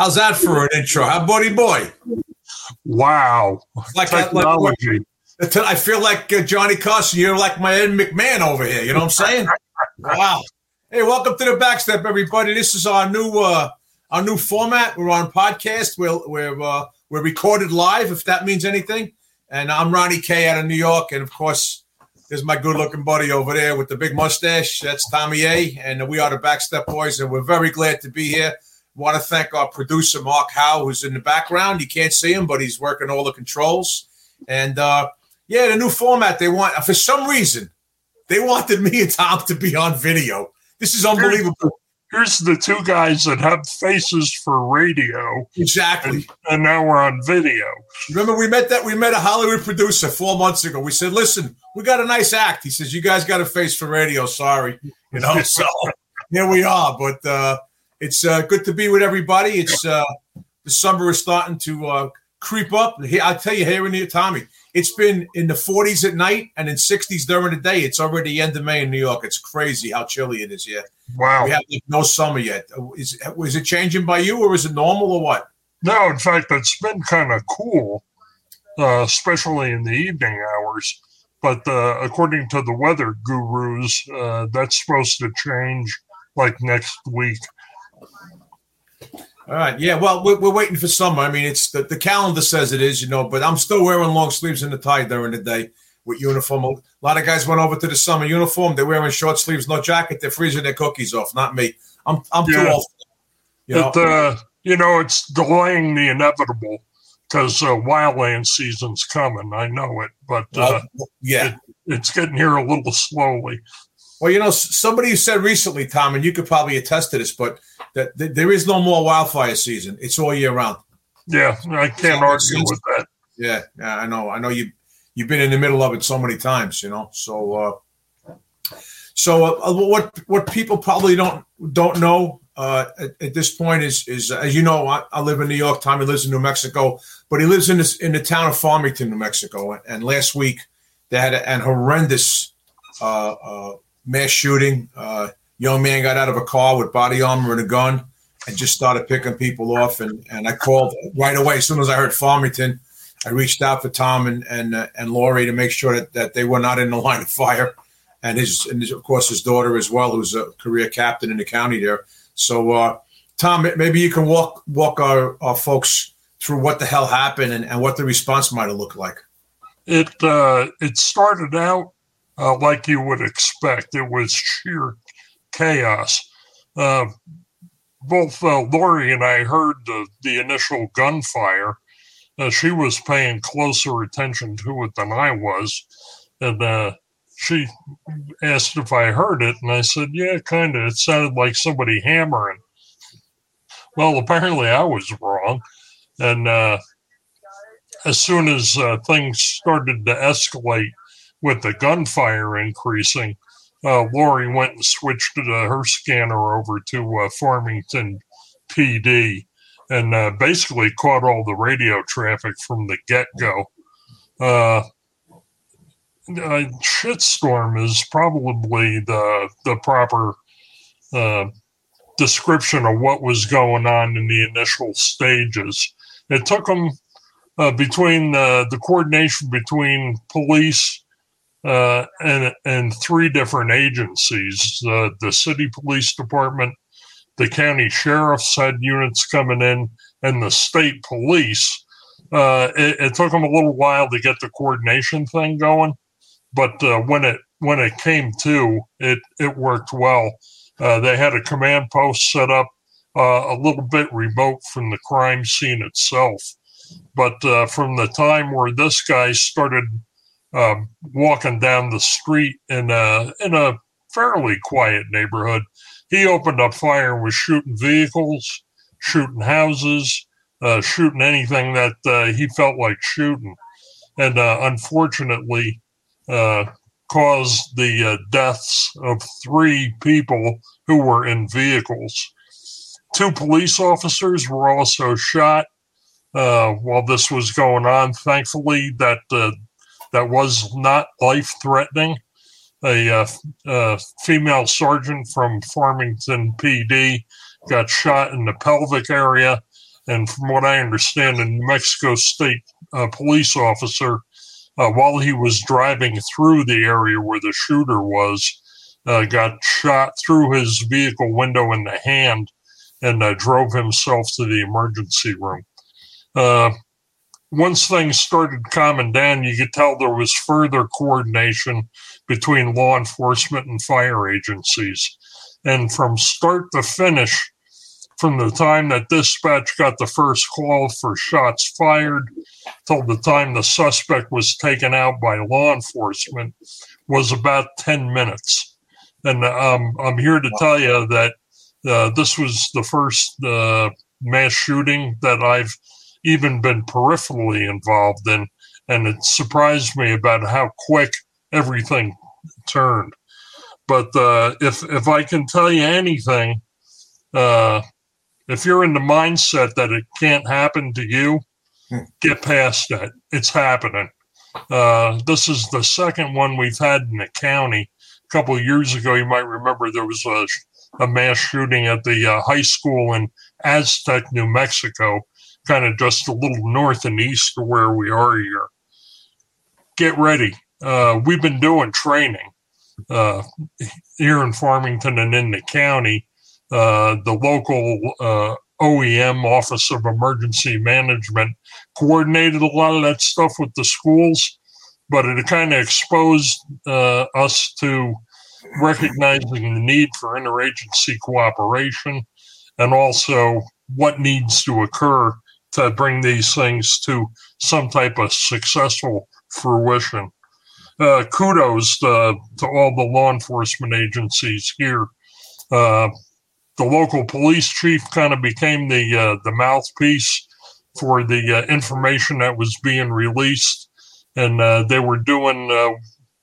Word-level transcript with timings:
How's 0.00 0.14
that 0.14 0.34
for 0.34 0.62
an 0.62 0.70
intro? 0.74 1.04
How 1.04 1.26
buddy 1.26 1.52
boy? 1.52 1.92
Wow. 2.86 3.60
Like, 3.94 4.08
Technology. 4.08 5.04
like 5.38 5.56
I 5.58 5.74
feel 5.74 6.00
like 6.00 6.32
uh, 6.32 6.40
Johnny 6.42 6.74
Carson. 6.74 7.20
You're 7.20 7.36
like 7.36 7.60
my 7.60 7.74
Ed 7.74 7.90
McMahon 7.90 8.40
over 8.40 8.64
here. 8.64 8.82
You 8.82 8.94
know 8.94 9.00
what 9.00 9.04
I'm 9.04 9.10
saying? 9.10 9.48
wow. 9.98 10.40
Hey, 10.90 11.02
welcome 11.02 11.36
to 11.36 11.44
the 11.44 11.58
Backstep, 11.58 12.06
everybody. 12.06 12.54
This 12.54 12.74
is 12.74 12.86
our 12.86 13.10
new 13.10 13.40
uh 13.40 13.68
our 14.10 14.22
new 14.22 14.38
format. 14.38 14.96
We're 14.96 15.10
on 15.10 15.30
podcast. 15.32 15.98
We're 15.98 16.26
we're 16.26 16.58
uh, 16.58 16.86
we're 17.10 17.22
recorded 17.22 17.70
live, 17.70 18.10
if 18.10 18.24
that 18.24 18.46
means 18.46 18.64
anything. 18.64 19.12
And 19.50 19.70
I'm 19.70 19.92
Ronnie 19.92 20.22
K 20.22 20.48
out 20.48 20.60
of 20.60 20.64
New 20.64 20.76
York, 20.76 21.12
and 21.12 21.22
of 21.22 21.30
course, 21.30 21.84
there's 22.30 22.42
my 22.42 22.56
good-looking 22.56 23.04
buddy 23.04 23.32
over 23.32 23.52
there 23.52 23.76
with 23.76 23.88
the 23.88 23.98
big 23.98 24.14
mustache. 24.14 24.80
That's 24.80 25.10
Tommy 25.10 25.42
A. 25.42 25.78
And 25.84 26.08
we 26.08 26.18
are 26.20 26.30
the 26.30 26.38
Backstep 26.38 26.86
Boys, 26.86 27.20
and 27.20 27.30
we're 27.30 27.42
very 27.42 27.68
glad 27.68 28.00
to 28.00 28.08
be 28.08 28.28
here. 28.28 28.54
Want 29.00 29.16
to 29.16 29.22
thank 29.22 29.54
our 29.54 29.68
producer 29.68 30.20
Mark 30.22 30.50
Howe, 30.50 30.84
who's 30.84 31.04
in 31.04 31.14
the 31.14 31.20
background. 31.20 31.80
You 31.80 31.88
can't 31.88 32.12
see 32.12 32.34
him, 32.34 32.46
but 32.46 32.60
he's 32.60 32.78
working 32.78 33.08
all 33.08 33.24
the 33.24 33.32
controls. 33.32 34.08
And 34.46 34.78
uh, 34.78 35.08
yeah, 35.48 35.68
the 35.68 35.76
new 35.76 35.88
format 35.88 36.38
they 36.38 36.48
want 36.48 36.74
for 36.84 36.92
some 36.94 37.26
reason 37.28 37.70
they 38.28 38.40
wanted 38.40 38.80
me 38.82 39.00
and 39.02 39.10
Tom 39.10 39.40
to 39.48 39.54
be 39.54 39.74
on 39.74 39.96
video. 39.96 40.52
This 40.78 40.94
is 40.94 41.04
unbelievable. 41.06 41.80
Here's 42.12 42.38
the 42.40 42.56
two 42.56 42.82
guys 42.84 43.24
that 43.24 43.38
have 43.38 43.66
faces 43.68 44.34
for 44.44 44.66
radio, 44.68 45.46
Exactly. 45.56 46.26
and 46.50 46.62
now 46.62 46.84
we're 46.84 46.96
on 46.96 47.20
video. 47.24 47.66
Remember, 48.10 48.36
we 48.36 48.48
met 48.48 48.68
that 48.68 48.84
we 48.84 48.94
met 48.96 49.12
a 49.12 49.18
Hollywood 49.18 49.62
producer 49.62 50.08
four 50.08 50.36
months 50.36 50.64
ago. 50.64 50.78
We 50.80 50.90
said, 50.90 51.12
"Listen, 51.12 51.54
we 51.76 51.84
got 51.84 52.00
a 52.00 52.04
nice 52.04 52.32
act." 52.32 52.64
He 52.64 52.70
says, 52.70 52.92
"You 52.92 53.00
guys 53.00 53.24
got 53.24 53.40
a 53.40 53.46
face 53.46 53.76
for 53.76 53.86
radio." 53.86 54.26
Sorry, 54.26 54.78
you 55.12 55.20
know. 55.20 55.40
So 55.44 55.64
here 56.30 56.48
we 56.48 56.62
are. 56.64 56.96
But 56.98 57.24
uh, 57.24 57.58
it's 58.00 58.24
uh, 58.24 58.42
good 58.42 58.64
to 58.64 58.72
be 58.72 58.88
with 58.88 59.02
everybody. 59.02 59.50
It's 59.50 59.84
uh, 59.84 60.04
the 60.64 60.70
summer 60.70 61.10
is 61.10 61.20
starting 61.20 61.58
to 61.58 61.86
uh, 61.86 62.10
creep 62.40 62.72
up. 62.72 62.96
I'll 63.22 63.38
tell 63.38 63.54
you, 63.54 63.64
here 63.64 63.86
in 63.86 63.92
the 63.92 64.06
Tommy, 64.06 64.46
it's 64.74 64.92
been 64.94 65.28
in 65.34 65.46
the 65.46 65.54
40s 65.54 66.08
at 66.08 66.14
night 66.14 66.50
and 66.56 66.68
in 66.68 66.76
60s 66.76 67.26
during 67.26 67.54
the 67.54 67.60
day. 67.60 67.80
It's 67.80 68.00
already 68.00 68.30
the 68.30 68.40
end 68.40 68.56
of 68.56 68.64
May 68.64 68.82
in 68.82 68.90
New 68.90 68.98
York. 68.98 69.24
It's 69.24 69.38
crazy 69.38 69.90
how 69.90 70.04
chilly 70.04 70.42
it 70.42 70.50
is 70.50 70.64
here. 70.64 70.84
Wow. 71.16 71.44
We 71.44 71.50
have 71.50 71.62
like, 71.70 71.82
no 71.88 72.02
summer 72.02 72.38
yet. 72.38 72.66
Is 72.96 73.20
is 73.38 73.56
it 73.56 73.64
changing 73.64 74.06
by 74.06 74.18
you, 74.18 74.42
or 74.42 74.54
is 74.54 74.64
it 74.64 74.72
normal, 74.72 75.12
or 75.12 75.22
what? 75.22 75.48
No, 75.82 76.10
in 76.10 76.18
fact, 76.18 76.46
it's 76.50 76.78
been 76.78 77.02
kind 77.02 77.32
of 77.32 77.42
cool, 77.46 78.04
uh, 78.78 79.02
especially 79.02 79.72
in 79.72 79.84
the 79.84 79.92
evening 79.92 80.42
hours. 80.54 81.00
But 81.42 81.66
uh, 81.66 81.98
according 82.02 82.48
to 82.50 82.62
the 82.62 82.74
weather 82.74 83.16
gurus, 83.24 84.06
uh, 84.14 84.46
that's 84.52 84.84
supposed 84.84 85.18
to 85.18 85.32
change 85.36 85.98
like 86.36 86.56
next 86.60 86.98
week. 87.10 87.38
All 89.50 89.56
right. 89.56 89.78
Yeah. 89.80 89.96
Well, 89.96 90.22
we're, 90.24 90.38
we're 90.38 90.54
waiting 90.54 90.76
for 90.76 90.86
summer. 90.86 91.22
I 91.22 91.30
mean, 91.30 91.44
it's 91.44 91.72
the, 91.72 91.82
the 91.82 91.96
calendar 91.96 92.40
says 92.40 92.72
it 92.72 92.80
is, 92.80 93.02
you 93.02 93.08
know, 93.08 93.28
but 93.28 93.42
I'm 93.42 93.56
still 93.56 93.84
wearing 93.84 94.10
long 94.10 94.30
sleeves 94.30 94.62
and 94.62 94.72
a 94.72 94.78
tie 94.78 95.02
during 95.02 95.32
the 95.32 95.38
day 95.38 95.70
with 96.04 96.20
uniform. 96.20 96.64
A 96.64 96.74
lot 97.02 97.18
of 97.18 97.26
guys 97.26 97.48
went 97.48 97.60
over 97.60 97.74
to 97.74 97.86
the 97.88 97.96
summer 97.96 98.26
uniform. 98.26 98.76
They're 98.76 98.86
wearing 98.86 99.10
short 99.10 99.40
sleeves, 99.40 99.66
no 99.66 99.82
jacket. 99.82 100.20
They're 100.20 100.30
freezing 100.30 100.62
their 100.62 100.72
cookies 100.72 101.14
off. 101.14 101.34
Not 101.34 101.56
me. 101.56 101.74
I'm 102.06 102.22
I'm 102.30 102.46
too 102.46 102.68
old. 102.68 102.84
You 103.66 103.74
know. 103.74 103.88
It, 103.88 103.96
uh, 103.96 104.36
you 104.62 104.76
know, 104.76 105.00
it's 105.00 105.26
delaying 105.32 105.96
the 105.96 106.10
inevitable 106.10 106.78
because 107.28 107.60
uh, 107.60 107.68
wildland 107.68 108.46
season's 108.46 109.04
coming. 109.04 109.52
I 109.52 109.66
know 109.66 110.00
it, 110.02 110.10
but 110.28 110.46
uh, 110.56 110.80
Well, 110.94 111.08
yeah. 111.22 111.56
it's 111.86 112.12
getting 112.12 112.36
here 112.36 112.56
a 112.56 112.64
little 112.64 112.92
slowly. 112.92 113.60
Well, 114.20 114.30
you 114.30 114.38
know, 114.38 114.50
somebody 114.50 115.16
said 115.16 115.42
recently, 115.42 115.86
Tom, 115.86 116.14
and 116.14 116.24
you 116.24 116.32
could 116.32 116.46
probably 116.46 116.76
attest 116.76 117.10
to 117.12 117.18
this, 117.18 117.32
but 117.32 117.58
that, 117.94 118.16
that 118.16 118.34
there 118.34 118.52
is 118.52 118.66
no 118.66 118.80
more 118.80 119.04
wildfire 119.04 119.54
season. 119.54 119.98
It's 120.00 120.18
all 120.18 120.34
year 120.34 120.52
round. 120.52 120.78
Yeah, 121.26 121.56
I 121.70 121.88
can't 121.88 122.22
argue 122.22 122.58
with 122.60 122.80
that. 122.86 123.06
Yeah, 123.36 123.62
yeah, 123.78 123.96
I 123.98 124.06
know. 124.06 124.30
I 124.30 124.38
know 124.38 124.48
you. 124.48 124.72
You've 125.14 125.28
been 125.28 125.40
in 125.40 125.50
the 125.50 125.58
middle 125.58 125.82
of 125.82 125.92
it 125.94 126.02
so 126.02 126.18
many 126.18 126.36
times, 126.36 126.82
you 126.82 126.88
know. 126.88 127.10
So, 127.12 127.52
uh, 127.54 128.34
so 129.14 129.60
uh, 129.60 129.72
what 129.72 130.18
what 130.26 130.50
people 130.50 130.78
probably 130.78 131.16
don't 131.16 131.44
don't 131.72 132.00
know 132.00 132.40
uh, 132.56 132.86
at, 132.98 133.10
at 133.20 133.34
this 133.34 133.54
point 133.54 133.82
is 133.82 134.06
is 134.08 134.30
as 134.30 134.54
you 134.54 134.62
know, 134.62 134.86
I, 134.86 135.02
I 135.12 135.20
live 135.20 135.40
in 135.40 135.48
New 135.48 135.54
York. 135.54 135.80
Tommy 135.80 136.04
lives 136.04 136.24
in 136.24 136.30
New 136.30 136.40
Mexico, 136.40 136.98
but 137.28 137.40
he 137.40 137.46
lives 137.46 137.70
in 137.70 137.78
this 137.78 137.96
in 137.96 138.12
the 138.12 138.20
town 138.20 138.48
of 138.48 138.56
Farmington, 138.56 139.10
New 139.10 139.16
Mexico. 139.16 139.80
And 139.88 140.04
last 140.04 140.34
week 140.34 140.60
they 141.08 141.18
had 141.18 141.34
a, 141.34 141.48
an 141.48 141.60
horrendous 141.60 142.52
uh, 143.00 143.32
uh, 143.32 143.76
mass 144.04 144.30
shooting. 144.30 144.88
Young 145.60 145.82
man 145.82 146.02
got 146.02 146.16
out 146.16 146.30
of 146.30 146.38
a 146.38 146.44
car 146.44 146.78
with 146.78 146.90
body 146.90 147.20
armor 147.20 147.52
and 147.52 147.60
a 147.60 147.64
gun 147.64 148.02
and 148.48 148.56
just 148.56 148.74
started 148.74 149.06
picking 149.06 149.34
people 149.34 149.76
off. 149.76 150.00
And 150.00 150.26
and 150.30 150.48
I 150.48 150.56
called 150.56 150.94
right 151.14 151.36
away 151.36 151.58
as 151.58 151.66
soon 151.66 151.80
as 151.80 151.90
I 151.90 151.96
heard 151.96 152.14
Farmington. 152.14 152.80
I 153.26 153.28
reached 153.28 153.60
out 153.60 153.82
for 153.82 153.90
Tom 153.90 154.26
and 154.26 154.46
and 154.48 154.74
uh, 154.74 154.86
and 154.96 155.10
Laurie 155.10 155.44
to 155.44 155.52
make 155.52 155.70
sure 155.70 155.94
that, 155.94 156.14
that 156.14 156.32
they 156.32 156.44
were 156.44 156.60
not 156.60 156.78
in 156.78 156.88
the 156.88 156.96
line 156.96 157.20
of 157.20 157.28
fire, 157.28 157.74
and 158.22 158.38
his 158.38 158.64
and 158.66 158.80
his, 158.80 158.90
of 158.90 159.02
course 159.02 159.28
his 159.28 159.42
daughter 159.42 159.76
as 159.76 159.90
well, 159.90 160.12
who's 160.12 160.34
a 160.34 160.46
career 160.52 160.88
captain 160.88 161.30
in 161.30 161.36
the 161.36 161.44
county 161.44 161.78
there. 161.78 162.06
So, 162.34 162.70
uh, 162.70 162.98
Tom, 163.36 163.66
maybe 163.76 164.00
you 164.00 164.10
can 164.10 164.24
walk 164.24 164.62
walk 164.66 164.98
our, 164.98 165.36
our 165.42 165.56
folks 165.56 166.14
through 166.40 166.62
what 166.62 166.78
the 166.78 166.86
hell 166.86 167.06
happened 167.06 167.52
and, 167.52 167.66
and 167.66 167.82
what 167.82 167.98
the 167.98 168.04
response 168.04 168.50
might 168.50 168.68
have 168.68 168.78
looked 168.78 168.96
like. 168.96 169.18
It 169.84 170.08
uh, 170.22 170.68
it 170.80 170.96
started 170.96 171.54
out 171.54 171.92
uh, 172.38 172.56
like 172.56 172.88
you 172.88 173.02
would 173.02 173.20
expect. 173.20 173.94
It 173.94 174.10
was 174.10 174.32
sheer 174.32 174.96
chaos. 175.52 176.20
Uh, 176.76 177.06
both 178.02 178.42
uh, 178.42 178.62
Lori 178.62 179.12
and 179.12 179.22
I 179.24 179.44
heard 179.44 179.76
the, 179.86 180.06
the 180.22 180.40
initial 180.40 180.88
gunfire. 180.94 181.76
Uh, 182.38 182.50
she 182.50 182.70
was 182.70 183.00
paying 183.00 183.40
closer 183.40 184.02
attention 184.02 184.56
to 184.56 184.84
it 184.84 184.94
than 184.94 185.12
I 185.12 185.32
was, 185.32 185.84
and 186.40 186.62
uh, 186.62 186.92
she 187.36 187.66
asked 188.42 188.76
if 188.76 188.92
I 188.92 189.12
heard 189.12 189.42
it, 189.42 189.56
and 189.60 189.70
I 189.70 189.82
said, 189.82 190.10
"Yeah, 190.12 190.38
kind 190.38 190.74
of. 190.76 190.86
It 190.86 190.96
sounded 190.96 191.34
like 191.34 191.54
somebody 191.54 192.00
hammering." 192.00 192.58
Well, 193.96 194.18
apparently 194.18 194.68
I 194.68 194.82
was 194.84 195.12
wrong, 195.20 195.60
and 196.18 196.48
uh, 196.48 196.78
as 198.04 198.18
soon 198.18 198.48
as 198.48 198.76
uh, 198.78 198.98
things 199.06 199.40
started 199.40 200.06
to 200.06 200.14
escalate 200.14 200.92
with 201.42 201.62
the 201.62 201.74
gunfire 201.74 202.58
increasing, 202.58 203.36
uh, 203.84 204.04
Lori 204.12 204.52
went 204.52 204.74
and 204.74 204.84
switched 204.84 205.36
her 205.36 205.84
scanner 205.84 206.58
over 206.58 206.80
to 206.88 207.18
uh, 207.18 207.28
Farmington 207.38 208.20
PD 208.70 209.46
and 209.90 210.14
uh, 210.14 210.30
basically 210.38 210.90
caught 210.92 211.24
all 211.24 211.44
the 211.44 211.54
radio 211.54 212.02
traffic 212.08 212.54
from 212.66 212.86
the 212.86 212.98
get 213.08 213.26
go. 213.38 213.64
Uh, 214.40 214.82
uh, 216.38 216.64
shitstorm 216.82 217.82
is 217.82 218.04
probably 218.10 219.00
the 219.00 219.48
the 219.64 219.76
proper 219.82 220.34
uh, 221.12 221.46
description 222.16 222.86
of 222.86 223.00
what 223.00 223.22
was 223.22 223.46
going 223.46 223.86
on 223.86 224.16
in 224.16 224.28
the 224.28 224.44
initial 224.48 224.94
stages. 224.94 225.92
It 226.28 226.46
took 226.46 226.66
them 226.66 226.90
uh, 227.58 227.72
between 227.72 228.34
uh, 228.34 228.64
the 228.70 228.78
coordination 228.78 229.50
between 229.50 230.16
police 230.30 231.02
uh, 231.64 232.06
and 232.20 232.52
and 232.64 232.94
three 233.02 233.28
different 233.28 233.70
agencies. 233.70 234.80
Uh, 234.86 235.10
the 235.20 235.32
city 235.32 235.68
police 235.72 236.14
department, 236.14 236.74
the 237.36 237.48
county 237.48 237.88
sheriffs 237.88 238.56
had 238.56 238.76
units 238.80 239.26
coming 239.26 239.62
in, 239.62 239.88
and 240.22 240.42
the 240.42 240.50
state 240.50 241.02
police. 241.02 241.84
Uh, 242.32 242.70
it, 242.76 242.96
it 243.00 243.14
took 243.14 243.32
them 243.32 243.42
a 243.42 243.50
little 243.50 243.74
while 243.74 244.08
to 244.08 244.20
get 244.20 244.36
the 244.40 244.50
coordination 244.50 245.26
thing 245.26 245.58
going, 245.58 245.92
but 246.52 246.82
uh, 246.82 247.00
when 247.00 247.24
it 247.24 247.40
when 247.58 247.78
it 247.78 247.96
came 247.98 248.32
to, 248.40 248.80
it 248.98 249.18
it 249.38 249.56
worked 249.56 249.92
well. 249.92 250.32
Uh, 250.78 250.98
they 251.00 251.16
had 251.16 251.34
a 251.34 251.42
command 251.42 251.86
post 251.92 252.30
set 252.32 252.50
up 252.50 252.68
uh, 253.16 253.54
a 253.54 253.56
little 253.60 253.82
bit 253.82 254.12
remote 254.12 254.62
from 254.72 254.90
the 254.90 254.98
crime 255.04 255.44
scene 255.44 255.82
itself. 255.82 256.54
But 257.14 257.44
uh, 257.44 257.66
from 257.66 257.96
the 257.96 258.08
time 258.08 258.52
where 258.52 258.72
this 258.72 259.02
guy 259.02 259.32
started 259.32 259.84
um, 260.52 260.88
walking 261.14 261.58
down 261.58 261.90
the 261.90 262.00
street 262.00 262.56
in 262.68 262.90
a 262.90 263.32
in 263.40 263.54
a 263.54 263.78
fairly 264.12 264.58
quiet 264.64 265.06
neighborhood, 265.10 265.62
he 266.08 266.26
opened 266.26 266.60
up 266.60 266.74
fire 266.74 267.14
and 267.14 267.22
was 267.22 267.34
shooting 267.34 267.76
vehicles, 267.76 268.62
shooting 268.98 269.40
houses, 269.40 270.26
uh, 270.62 270.80
shooting 270.80 271.22
anything 271.22 271.74
that 271.74 271.94
uh, 272.06 272.26
he 272.32 272.48
felt 272.56 272.76
like 272.78 273.00
shooting, 273.00 273.54
and 274.18 274.38
uh, 274.38 274.58
unfortunately 274.62 275.80
uh, 276.28 276.64
caused 277.10 277.76
the 277.76 278.04
uh, 278.04 278.16
deaths 278.30 278.90
of 279.02 279.22
three 279.44 279.94
people 280.00 280.58
who 280.86 280.98
were 280.98 281.26
in 281.26 281.48
vehicles. 281.48 282.32
Two 283.14 283.32
police 283.32 283.80
officers 283.80 284.48
were 284.48 284.68
also 284.68 285.16
shot 285.16 285.66
uh, 286.34 286.72
while 286.74 287.04
this 287.04 287.30
was 287.30 287.50
going 287.52 287.86
on. 287.86 288.12
Thankfully, 288.12 288.92
that 288.98 289.18
that 290.12 290.28
was 290.28 290.74
not 290.74 291.08
life 291.20 291.52
threatening. 291.62 292.16
A 292.84 293.10
uh, 293.10 293.26
uh, 293.66 293.98
female 294.24 294.66
sergeant 294.66 295.28
from 295.28 295.60
Farmington 295.62 296.54
PD 296.56 297.24
got 297.68 297.90
shot 297.90 298.32
in 298.32 298.46
the 298.46 298.54
pelvic 298.54 299.10
area, 299.10 299.60
And 300.08 300.28
from 300.28 300.48
what 300.48 300.64
I 300.64 300.80
understand, 300.80 301.38
a 301.38 301.44
New 301.44 301.66
Mexico 301.66 302.14
State 302.14 302.62
uh, 302.94 303.08
police 303.12 303.54
officer, 303.54 304.20
uh, 304.78 304.90
while 304.90 305.18
he 305.18 305.32
was 305.32 305.60
driving 305.66 306.18
through 306.34 306.64
the 306.64 306.84
area 306.84 307.20
where 307.20 307.40
the 307.40 307.52
shooter 307.52 308.02
was, 308.02 308.50
uh, 309.06 309.26
got 309.26 309.62
shot 309.62 310.12
through 310.24 310.52
his 310.52 310.78
vehicle 310.88 311.32
window 311.34 311.72
in 311.72 311.84
the 311.84 311.98
hand 312.02 312.50
and 313.02 313.22
uh, 313.22 313.34
drove 313.34 313.72
himself 313.72 314.26
to 314.36 314.44
the 314.44 314.62
emergency 314.62 315.34
room. 315.38 315.62
Once 317.52 317.88
things 317.88 318.18
started 318.18 318.62
calming 318.70 319.10
down, 319.10 319.42
you 319.42 319.56
could 319.56 319.72
tell 319.72 319.98
there 319.98 320.14
was 320.14 320.32
further 320.32 320.86
coordination 320.86 321.88
between 322.28 322.74
law 322.74 322.96
enforcement 322.96 323.66
and 323.66 323.82
fire 323.82 324.28
agencies. 324.28 325.16
And 325.64 325.92
from 325.92 326.16
start 326.16 326.66
to 326.72 326.82
finish, 326.82 327.50
from 328.18 328.38
the 328.38 328.50
time 328.50 328.90
that 328.90 329.08
dispatch 329.08 329.76
got 329.78 329.98
the 329.98 330.06
first 330.06 330.46
call 330.54 330.90
for 330.90 331.16
shots 331.16 331.74
fired 331.76 332.28
till 332.86 333.02
the 333.02 333.16
time 333.16 333.54
the 333.54 333.62
suspect 333.62 334.30
was 334.30 334.56
taken 334.56 334.94
out 334.94 335.14
by 335.20 335.38
law 335.38 335.72
enforcement 335.72 336.54
was 337.08 337.32
about 337.32 337.68
10 337.78 338.12
minutes. 338.12 338.76
And 339.24 339.44
um, 339.44 339.94
I'm 339.98 340.18
here 340.18 340.38
to 340.38 340.50
tell 340.58 340.78
you 340.78 341.06
that 341.08 341.34
uh, 341.86 342.10
this 342.10 342.38
was 342.38 342.70
the 342.74 342.82
first 342.82 343.42
uh, 343.42 343.90
mass 344.22 344.52
shooting 344.52 345.16
that 345.22 345.42
I've 345.42 345.74
even 346.24 346.60
been 346.60 346.84
peripherally 346.84 347.68
involved 347.68 348.28
in. 348.28 348.46
And 348.88 349.06
it 349.06 349.24
surprised 349.24 349.96
me 349.96 350.12
about 350.12 350.48
how 350.48 350.70
quick 350.86 351.12
everything 351.52 352.16
turned. 352.68 353.12
But 353.86 354.14
uh, 354.14 354.54
if 354.60 354.82
if 354.84 355.08
I 355.08 355.22
can 355.24 355.46
tell 355.46 355.70
you 355.70 355.82
anything, 355.82 356.62
uh, 357.34 357.82
if 358.48 358.64
you're 358.64 358.84
in 358.84 358.94
the 358.94 359.00
mindset 359.00 359.74
that 359.74 359.90
it 359.90 360.04
can't 360.18 360.46
happen 360.46 360.92
to 360.94 361.02
you, 361.02 361.40
hmm. 361.88 362.04
get 362.20 362.42
past 362.42 362.88
that. 362.90 363.10
It's 363.32 363.50
happening. 363.50 364.08
Uh, 364.70 365.20
this 365.26 365.48
is 365.48 365.68
the 365.70 365.82
second 365.82 366.34
one 366.34 366.56
we've 366.56 366.78
had 366.78 367.02
in 367.02 367.18
the 367.18 367.28
county. 367.34 367.90
A 368.24 368.28
couple 368.28 368.56
of 368.56 368.64
years 368.64 368.94
ago, 368.94 369.14
you 369.14 369.26
might 369.26 369.46
remember 369.46 369.90
there 369.90 370.06
was 370.06 370.24
a, 370.24 370.46
a 371.02 371.06
mass 371.06 371.38
shooting 371.38 371.86
at 371.86 372.04
the 372.04 372.26
uh, 372.26 372.40
high 372.42 372.62
school 372.62 373.14
in 373.14 373.30
Aztec, 373.64 374.24
New 374.32 374.46
Mexico, 374.46 375.20
kind 375.66 375.84
of 375.84 375.98
just 375.98 376.28
a 376.28 376.32
little 376.32 376.72
north 376.72 377.04
and 377.04 377.20
east 377.20 377.58
of 377.58 377.66
where 377.66 377.92
we 377.92 378.10
are 378.10 378.38
here. 378.38 378.66
Get 379.96 380.16
ready. 380.18 380.54
Uh, 380.82 381.20
we've 381.24 381.42
been 381.42 381.60
doing 381.60 381.92
training 381.92 382.50
uh, 383.10 383.42
here 384.16 384.42
in 384.42 384.52
Farmington 384.52 385.18
and 385.18 385.34
in 385.34 385.50
the 385.50 385.62
county. 385.62 386.26
Uh, 386.70 387.16
the 387.24 387.32
local 387.32 388.00
uh, 388.20 388.54
OEM, 388.80 389.44
Office 389.44 389.90
of 389.90 390.06
Emergency 390.06 390.78
Management, 390.78 391.56
coordinated 391.98 392.62
a 392.62 392.66
lot 392.66 392.96
of 392.96 393.02
that 393.02 393.20
stuff 393.20 393.52
with 393.58 393.74
the 393.74 393.84
schools, 393.84 394.58
but 395.08 395.26
it 395.26 395.44
kind 395.46 395.74
of 395.74 395.80
exposed 395.80 396.58
uh, 396.86 397.26
us 397.34 397.74
to 397.80 398.14
recognizing 398.80 399.74
the 399.74 399.80
need 399.80 400.08
for 400.18 400.38
interagency 400.38 401.16
cooperation 401.22 402.22
and 402.78 402.94
also 402.94 403.60
what 403.96 404.20
needs 404.20 404.62
to 404.62 404.82
occur 404.82 405.32
to 405.72 405.90
bring 405.90 406.20
these 406.20 406.54
things 406.54 406.98
to 407.00 407.26
some 407.58 407.88
type 407.88 408.18
of 408.18 408.32
successful 408.32 409.28
fruition. 409.50 410.30
Uh, 410.98 411.24
kudos 411.32 411.98
to, 411.98 412.36
to, 412.58 412.66
all 412.66 412.94
the 412.94 413.10
law 413.10 413.32
enforcement 413.32 413.94
agencies 413.94 414.74
here. 414.76 415.06
Uh, 415.72 416.08
the 416.76 416.84
local 416.84 417.24
police 417.24 417.68
chief 417.68 418.02
kind 418.10 418.32
of 418.32 418.42
became 418.42 418.88
the 418.88 419.16
uh, 419.16 419.36
the 419.44 419.52
mouthpiece 419.52 420.46
for 420.98 421.24
the 421.24 421.58
uh, 421.58 421.72
information 421.72 422.38
that 422.38 422.56
was 422.56 422.76
being 422.82 423.10
released, 423.10 423.88
and 424.36 424.60
uh, 424.60 424.84
they 424.88 424.98
were 424.98 425.18
doing 425.18 425.70
uh, 425.70 425.90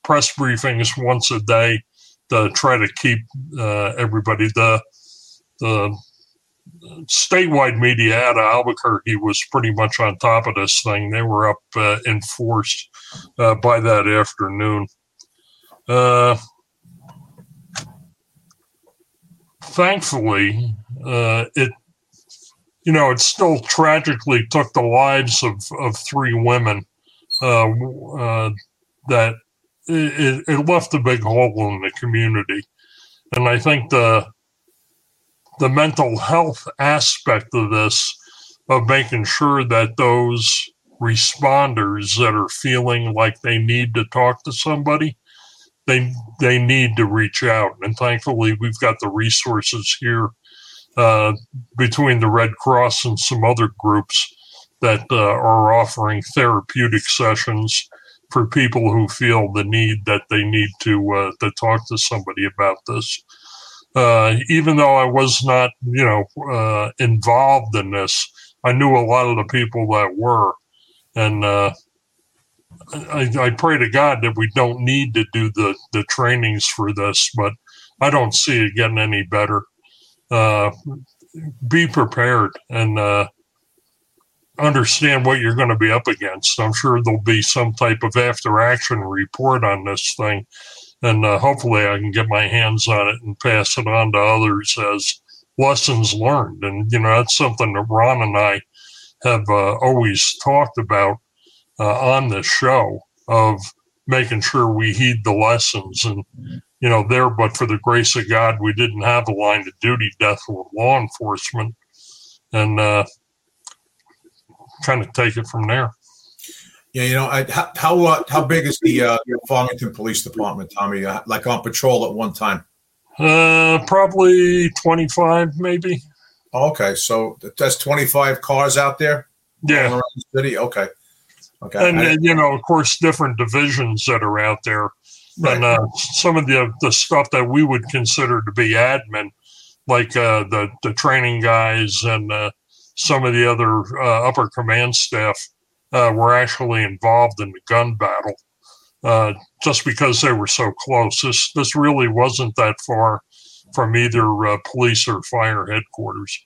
press 0.04 0.34
briefings 0.34 0.90
once 0.98 1.30
a 1.30 1.40
day 1.42 1.82
to 2.30 2.50
try 2.52 2.78
to 2.78 2.88
keep 2.98 3.20
everybody 3.60 4.48
the 4.56 4.82
the 5.60 5.96
statewide 7.06 7.80
media 7.80 8.20
out 8.20 8.38
of 8.38 8.44
Albuquerque 8.44 9.16
was 9.18 9.44
pretty 9.52 9.72
much 9.74 10.00
on 10.00 10.18
top 10.18 10.48
of 10.48 10.56
this 10.56 10.82
thing. 10.82 11.10
They 11.10 11.22
were 11.22 11.50
up 11.50 11.60
uh, 11.76 11.98
in 12.06 12.22
force 12.22 12.90
uh, 13.38 13.56
by 13.56 13.80
that 13.80 14.08
afternoon. 14.08 14.88
Uh, 15.88 16.38
thankfully, 19.64 20.76
uh, 21.06 21.46
it 21.56 21.72
you 22.84 22.94
know 22.94 23.12
it 23.12 23.20
still 23.20 23.60
tragically 23.60 24.46
took 24.50 24.72
the 24.74 24.82
lives 24.82 25.44
of, 25.44 25.62
of 25.80 25.98
three 25.98 26.34
women. 26.34 26.86
Uh, 27.42 27.70
uh, 28.18 28.50
that 29.10 29.36
it, 29.88 30.44
it 30.48 30.68
left 30.68 30.94
a 30.94 31.00
big 31.00 31.22
hole 31.22 31.54
in 31.70 31.82
the 31.82 31.92
community, 31.92 32.64
and 33.36 33.48
I 33.48 33.60
think 33.60 33.92
the 33.92 34.26
the 35.60 35.70
mental 35.70 36.18
health 36.18 36.68
aspect 36.80 37.48
of 37.54 37.72
this, 37.72 38.16
of 38.70 38.88
making 38.88 39.26
sure 39.26 39.64
that 39.64 39.98
those 39.98 40.70
responders 41.02 42.18
that 42.18 42.34
are 42.34 42.50
feeling 42.50 43.14
like 43.14 43.42
they 43.42 43.58
need 43.58 43.94
to 43.96 44.06
talk 44.06 44.44
to 44.44 44.52
somebody, 44.52 45.18
they 45.86 46.12
they 46.40 46.60
need 46.60 46.96
to 46.98 47.06
reach 47.06 47.44
out. 47.44 47.76
And 47.82 47.96
thankfully, 47.96 48.56
we've 48.60 48.80
got 48.80 48.98
the 49.00 49.10
resources 49.10 49.96
here 50.00 50.30
uh, 50.98 51.34
between 51.78 52.20
the 52.20 52.30
Red 52.30 52.56
Cross 52.56 53.06
and 53.06 53.18
some 53.20 53.44
other 53.44 53.70
groups 53.80 54.34
that 54.82 55.06
uh, 55.12 55.16
are 55.18 55.74
offering 55.74 56.22
therapeutic 56.36 57.04
sessions 57.04 57.90
for 58.32 58.46
people 58.48 58.92
who 58.92 59.08
feel 59.08 59.52
the 59.54 59.64
need 59.64 60.06
that 60.06 60.24
they 60.30 60.44
need 60.44 60.70
to 60.82 61.14
uh, 61.14 61.32
to 61.40 61.52
talk 61.52 61.88
to 61.88 61.98
somebody 61.98 62.46
about 62.46 62.78
this 62.88 63.24
uh, 63.98 64.36
even 64.48 64.78
though 64.78 64.96
I 64.96 65.06
was 65.06 65.44
not, 65.44 65.72
you 65.84 66.06
know, 66.06 66.26
uh, 66.54 66.92
involved 67.00 67.76
in 67.76 67.92
this, 67.92 68.32
I 68.64 68.72
knew 68.72 68.96
a 68.96 69.02
lot 69.06 69.26
of 69.26 69.38
the 69.38 69.46
people 69.46 69.88
that 69.92 70.16
were, 70.16 70.54
and 71.16 71.44
uh, 71.44 71.74
I, 72.94 73.30
I, 73.40 73.50
pray 73.50 73.80
to 73.80 73.90
God 73.90 74.20
that 74.22 74.38
we 74.38 74.52
don't 74.54 74.82
need 74.82 75.16
to 75.16 75.26
do 75.34 75.52
the 75.56 75.76
the 75.94 76.04
trainings 76.10 76.68
for 76.68 76.94
this, 76.94 77.32
but 77.36 77.54
I 78.00 78.12
don't 78.12 78.36
see 78.36 78.66
it 78.66 78.76
getting 78.76 79.00
any 79.00 79.24
better. 79.24 79.64
Uh, 80.30 80.72
be 81.68 81.88
prepared 81.88 82.52
and 82.70 83.00
uh, 83.00 83.28
understand 84.60 85.26
what 85.26 85.40
you're 85.40 85.56
going 85.56 85.70
to 85.70 85.78
be 85.78 85.92
up 85.92 86.08
against. 86.08 86.60
I'm 86.60 86.74
sure 86.74 87.02
there'll 87.02 87.22
be 87.22 87.42
some 87.42 87.74
type 87.74 88.04
of 88.04 88.16
after 88.16 88.60
action 88.60 89.00
report 89.00 89.64
on 89.64 89.86
this 89.86 90.14
thing 90.16 90.46
and 91.04 91.26
uh, 91.26 91.40
hopefully 91.40 91.88
I 91.88 91.98
can 91.98 92.12
get 92.12 92.28
my 92.28 92.48
hands 92.48 92.88
on 92.88 93.08
it 93.08 93.22
and 93.24 93.40
pass 93.40 93.78
it 93.78 93.88
on 93.88 94.12
to 94.14 94.20
others 94.20 94.78
as 94.78 95.22
lessons 95.58 96.14
learned. 96.14 96.64
And 96.64 96.92
you 96.92 97.00
know 97.00 97.18
that's 97.18 97.38
something 97.38 97.74
that 97.74 97.86
Ron 97.90 98.22
and 98.22 98.38
I 98.38 98.62
have 99.24 99.46
uh, 99.50 99.76
always 99.78 100.36
talked 100.44 100.78
about 100.78 101.18
uh, 101.80 102.14
on 102.16 102.30
this 102.30 102.46
show 102.46 103.00
of 103.28 103.60
making 104.08 104.42
sure 104.42 104.68
we 104.68 104.94
heed 104.94 105.24
the 105.24 105.34
lessons 105.34 106.06
and 106.06 106.24
you 106.80 106.90
know 106.90 107.06
there 107.08 107.30
but 107.30 107.58
for 107.58 107.68
the 107.68 107.80
grace 107.80 108.16
of 108.16 108.30
god 108.30 108.58
we 108.62 108.74
didn't 108.74 109.02
have 109.02 109.28
a 109.28 109.34
line 109.34 109.62
of 109.62 109.80
duty 109.82 110.10
death 110.20 110.40
with 110.48 110.68
law 110.74 111.00
enforcement 111.00 111.76
and 112.54 112.80
uh, 112.80 113.04
kind 114.84 115.02
of 115.02 115.12
take 115.14 115.36
it 115.36 115.46
from 115.48 115.68
there 115.68 115.92
yeah, 116.98 117.04
you 117.04 117.14
know, 117.14 117.28
I, 117.28 117.44
how 117.44 117.72
how, 117.76 118.06
uh, 118.06 118.24
how 118.28 118.44
big 118.44 118.66
is 118.66 118.80
the 118.80 119.04
uh, 119.04 119.18
Farmington 119.48 119.94
Police 119.94 120.24
Department, 120.24 120.74
Tommy? 120.76 121.06
Uh, 121.06 121.22
like 121.28 121.46
on 121.46 121.62
patrol 121.62 122.08
at 122.08 122.14
one 122.16 122.34
time? 122.34 122.66
Uh, 123.20 123.86
probably 123.86 124.72
twenty 124.82 125.08
five, 125.08 125.56
maybe. 125.58 126.02
Okay, 126.56 126.96
so 126.96 127.38
that's 127.56 127.78
twenty 127.78 128.08
five 128.08 128.42
cars 128.42 128.78
out 128.78 128.98
there. 128.98 129.28
Yeah, 129.62 129.92
around 129.92 130.02
the 130.16 130.24
city. 130.40 130.58
Okay, 130.58 130.88
okay, 131.62 131.88
and, 131.88 132.00
and 132.00 132.26
you 132.26 132.34
know, 132.34 132.52
of 132.52 132.64
course, 132.64 132.98
different 132.98 133.38
divisions 133.38 134.04
that 134.06 134.24
are 134.24 134.40
out 134.40 134.64
there, 134.64 134.90
right. 135.38 135.56
and 135.56 135.64
uh, 135.64 135.86
some 135.94 136.36
of 136.36 136.48
the 136.48 136.74
the 136.82 136.92
stuff 136.92 137.30
that 137.30 137.48
we 137.48 137.64
would 137.64 137.84
consider 137.90 138.42
to 138.42 138.52
be 138.54 138.70
admin, 138.70 139.30
like 139.86 140.18
uh, 140.18 140.46
the 140.46 140.72
the 140.82 140.96
training 140.96 141.42
guys 141.42 142.02
and 142.04 142.32
uh, 142.32 142.50
some 142.96 143.24
of 143.24 143.36
the 143.36 143.48
other 143.48 143.84
uh, 144.02 144.28
upper 144.28 144.50
command 144.50 144.96
staff 144.96 145.38
uh, 145.94 146.12
were 146.16 146.34
actually 146.34 146.84
involved 146.84 147.40
in 147.40 147.52
the 147.52 147.62
gun 147.68 147.96
battle 147.96 148.36
uh, 149.04 149.34
just 149.64 149.86
because 149.86 150.22
they 150.22 150.34
were 150.34 150.48
so 150.48 150.72
close. 150.80 151.22
This 151.22 151.52
this 151.54 151.76
really 151.76 152.08
wasn't 152.08 152.56
that 152.56 152.76
far 152.86 153.22
from 153.74 153.96
either 153.96 154.46
uh, 154.46 154.58
police 154.72 155.08
or 155.08 155.22
fire 155.24 155.66
headquarters. 155.66 156.40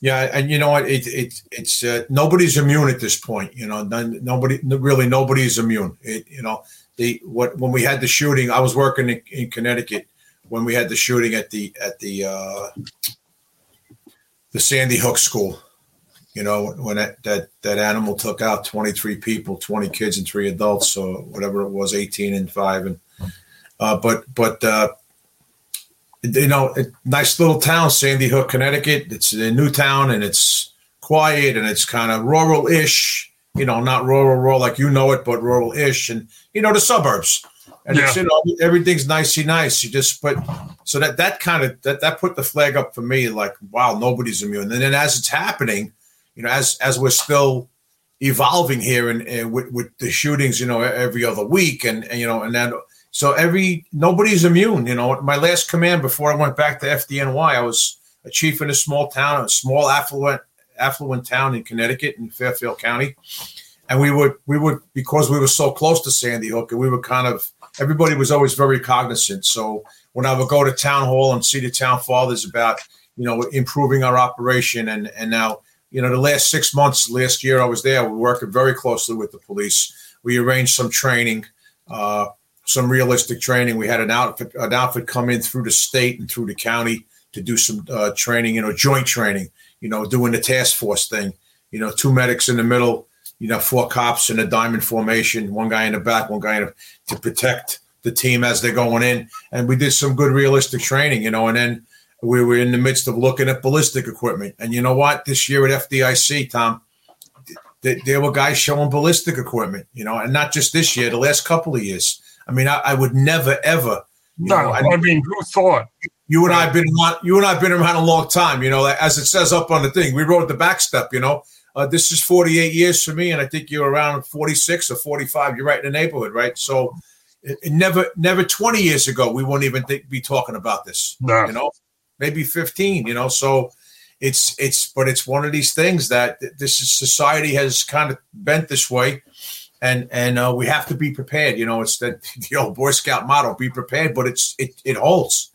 Yeah, 0.00 0.28
and 0.32 0.50
you 0.50 0.58
know 0.58 0.70
what? 0.70 0.88
It, 0.88 1.06
it, 1.06 1.34
it's 1.50 1.82
uh, 1.82 2.04
nobody's 2.10 2.58
immune 2.58 2.90
at 2.90 3.00
this 3.00 3.18
point. 3.18 3.56
You 3.56 3.66
know, 3.66 3.82
none, 3.82 4.22
nobody 4.22 4.60
really 4.62 5.08
nobody 5.08 5.42
is 5.42 5.58
immune. 5.58 5.96
It, 6.02 6.26
you 6.28 6.42
know, 6.42 6.62
the 6.96 7.20
what 7.24 7.56
when 7.58 7.72
we 7.72 7.82
had 7.82 8.00
the 8.00 8.06
shooting, 8.06 8.50
I 8.50 8.60
was 8.60 8.76
working 8.76 9.08
in, 9.08 9.22
in 9.32 9.50
Connecticut 9.50 10.06
when 10.48 10.64
we 10.64 10.74
had 10.74 10.88
the 10.88 10.96
shooting 10.96 11.34
at 11.34 11.50
the 11.50 11.74
at 11.82 11.98
the 11.98 12.24
uh, 12.24 12.68
the 14.52 14.60
Sandy 14.60 14.98
Hook 14.98 15.18
School 15.18 15.58
You 16.36 16.42
know, 16.42 16.72
when 16.72 16.96
that, 16.96 17.22
that, 17.22 17.48
that 17.62 17.78
animal 17.78 18.14
took 18.14 18.42
out 18.42 18.66
23 18.66 19.16
people, 19.16 19.56
20 19.56 19.88
kids 19.88 20.18
and 20.18 20.28
three 20.28 20.50
adults, 20.50 20.88
so 20.88 21.22
whatever 21.30 21.62
it 21.62 21.70
was, 21.70 21.94
18 21.94 22.34
and 22.34 22.52
five. 22.52 22.84
And, 22.84 23.00
uh, 23.80 23.96
but, 23.96 24.22
but, 24.34 24.62
uh, 24.62 24.88
you 26.22 26.46
know, 26.46 26.74
a 26.76 26.84
nice 27.06 27.40
little 27.40 27.58
town, 27.58 27.90
Sandy 27.90 28.28
Hook, 28.28 28.50
Connecticut. 28.50 29.10
It's 29.12 29.32
a 29.32 29.50
new 29.50 29.70
town 29.70 30.10
and 30.10 30.22
it's 30.22 30.74
quiet 31.00 31.56
and 31.56 31.66
it's 31.66 31.86
kind 31.86 32.12
of 32.12 32.24
rural 32.24 32.66
ish, 32.66 33.32
you 33.54 33.64
know, 33.64 33.80
not 33.80 34.04
rural, 34.04 34.36
rural 34.36 34.60
like 34.60 34.78
you 34.78 34.90
know 34.90 35.12
it, 35.12 35.24
but 35.24 35.42
rural 35.42 35.72
ish. 35.72 36.10
And, 36.10 36.28
you 36.52 36.60
know, 36.60 36.74
the 36.74 36.80
suburbs. 36.80 37.46
And 37.86 37.96
yeah. 37.96 38.04
it's, 38.04 38.16
you 38.16 38.24
know, 38.24 38.56
everything's 38.60 39.08
nicey 39.08 39.42
nice. 39.42 39.82
You 39.82 39.88
just 39.88 40.20
put, 40.20 40.36
so 40.84 40.98
that, 40.98 41.16
that 41.16 41.40
kind 41.40 41.64
of, 41.64 41.80
that, 41.80 42.02
that 42.02 42.20
put 42.20 42.36
the 42.36 42.42
flag 42.42 42.76
up 42.76 42.94
for 42.94 43.00
me, 43.00 43.30
like, 43.30 43.54
wow, 43.70 43.98
nobody's 43.98 44.42
immune. 44.42 44.70
And 44.70 44.82
then 44.82 44.92
as 44.92 45.18
it's 45.18 45.28
happening, 45.28 45.94
you 46.36 46.42
know, 46.44 46.50
as, 46.50 46.78
as 46.80 46.98
we're 46.98 47.10
still 47.10 47.68
evolving 48.20 48.80
here 48.80 49.10
and, 49.10 49.22
and 49.26 49.52
with, 49.52 49.72
with 49.72 49.96
the 49.98 50.10
shootings, 50.10 50.60
you 50.60 50.66
know, 50.66 50.82
every 50.82 51.24
other 51.24 51.44
week 51.44 51.84
and, 51.84 52.04
and 52.04 52.20
you 52.20 52.26
know, 52.26 52.42
and 52.42 52.54
then, 52.54 52.72
so 53.10 53.32
every 53.32 53.86
nobody's 53.94 54.44
immune. 54.44 54.86
You 54.86 54.94
know, 54.94 55.18
my 55.22 55.36
last 55.36 55.70
command 55.70 56.02
before 56.02 56.30
I 56.30 56.36
went 56.36 56.54
back 56.54 56.80
to 56.80 56.86
FDNY, 56.86 57.54
I 57.54 57.62
was 57.62 57.96
a 58.26 58.30
chief 58.30 58.60
in 58.60 58.68
a 58.68 58.74
small 58.74 59.08
town, 59.08 59.42
a 59.42 59.48
small 59.48 59.88
affluent 59.88 60.42
affluent 60.78 61.26
town 61.26 61.54
in 61.54 61.64
Connecticut 61.64 62.16
in 62.18 62.28
Fairfield 62.28 62.78
County, 62.78 63.16
and 63.88 64.02
we 64.02 64.10
would 64.10 64.34
we 64.44 64.58
would 64.58 64.80
because 64.92 65.30
we 65.30 65.38
were 65.38 65.46
so 65.46 65.70
close 65.70 66.02
to 66.02 66.10
Sandy 66.10 66.48
Hook, 66.48 66.72
and 66.72 66.78
we 66.78 66.90
were 66.90 67.00
kind 67.00 67.26
of 67.26 67.50
everybody 67.80 68.14
was 68.14 68.30
always 68.30 68.52
very 68.52 68.80
cognizant. 68.80 69.46
So 69.46 69.84
when 70.12 70.26
I 70.26 70.38
would 70.38 70.48
go 70.48 70.62
to 70.62 70.72
town 70.72 71.06
hall 71.06 71.32
and 71.32 71.42
see 71.42 71.60
the 71.60 71.70
town 71.70 72.00
fathers 72.00 72.44
about 72.44 72.80
you 73.16 73.24
know 73.24 73.40
improving 73.44 74.04
our 74.04 74.18
operation, 74.18 74.90
and 74.90 75.08
and 75.16 75.30
now 75.30 75.60
you 75.90 76.02
know 76.02 76.10
the 76.10 76.18
last 76.18 76.50
six 76.50 76.74
months, 76.74 77.10
last 77.10 77.42
year 77.44 77.60
I 77.60 77.64
was 77.64 77.82
there, 77.82 78.04
we 78.04 78.10
were 78.10 78.16
working 78.16 78.52
very 78.52 78.74
closely 78.74 79.16
with 79.16 79.32
the 79.32 79.38
police. 79.38 79.92
We 80.22 80.38
arranged 80.38 80.74
some 80.74 80.90
training. 80.90 81.46
Uh, 81.88 82.26
some 82.66 82.90
realistic 82.90 83.40
training. 83.40 83.76
We 83.76 83.86
had 83.86 84.00
an 84.00 84.10
outfit 84.10 84.54
an 84.56 84.74
outfit 84.74 85.06
come 85.06 85.30
in 85.30 85.40
through 85.40 85.62
the 85.62 85.70
state 85.70 86.20
and 86.20 86.30
through 86.30 86.46
the 86.46 86.54
county 86.54 87.06
to 87.32 87.40
do 87.40 87.56
some 87.56 87.86
uh, 87.90 88.10
training, 88.16 88.54
you 88.54 88.60
know, 88.60 88.72
joint 88.72 89.06
training, 89.06 89.48
you 89.80 89.88
know, 89.88 90.04
doing 90.04 90.32
the 90.32 90.40
task 90.40 90.76
force 90.76 91.08
thing. 91.08 91.32
You 91.70 91.80
know, 91.80 91.92
two 91.92 92.12
medics 92.12 92.48
in 92.48 92.56
the 92.56 92.64
middle, 92.64 93.08
you 93.38 93.48
know, 93.48 93.58
four 93.58 93.88
cops 93.88 94.30
in 94.30 94.38
a 94.38 94.46
diamond 94.46 94.84
formation, 94.84 95.54
one 95.54 95.68
guy 95.68 95.84
in 95.84 95.92
the 95.92 96.00
back, 96.00 96.30
one 96.30 96.40
guy 96.40 96.56
in 96.56 96.62
a, 96.64 96.72
to 97.08 97.20
protect 97.20 97.80
the 98.02 98.12
team 98.12 98.44
as 98.44 98.60
they're 98.60 98.72
going 98.72 99.02
in. 99.02 99.28
And 99.52 99.68
we 99.68 99.76
did 99.76 99.92
some 99.92 100.16
good 100.16 100.32
realistic 100.32 100.80
training, 100.80 101.22
you 101.22 101.30
know, 101.30 101.48
and 101.48 101.56
then 101.56 101.85
we 102.22 102.42
were 102.42 102.56
in 102.56 102.72
the 102.72 102.78
midst 102.78 103.08
of 103.08 103.16
looking 103.16 103.48
at 103.48 103.62
ballistic 103.62 104.06
equipment. 104.06 104.54
And 104.58 104.72
you 104.72 104.82
know 104.82 104.94
what? 104.94 105.24
This 105.24 105.48
year 105.48 105.66
at 105.66 105.88
FDIC, 105.88 106.50
Tom, 106.50 106.80
there 107.82 108.20
were 108.20 108.32
guys 108.32 108.58
showing 108.58 108.90
ballistic 108.90 109.38
equipment, 109.38 109.86
you 109.94 110.04
know, 110.04 110.18
and 110.18 110.32
not 110.32 110.52
just 110.52 110.72
this 110.72 110.96
year, 110.96 111.10
the 111.10 111.18
last 111.18 111.44
couple 111.44 111.76
of 111.76 111.84
years. 111.84 112.20
I 112.48 112.52
mean, 112.52 112.68
I, 112.68 112.80
I 112.84 112.94
would 112.94 113.14
never 113.14 113.58
ever. 113.62 114.02
No, 114.38 114.56
know, 114.56 114.70
I, 114.70 114.80
I, 114.80 114.96
mean, 114.96 115.22
who 115.24 115.42
thought? 115.44 115.88
You 116.28 116.44
and 116.44 116.54
I 116.54 116.64
have 116.64 116.72
been 116.72 116.84
around, 117.00 117.16
you 117.22 117.36
and 117.36 117.46
I 117.46 117.52
have 117.52 117.62
been 117.62 117.72
around 117.72 117.96
a 117.96 118.04
long 118.04 118.28
time. 118.28 118.62
You 118.62 118.70
know, 118.70 118.86
as 118.86 119.18
it 119.18 119.26
says 119.26 119.52
up 119.52 119.70
on 119.70 119.82
the 119.82 119.90
thing, 119.90 120.14
we 120.14 120.24
rode 120.24 120.48
the 120.48 120.54
back 120.54 120.80
step. 120.80 121.12
You 121.12 121.20
know, 121.20 121.42
uh, 121.74 121.86
this 121.86 122.12
is 122.12 122.22
48 122.22 122.74
years 122.74 123.02
for 123.02 123.14
me, 123.14 123.30
and 123.30 123.40
I 123.40 123.46
think 123.46 123.70
you're 123.70 123.88
around 123.88 124.26
46 124.26 124.90
or 124.90 124.96
45. 124.96 125.56
You're 125.56 125.66
right 125.66 125.82
in 125.82 125.90
the 125.90 125.98
neighborhood, 125.98 126.32
right? 126.32 126.56
So, 126.58 126.94
it, 127.42 127.58
it 127.62 127.72
never, 127.72 128.06
never 128.16 128.42
20 128.42 128.82
years 128.82 129.08
ago, 129.08 129.30
we 129.32 129.44
wouldn't 129.44 129.64
even 129.64 129.84
think, 129.84 130.08
be 130.08 130.20
talking 130.20 130.56
about 130.56 130.84
this. 130.84 131.16
No. 131.20 131.46
You 131.46 131.52
know, 131.52 131.70
maybe 132.18 132.44
15. 132.44 133.06
You 133.06 133.14
know, 133.14 133.28
so 133.28 133.70
it's 134.20 134.58
it's, 134.58 134.92
but 134.92 135.08
it's 135.08 135.26
one 135.26 135.44
of 135.44 135.52
these 135.52 135.74
things 135.74 136.08
that 136.08 136.38
this 136.58 136.76
society 136.76 137.54
has 137.54 137.82
kind 137.82 138.10
of 138.10 138.18
bent 138.32 138.68
this 138.68 138.90
way 138.90 139.22
and 139.82 140.08
and 140.10 140.38
uh, 140.38 140.52
we 140.56 140.66
have 140.66 140.86
to 140.86 140.94
be 140.94 141.10
prepared. 141.10 141.58
You 141.58 141.66
know, 141.66 141.80
it's 141.80 141.98
the, 141.98 142.20
the 142.50 142.56
old 142.56 142.74
Boy 142.74 142.90
Scout 142.90 143.26
motto: 143.26 143.54
"Be 143.54 143.70
prepared." 143.70 144.14
But 144.14 144.26
it's 144.26 144.54
it 144.58 144.80
it 144.84 144.96
holds. 144.96 145.52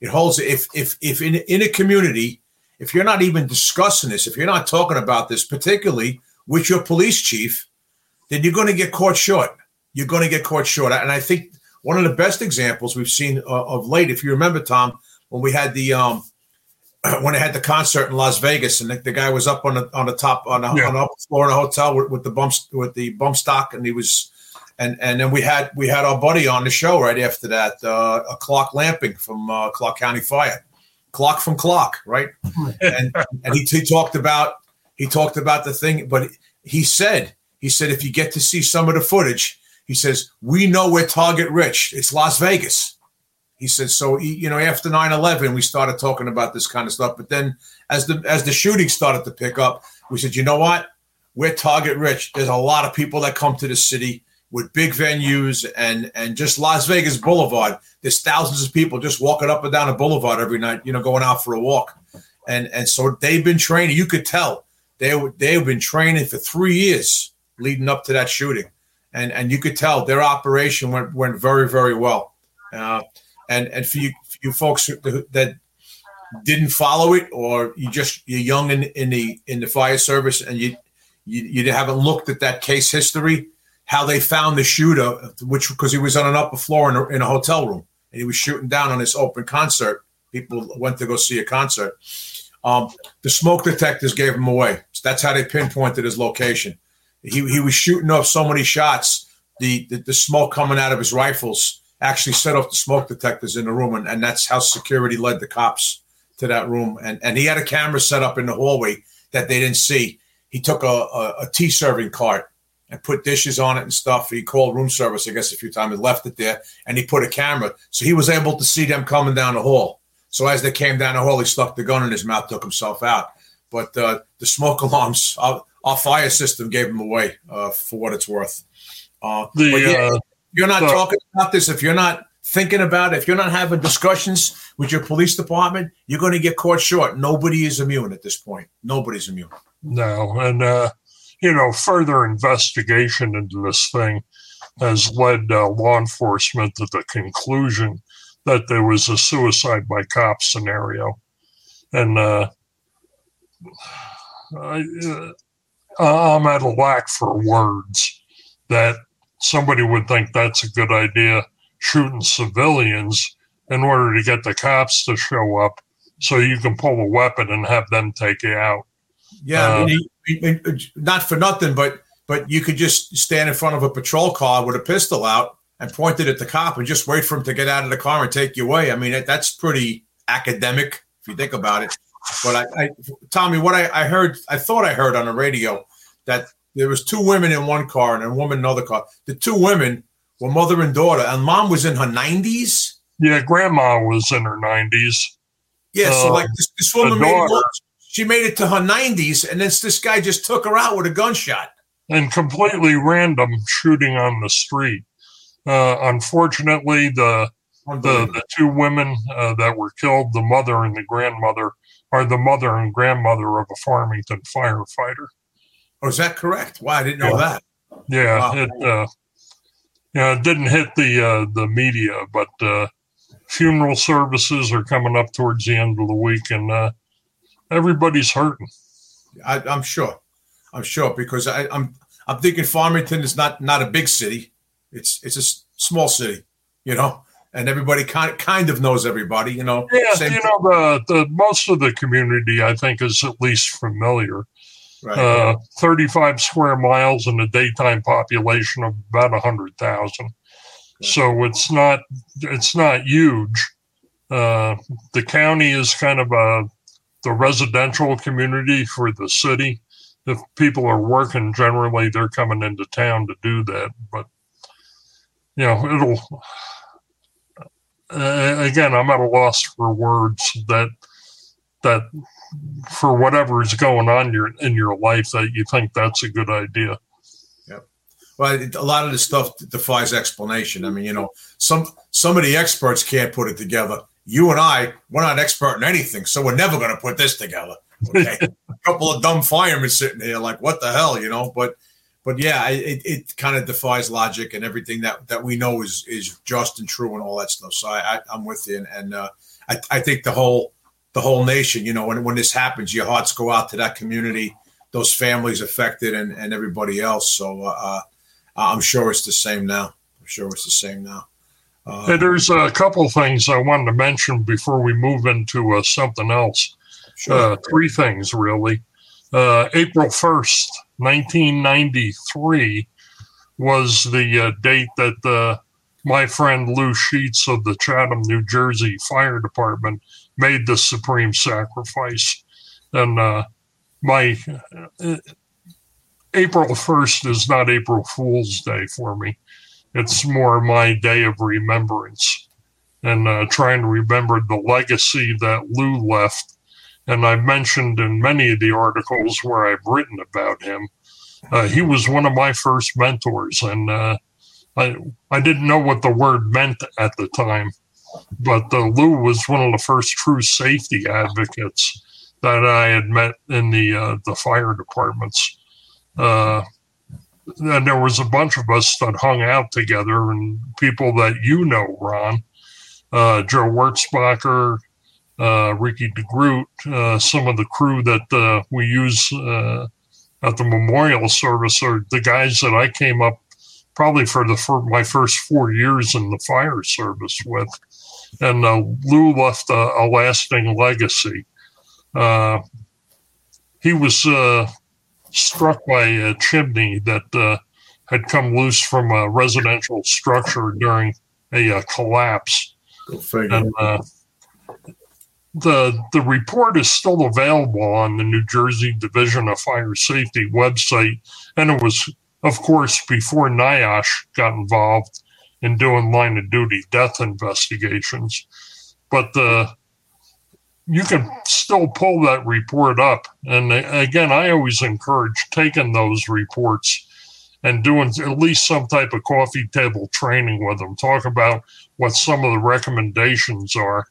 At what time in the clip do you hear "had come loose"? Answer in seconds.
398.06-398.80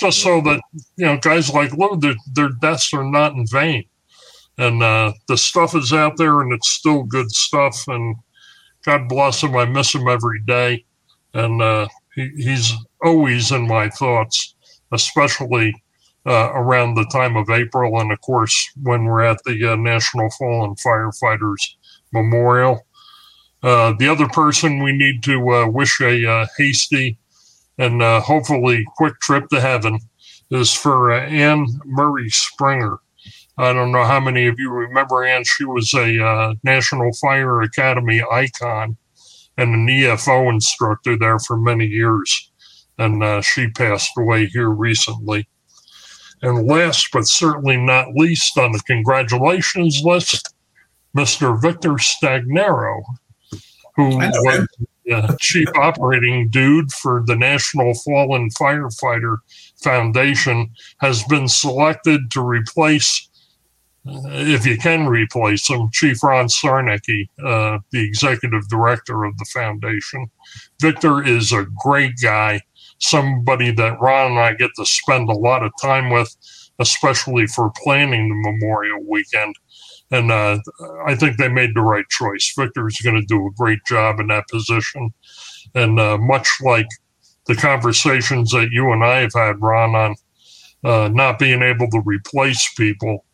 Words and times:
just 0.00 0.22
so 0.22 0.40
that 0.40 0.60
you 0.96 1.06
know 1.06 1.18
guys 1.18 1.52
like 1.52 1.72
Lou, 1.74 1.96
their, 1.96 2.14
their 2.32 2.48
deaths 2.48 2.92
are 2.94 3.04
not 3.04 3.34
in 3.34 3.46
vain, 3.46 3.84
and 4.58 4.82
uh, 4.82 5.12
the 5.28 5.36
stuff 5.36 5.74
is 5.76 5.92
out 5.92 6.16
there, 6.16 6.40
and 6.40 6.52
it's 6.52 6.70
still 6.70 7.02
good 7.02 7.30
stuff. 7.30 7.86
And 7.86 8.16
God 8.84 9.08
bless 9.08 9.42
him, 9.42 9.54
I 9.56 9.66
miss 9.66 9.94
him 9.94 10.08
every 10.08 10.40
day, 10.46 10.84
and 11.34 11.62
uh, 11.62 11.88
he, 12.14 12.30
he's 12.36 12.72
always 13.02 13.52
in 13.52 13.66
my 13.66 13.88
thoughts, 13.88 14.54
especially 14.92 15.74
uh, 16.26 16.50
around 16.52 16.94
the 16.94 17.06
time 17.06 17.36
of 17.36 17.48
April, 17.50 18.00
and 18.00 18.12
of 18.12 18.20
course 18.20 18.70
when 18.82 19.04
we're 19.04 19.22
at 19.22 19.42
the 19.44 19.72
uh, 19.72 19.76
National 19.76 20.30
Fallen 20.30 20.74
Firefighters 20.74 21.76
Memorial. 22.12 22.86
Uh, 23.62 23.92
the 23.98 24.08
other 24.08 24.28
person 24.28 24.82
we 24.82 24.92
need 24.92 25.22
to 25.22 25.50
uh, 25.50 25.66
wish 25.66 26.00
a 26.00 26.46
hasty 26.56 27.18
and 27.80 28.02
uh, 28.02 28.20
hopefully 28.20 28.84
quick 28.96 29.18
trip 29.20 29.48
to 29.48 29.58
heaven 29.58 29.98
is 30.50 30.72
for 30.72 31.12
uh, 31.12 31.20
Anne 31.22 31.66
Murray 31.86 32.28
Springer. 32.28 32.98
I 33.56 33.72
don't 33.72 33.90
know 33.90 34.04
how 34.04 34.20
many 34.20 34.46
of 34.46 34.58
you 34.58 34.70
remember 34.70 35.24
Ann. 35.24 35.44
She 35.44 35.64
was 35.64 35.94
a 35.94 36.22
uh, 36.22 36.54
National 36.62 37.10
Fire 37.14 37.62
Academy 37.62 38.22
icon 38.30 38.98
and 39.60 39.74
an 39.74 39.86
EFO 39.86 40.50
instructor 40.50 41.18
there 41.18 41.38
for 41.38 41.56
many 41.58 41.86
years. 41.86 42.50
And 42.98 43.22
uh, 43.22 43.42
she 43.42 43.68
passed 43.70 44.10
away 44.16 44.46
here 44.46 44.70
recently. 44.70 45.46
And 46.42 46.66
last 46.66 47.08
but 47.12 47.26
certainly 47.26 47.76
not 47.76 48.14
least 48.14 48.56
on 48.56 48.72
the 48.72 48.80
congratulations 48.86 50.00
list, 50.02 50.54
Mr. 51.14 51.60
Victor 51.60 51.94
Stagnaro, 51.94 53.02
who 53.96 54.16
was 54.16 54.66
the 55.04 55.36
chief 55.40 55.68
operating 55.74 56.48
dude 56.48 56.90
for 56.92 57.22
the 57.26 57.36
National 57.36 57.92
Fallen 57.94 58.48
Firefighter 58.50 59.38
Foundation, 59.82 60.72
has 61.00 61.22
been 61.24 61.48
selected 61.48 62.30
to 62.30 62.40
replace 62.40 63.28
if 64.04 64.66
you 64.66 64.78
can 64.78 65.06
replace 65.06 65.68
him, 65.68 65.90
Chief 65.92 66.22
Ron 66.22 66.46
Siarnicki, 66.46 67.28
uh, 67.44 67.78
the 67.90 68.04
executive 68.04 68.68
director 68.68 69.24
of 69.24 69.36
the 69.36 69.44
foundation. 69.52 70.30
Victor 70.80 71.22
is 71.22 71.52
a 71.52 71.66
great 71.82 72.14
guy, 72.22 72.60
somebody 72.98 73.70
that 73.72 74.00
Ron 74.00 74.32
and 74.32 74.40
I 74.40 74.54
get 74.54 74.70
to 74.76 74.86
spend 74.86 75.28
a 75.28 75.36
lot 75.36 75.62
of 75.62 75.72
time 75.80 76.10
with, 76.10 76.34
especially 76.78 77.46
for 77.46 77.70
planning 77.82 78.28
the 78.28 78.50
Memorial 78.50 79.04
Weekend. 79.06 79.54
And 80.10 80.32
uh, 80.32 80.58
I 81.06 81.14
think 81.14 81.36
they 81.36 81.48
made 81.48 81.74
the 81.74 81.82
right 81.82 82.08
choice. 82.08 82.52
Victor 82.58 82.88
is 82.88 82.98
going 83.02 83.20
to 83.20 83.26
do 83.26 83.46
a 83.46 83.52
great 83.56 83.80
job 83.86 84.18
in 84.18 84.28
that 84.28 84.48
position. 84.48 85.12
And 85.74 86.00
uh, 86.00 86.18
much 86.18 86.48
like 86.62 86.88
the 87.46 87.54
conversations 87.54 88.50
that 88.50 88.70
you 88.72 88.90
and 88.92 89.04
I 89.04 89.20
have 89.20 89.34
had, 89.34 89.60
Ron, 89.60 89.94
on 89.94 90.14
uh, 90.82 91.08
not 91.12 91.38
being 91.38 91.62
able 91.62 91.88
to 91.90 92.00
replace 92.04 92.72
people 92.74 93.24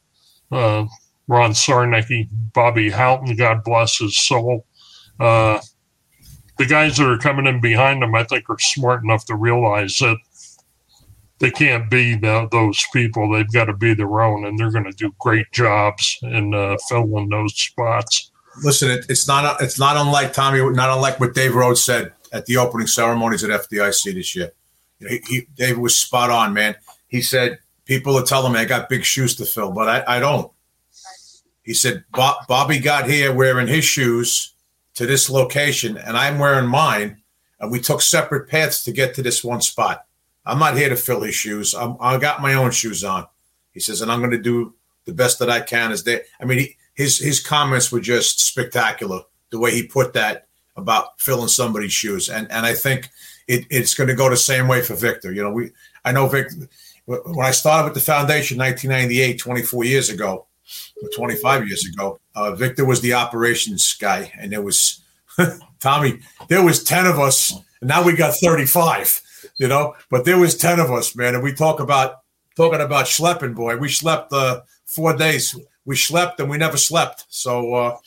uh, 0.52 0.86
Ron 1.28 1.52
Siarnicki, 1.52 2.28
Bobby 2.52 2.90
Halton, 2.90 3.36
God 3.36 3.64
bless 3.64 3.98
his 3.98 4.16
soul. 4.16 4.66
Uh, 5.18 5.58
the 6.58 6.66
guys 6.66 6.96
that 6.96 7.08
are 7.08 7.18
coming 7.18 7.46
in 7.46 7.60
behind 7.60 8.02
them, 8.02 8.14
I 8.14 8.24
think, 8.24 8.48
are 8.48 8.58
smart 8.58 9.02
enough 9.02 9.24
to 9.26 9.34
realize 9.34 9.98
that 9.98 10.16
they 11.38 11.50
can't 11.50 11.90
be 11.90 12.14
the, 12.14 12.48
those 12.50 12.82
people. 12.92 13.30
They've 13.30 13.50
got 13.52 13.66
to 13.66 13.74
be 13.74 13.94
their 13.94 14.20
own, 14.20 14.46
and 14.46 14.58
they're 14.58 14.70
going 14.70 14.84
to 14.84 14.92
do 14.92 15.14
great 15.18 15.50
jobs 15.52 16.18
in 16.22 16.54
uh, 16.54 16.76
filling 16.88 17.28
those 17.28 17.54
spots. 17.54 18.30
Listen, 18.62 18.90
it, 18.90 19.06
it's 19.10 19.28
not 19.28 19.60
it's 19.60 19.78
not 19.78 19.98
unlike 19.98 20.32
Tommy, 20.32 20.58
not 20.70 20.90
unlike 20.90 21.20
what 21.20 21.34
Dave 21.34 21.54
Rhodes 21.54 21.82
said 21.82 22.12
at 22.32 22.46
the 22.46 22.56
opening 22.56 22.86
ceremonies 22.86 23.44
at 23.44 23.50
FDIC 23.50 24.14
this 24.14 24.34
year. 24.34 24.52
He, 24.98 25.20
he, 25.28 25.46
Dave 25.56 25.78
was 25.78 25.94
spot 25.94 26.30
on, 26.30 26.54
man. 26.54 26.74
He 27.08 27.20
said 27.20 27.58
people 27.86 28.18
are 28.18 28.24
telling 28.24 28.52
me 28.52 28.58
I 28.58 28.64
got 28.66 28.90
big 28.90 29.04
shoes 29.04 29.34
to 29.36 29.46
fill, 29.46 29.72
but 29.72 29.88
I, 29.88 30.16
I 30.16 30.20
don't. 30.20 30.52
He 31.62 31.74
said, 31.74 32.04
Bobby 32.12 32.78
got 32.78 33.08
here 33.08 33.32
wearing 33.32 33.66
his 33.66 33.84
shoes 33.84 34.54
to 34.94 35.06
this 35.06 35.30
location, 35.30 35.96
and 35.96 36.16
I'm 36.16 36.38
wearing 36.38 36.68
mine, 36.68 37.22
and 37.58 37.72
we 37.72 37.80
took 37.80 38.02
separate 38.02 38.48
paths 38.48 38.84
to 38.84 38.92
get 38.92 39.14
to 39.14 39.22
this 39.22 39.42
one 39.42 39.60
spot. 39.60 40.04
I'm 40.44 40.60
not 40.60 40.76
here 40.76 40.88
to 40.88 40.96
fill 40.96 41.22
his 41.22 41.34
shoes. 41.34 41.74
I'm, 41.74 41.96
I 42.00 42.18
got 42.18 42.40
my 42.40 42.54
own 42.54 42.70
shoes 42.70 43.02
on. 43.02 43.26
He 43.72 43.80
says, 43.80 44.00
and 44.00 44.12
I'm 44.12 44.20
going 44.20 44.30
to 44.30 44.38
do 44.38 44.74
the 45.06 45.12
best 45.12 45.40
that 45.40 45.50
I 45.50 45.60
can. 45.60 45.90
As 45.90 46.04
they, 46.04 46.20
I 46.40 46.44
mean, 46.44 46.58
he, 46.60 46.76
his 46.94 47.18
his 47.18 47.40
comments 47.40 47.90
were 47.90 48.00
just 48.00 48.40
spectacular. 48.40 49.22
The 49.50 49.58
way 49.58 49.72
he 49.72 49.86
put 49.86 50.12
that 50.14 50.46
about 50.76 51.20
filling 51.20 51.48
somebody's 51.48 51.92
shoes, 51.92 52.28
and 52.30 52.50
and 52.50 52.64
I 52.64 52.74
think 52.74 53.10
it, 53.48 53.66
it's 53.70 53.94
going 53.94 54.08
to 54.08 54.14
go 54.14 54.30
the 54.30 54.36
same 54.36 54.68
way 54.68 54.82
for 54.82 54.94
Victor. 54.94 55.32
You 55.32 55.42
know, 55.42 55.50
we 55.50 55.72
I 56.04 56.12
know 56.12 56.28
Victor 56.28 56.68
when 57.06 57.46
I 57.46 57.52
started 57.52 57.84
with 57.84 57.94
the 57.94 58.00
foundation 58.00 58.58
1998, 58.58 59.38
24 59.38 59.84
years 59.84 60.10
ago, 60.10 60.46
or 61.02 61.08
25 61.14 61.66
years 61.66 61.86
ago, 61.86 62.18
uh, 62.34 62.52
Victor 62.52 62.84
was 62.84 63.00
the 63.00 63.14
operations 63.14 63.94
guy, 63.94 64.32
and 64.38 64.52
there 64.52 64.62
was 64.62 65.00
Tommy. 65.80 66.20
There 66.48 66.64
was 66.64 66.82
10 66.84 67.06
of 67.06 67.18
us, 67.18 67.52
and 67.80 67.88
now 67.88 68.02
we 68.02 68.14
got 68.14 68.34
35. 68.36 69.22
You 69.58 69.68
know, 69.68 69.94
but 70.10 70.24
there 70.24 70.38
was 70.38 70.56
10 70.56 70.80
of 70.80 70.90
us, 70.90 71.14
man, 71.14 71.34
and 71.34 71.42
we 71.42 71.52
talk 71.52 71.78
about 71.78 72.22
talking 72.56 72.80
about 72.80 73.06
schlepping, 73.06 73.54
boy. 73.54 73.76
We 73.76 73.88
slept 73.88 74.32
uh, 74.32 74.62
four 74.86 75.16
days. 75.16 75.56
We 75.84 75.94
slept 75.94 76.40
and 76.40 76.50
we 76.50 76.58
never 76.58 76.76
slept. 76.76 77.26
So 77.28 77.74
uh, 77.74 77.98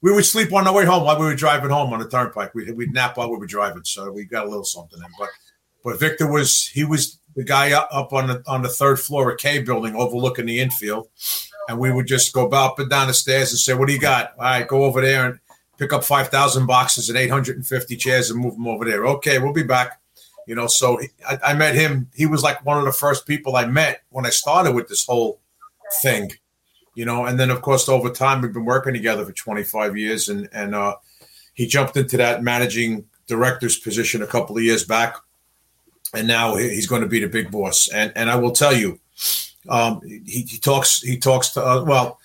we 0.00 0.12
would 0.12 0.24
sleep 0.24 0.52
on 0.52 0.66
our 0.66 0.72
way 0.72 0.84
home 0.84 1.04
while 1.04 1.18
we 1.18 1.26
were 1.26 1.34
driving 1.34 1.70
home 1.70 1.92
on 1.92 1.98
the 1.98 2.08
turnpike. 2.08 2.54
We, 2.54 2.70
we'd 2.72 2.94
nap 2.94 3.16
while 3.16 3.30
we 3.30 3.36
were 3.36 3.46
driving, 3.46 3.84
so 3.84 4.10
we 4.10 4.24
got 4.24 4.46
a 4.46 4.48
little 4.48 4.64
something 4.64 4.98
in. 4.98 5.10
But 5.18 5.28
but 5.84 6.00
Victor 6.00 6.30
was 6.30 6.66
he 6.66 6.84
was 6.84 7.18
the 7.36 7.44
guy 7.44 7.72
up 7.72 8.12
on 8.12 8.26
the 8.26 8.42
on 8.46 8.62
the 8.62 8.68
third 8.68 8.98
floor 8.98 9.30
of 9.30 9.38
K 9.38 9.62
building 9.62 9.94
overlooking 9.94 10.46
the 10.46 10.58
infield. 10.58 11.08
And 11.68 11.78
we 11.78 11.92
would 11.92 12.06
just 12.06 12.32
go 12.32 12.48
up 12.48 12.78
and 12.78 12.88
down 12.88 13.08
the 13.08 13.14
stairs 13.14 13.52
and 13.52 13.58
say, 13.58 13.74
What 13.74 13.88
do 13.88 13.94
you 13.94 14.00
got? 14.00 14.32
All 14.38 14.44
right, 14.44 14.66
go 14.66 14.84
over 14.84 15.00
there 15.00 15.26
and 15.26 15.38
pick 15.78 15.92
up 15.92 16.04
5,000 16.04 16.66
boxes 16.66 17.08
and 17.08 17.18
850 17.18 17.96
chairs 17.96 18.30
and 18.30 18.40
move 18.40 18.54
them 18.54 18.66
over 18.66 18.84
there. 18.84 19.04
Okay, 19.06 19.38
we'll 19.38 19.52
be 19.52 19.62
back. 19.62 20.00
You 20.46 20.54
know, 20.54 20.68
so 20.68 20.98
I, 21.28 21.38
I, 21.44 21.54
met 21.54 21.74
him. 21.74 22.08
He 22.14 22.24
was 22.24 22.42
like 22.42 22.64
one 22.64 22.78
of 22.78 22.84
the 22.84 22.92
first 22.92 23.26
people 23.26 23.56
I 23.56 23.66
met 23.66 24.02
when 24.10 24.24
I 24.24 24.30
started 24.30 24.76
with 24.76 24.88
this 24.88 25.04
whole 25.04 25.40
thing, 26.00 26.30
you 26.94 27.04
know. 27.04 27.26
And 27.26 27.38
then, 27.38 27.50
of 27.50 27.62
course, 27.62 27.88
over 27.88 28.10
time, 28.10 28.40
we've 28.40 28.52
been 28.52 28.64
working 28.64 28.94
together 28.94 29.26
for 29.26 29.32
25 29.32 29.98
years. 29.98 30.28
And, 30.28 30.48
and 30.52 30.72
uh, 30.72 30.94
he 31.54 31.66
jumped 31.66 31.96
into 31.96 32.16
that 32.18 32.44
managing 32.44 33.06
director's 33.26 33.76
position 33.76 34.22
a 34.22 34.26
couple 34.26 34.56
of 34.56 34.62
years 34.62 34.84
back 34.84 35.16
and 36.14 36.26
now 36.26 36.56
he's 36.56 36.86
going 36.86 37.02
to 37.02 37.08
be 37.08 37.20
the 37.20 37.28
big 37.28 37.50
boss. 37.50 37.88
And 37.88 38.12
and 38.16 38.30
I 38.30 38.36
will 38.36 38.52
tell 38.52 38.74
you, 38.74 38.98
um, 39.68 40.00
he, 40.04 40.42
he, 40.42 40.58
talks 40.58 41.00
he 41.00 41.18
talks 41.18 41.50
to 41.50 41.64
uh, 41.64 41.84
well 41.84 42.18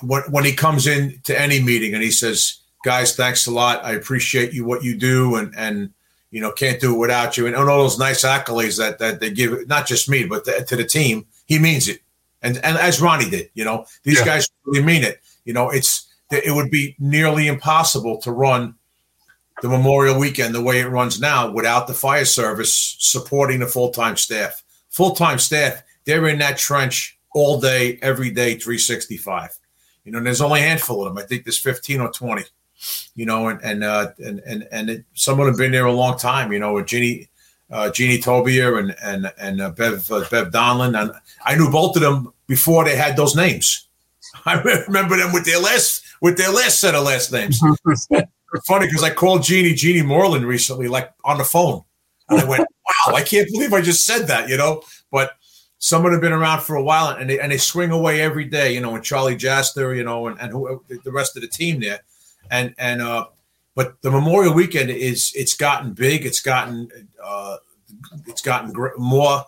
when 0.00 0.22
when 0.30 0.44
he 0.44 0.52
comes 0.52 0.86
in 0.86 1.20
to 1.24 1.40
any 1.40 1.62
meeting 1.62 1.94
and 1.94 2.02
he 2.02 2.10
says, 2.10 2.58
"Guys, 2.84 3.16
thanks 3.16 3.46
a 3.46 3.50
lot. 3.50 3.84
I 3.84 3.92
appreciate 3.92 4.52
you 4.52 4.64
what 4.64 4.84
you 4.84 4.96
do, 4.96 5.36
and 5.36 5.54
and 5.56 5.90
you 6.30 6.40
know 6.40 6.52
can't 6.52 6.80
do 6.80 6.94
it 6.94 6.98
without 6.98 7.36
you." 7.36 7.46
And, 7.46 7.54
and 7.54 7.68
all 7.68 7.82
those 7.82 7.98
nice 7.98 8.24
accolades 8.24 8.78
that 8.78 8.98
that 8.98 9.20
they 9.20 9.30
give, 9.30 9.66
not 9.68 9.86
just 9.86 10.08
me, 10.08 10.24
but 10.24 10.44
the, 10.44 10.64
to 10.68 10.76
the 10.76 10.84
team, 10.84 11.26
he 11.46 11.58
means 11.58 11.88
it. 11.88 12.00
And 12.42 12.56
and 12.58 12.76
as 12.76 13.00
Ronnie 13.00 13.30
did, 13.30 13.50
you 13.54 13.64
know, 13.64 13.86
these 14.02 14.18
yeah. 14.18 14.26
guys 14.26 14.48
really 14.64 14.84
mean 14.84 15.04
it. 15.04 15.20
You 15.44 15.52
know, 15.52 15.70
it's 15.70 16.08
it 16.30 16.54
would 16.54 16.70
be 16.70 16.96
nearly 16.98 17.46
impossible 17.46 18.18
to 18.22 18.32
run 18.32 18.74
the 19.62 19.68
Memorial 19.68 20.18
Weekend 20.18 20.54
the 20.54 20.60
way 20.60 20.80
it 20.80 20.88
runs 20.88 21.20
now 21.20 21.50
without 21.50 21.86
the 21.86 21.94
fire 21.94 22.24
service 22.24 22.96
supporting 22.98 23.60
the 23.60 23.66
full 23.66 23.90
time 23.90 24.16
staff. 24.16 24.62
Full 24.90 25.14
time 25.14 25.38
staff, 25.38 25.82
they're 26.04 26.26
in 26.26 26.40
that 26.40 26.58
trench 26.58 27.16
all 27.32 27.60
day, 27.60 27.98
every 28.02 28.30
day, 28.30 28.56
365. 28.56 29.56
You 30.04 30.12
know, 30.12 30.20
there's 30.20 30.40
only 30.40 30.60
a 30.60 30.64
handful 30.64 31.06
of 31.06 31.14
them. 31.14 31.22
I 31.22 31.26
think 31.26 31.44
there's 31.44 31.58
15 31.58 32.00
or 32.00 32.10
20. 32.10 32.42
You 33.14 33.24
know, 33.24 33.48
and 33.48 33.60
and 33.62 33.84
uh, 33.84 34.08
and 34.18 34.40
and 34.40 34.66
and 34.72 34.90
it, 34.90 35.04
some 35.14 35.38
of 35.38 35.46
them 35.46 35.56
been 35.56 35.70
there 35.70 35.86
a 35.86 35.92
long 35.92 36.18
time. 36.18 36.52
You 36.52 36.58
know, 36.58 36.72
with 36.72 36.86
Jeannie, 36.86 37.28
uh, 37.70 37.90
Jeannie 37.92 38.18
Tobia 38.18 38.80
and 38.80 38.96
and 39.00 39.32
and 39.38 39.60
uh, 39.60 39.70
Bev 39.70 40.10
uh, 40.10 40.24
Bev 40.28 40.50
Donlin, 40.50 41.00
and 41.00 41.12
I 41.44 41.54
knew 41.54 41.70
both 41.70 41.94
of 41.94 42.02
them 42.02 42.32
before 42.48 42.84
they 42.84 42.96
had 42.96 43.16
those 43.16 43.36
names. 43.36 43.86
I 44.46 44.60
remember 44.60 45.16
them 45.16 45.32
with 45.32 45.44
their 45.44 45.60
last 45.60 46.02
with 46.20 46.36
their 46.36 46.50
last 46.50 46.80
set 46.80 46.96
of 46.96 47.04
last 47.04 47.30
names. 47.30 47.62
funny 48.66 48.86
because 48.86 49.02
I 49.02 49.10
called 49.10 49.42
Jeannie, 49.42 49.74
Jeannie 49.74 50.02
Moreland 50.02 50.46
recently, 50.46 50.88
like 50.88 51.12
on 51.24 51.38
the 51.38 51.44
phone. 51.44 51.82
And 52.28 52.40
I 52.40 52.44
went, 52.44 52.60
wow, 53.06 53.14
I 53.14 53.22
can't 53.22 53.48
believe 53.50 53.72
I 53.72 53.80
just 53.80 54.06
said 54.06 54.26
that, 54.26 54.48
you 54.48 54.56
know? 54.56 54.82
But 55.10 55.32
someone 55.78 56.12
had 56.12 56.20
been 56.20 56.32
around 56.32 56.62
for 56.62 56.76
a 56.76 56.82
while 56.82 57.08
and 57.08 57.28
they, 57.28 57.40
and 57.40 57.50
they 57.50 57.58
swing 57.58 57.90
away 57.90 58.20
every 58.20 58.44
day, 58.44 58.74
you 58.74 58.80
know, 58.80 58.94
and 58.94 59.04
Charlie 59.04 59.36
Jaster, 59.36 59.96
you 59.96 60.04
know, 60.04 60.26
and, 60.28 60.38
and 60.40 60.52
who, 60.52 60.84
the 61.02 61.10
rest 61.10 61.36
of 61.36 61.42
the 61.42 61.48
team 61.48 61.80
there. 61.80 62.00
And, 62.50 62.74
and, 62.78 63.00
uh, 63.00 63.26
but 63.74 64.00
the 64.02 64.10
Memorial 64.10 64.54
Weekend 64.54 64.90
is, 64.90 65.32
it's 65.34 65.54
gotten 65.54 65.92
big. 65.92 66.26
It's 66.26 66.40
gotten, 66.40 66.88
uh, 67.22 67.56
it's 68.26 68.42
gotten 68.42 68.72
gr- 68.72 68.96
more 68.98 69.44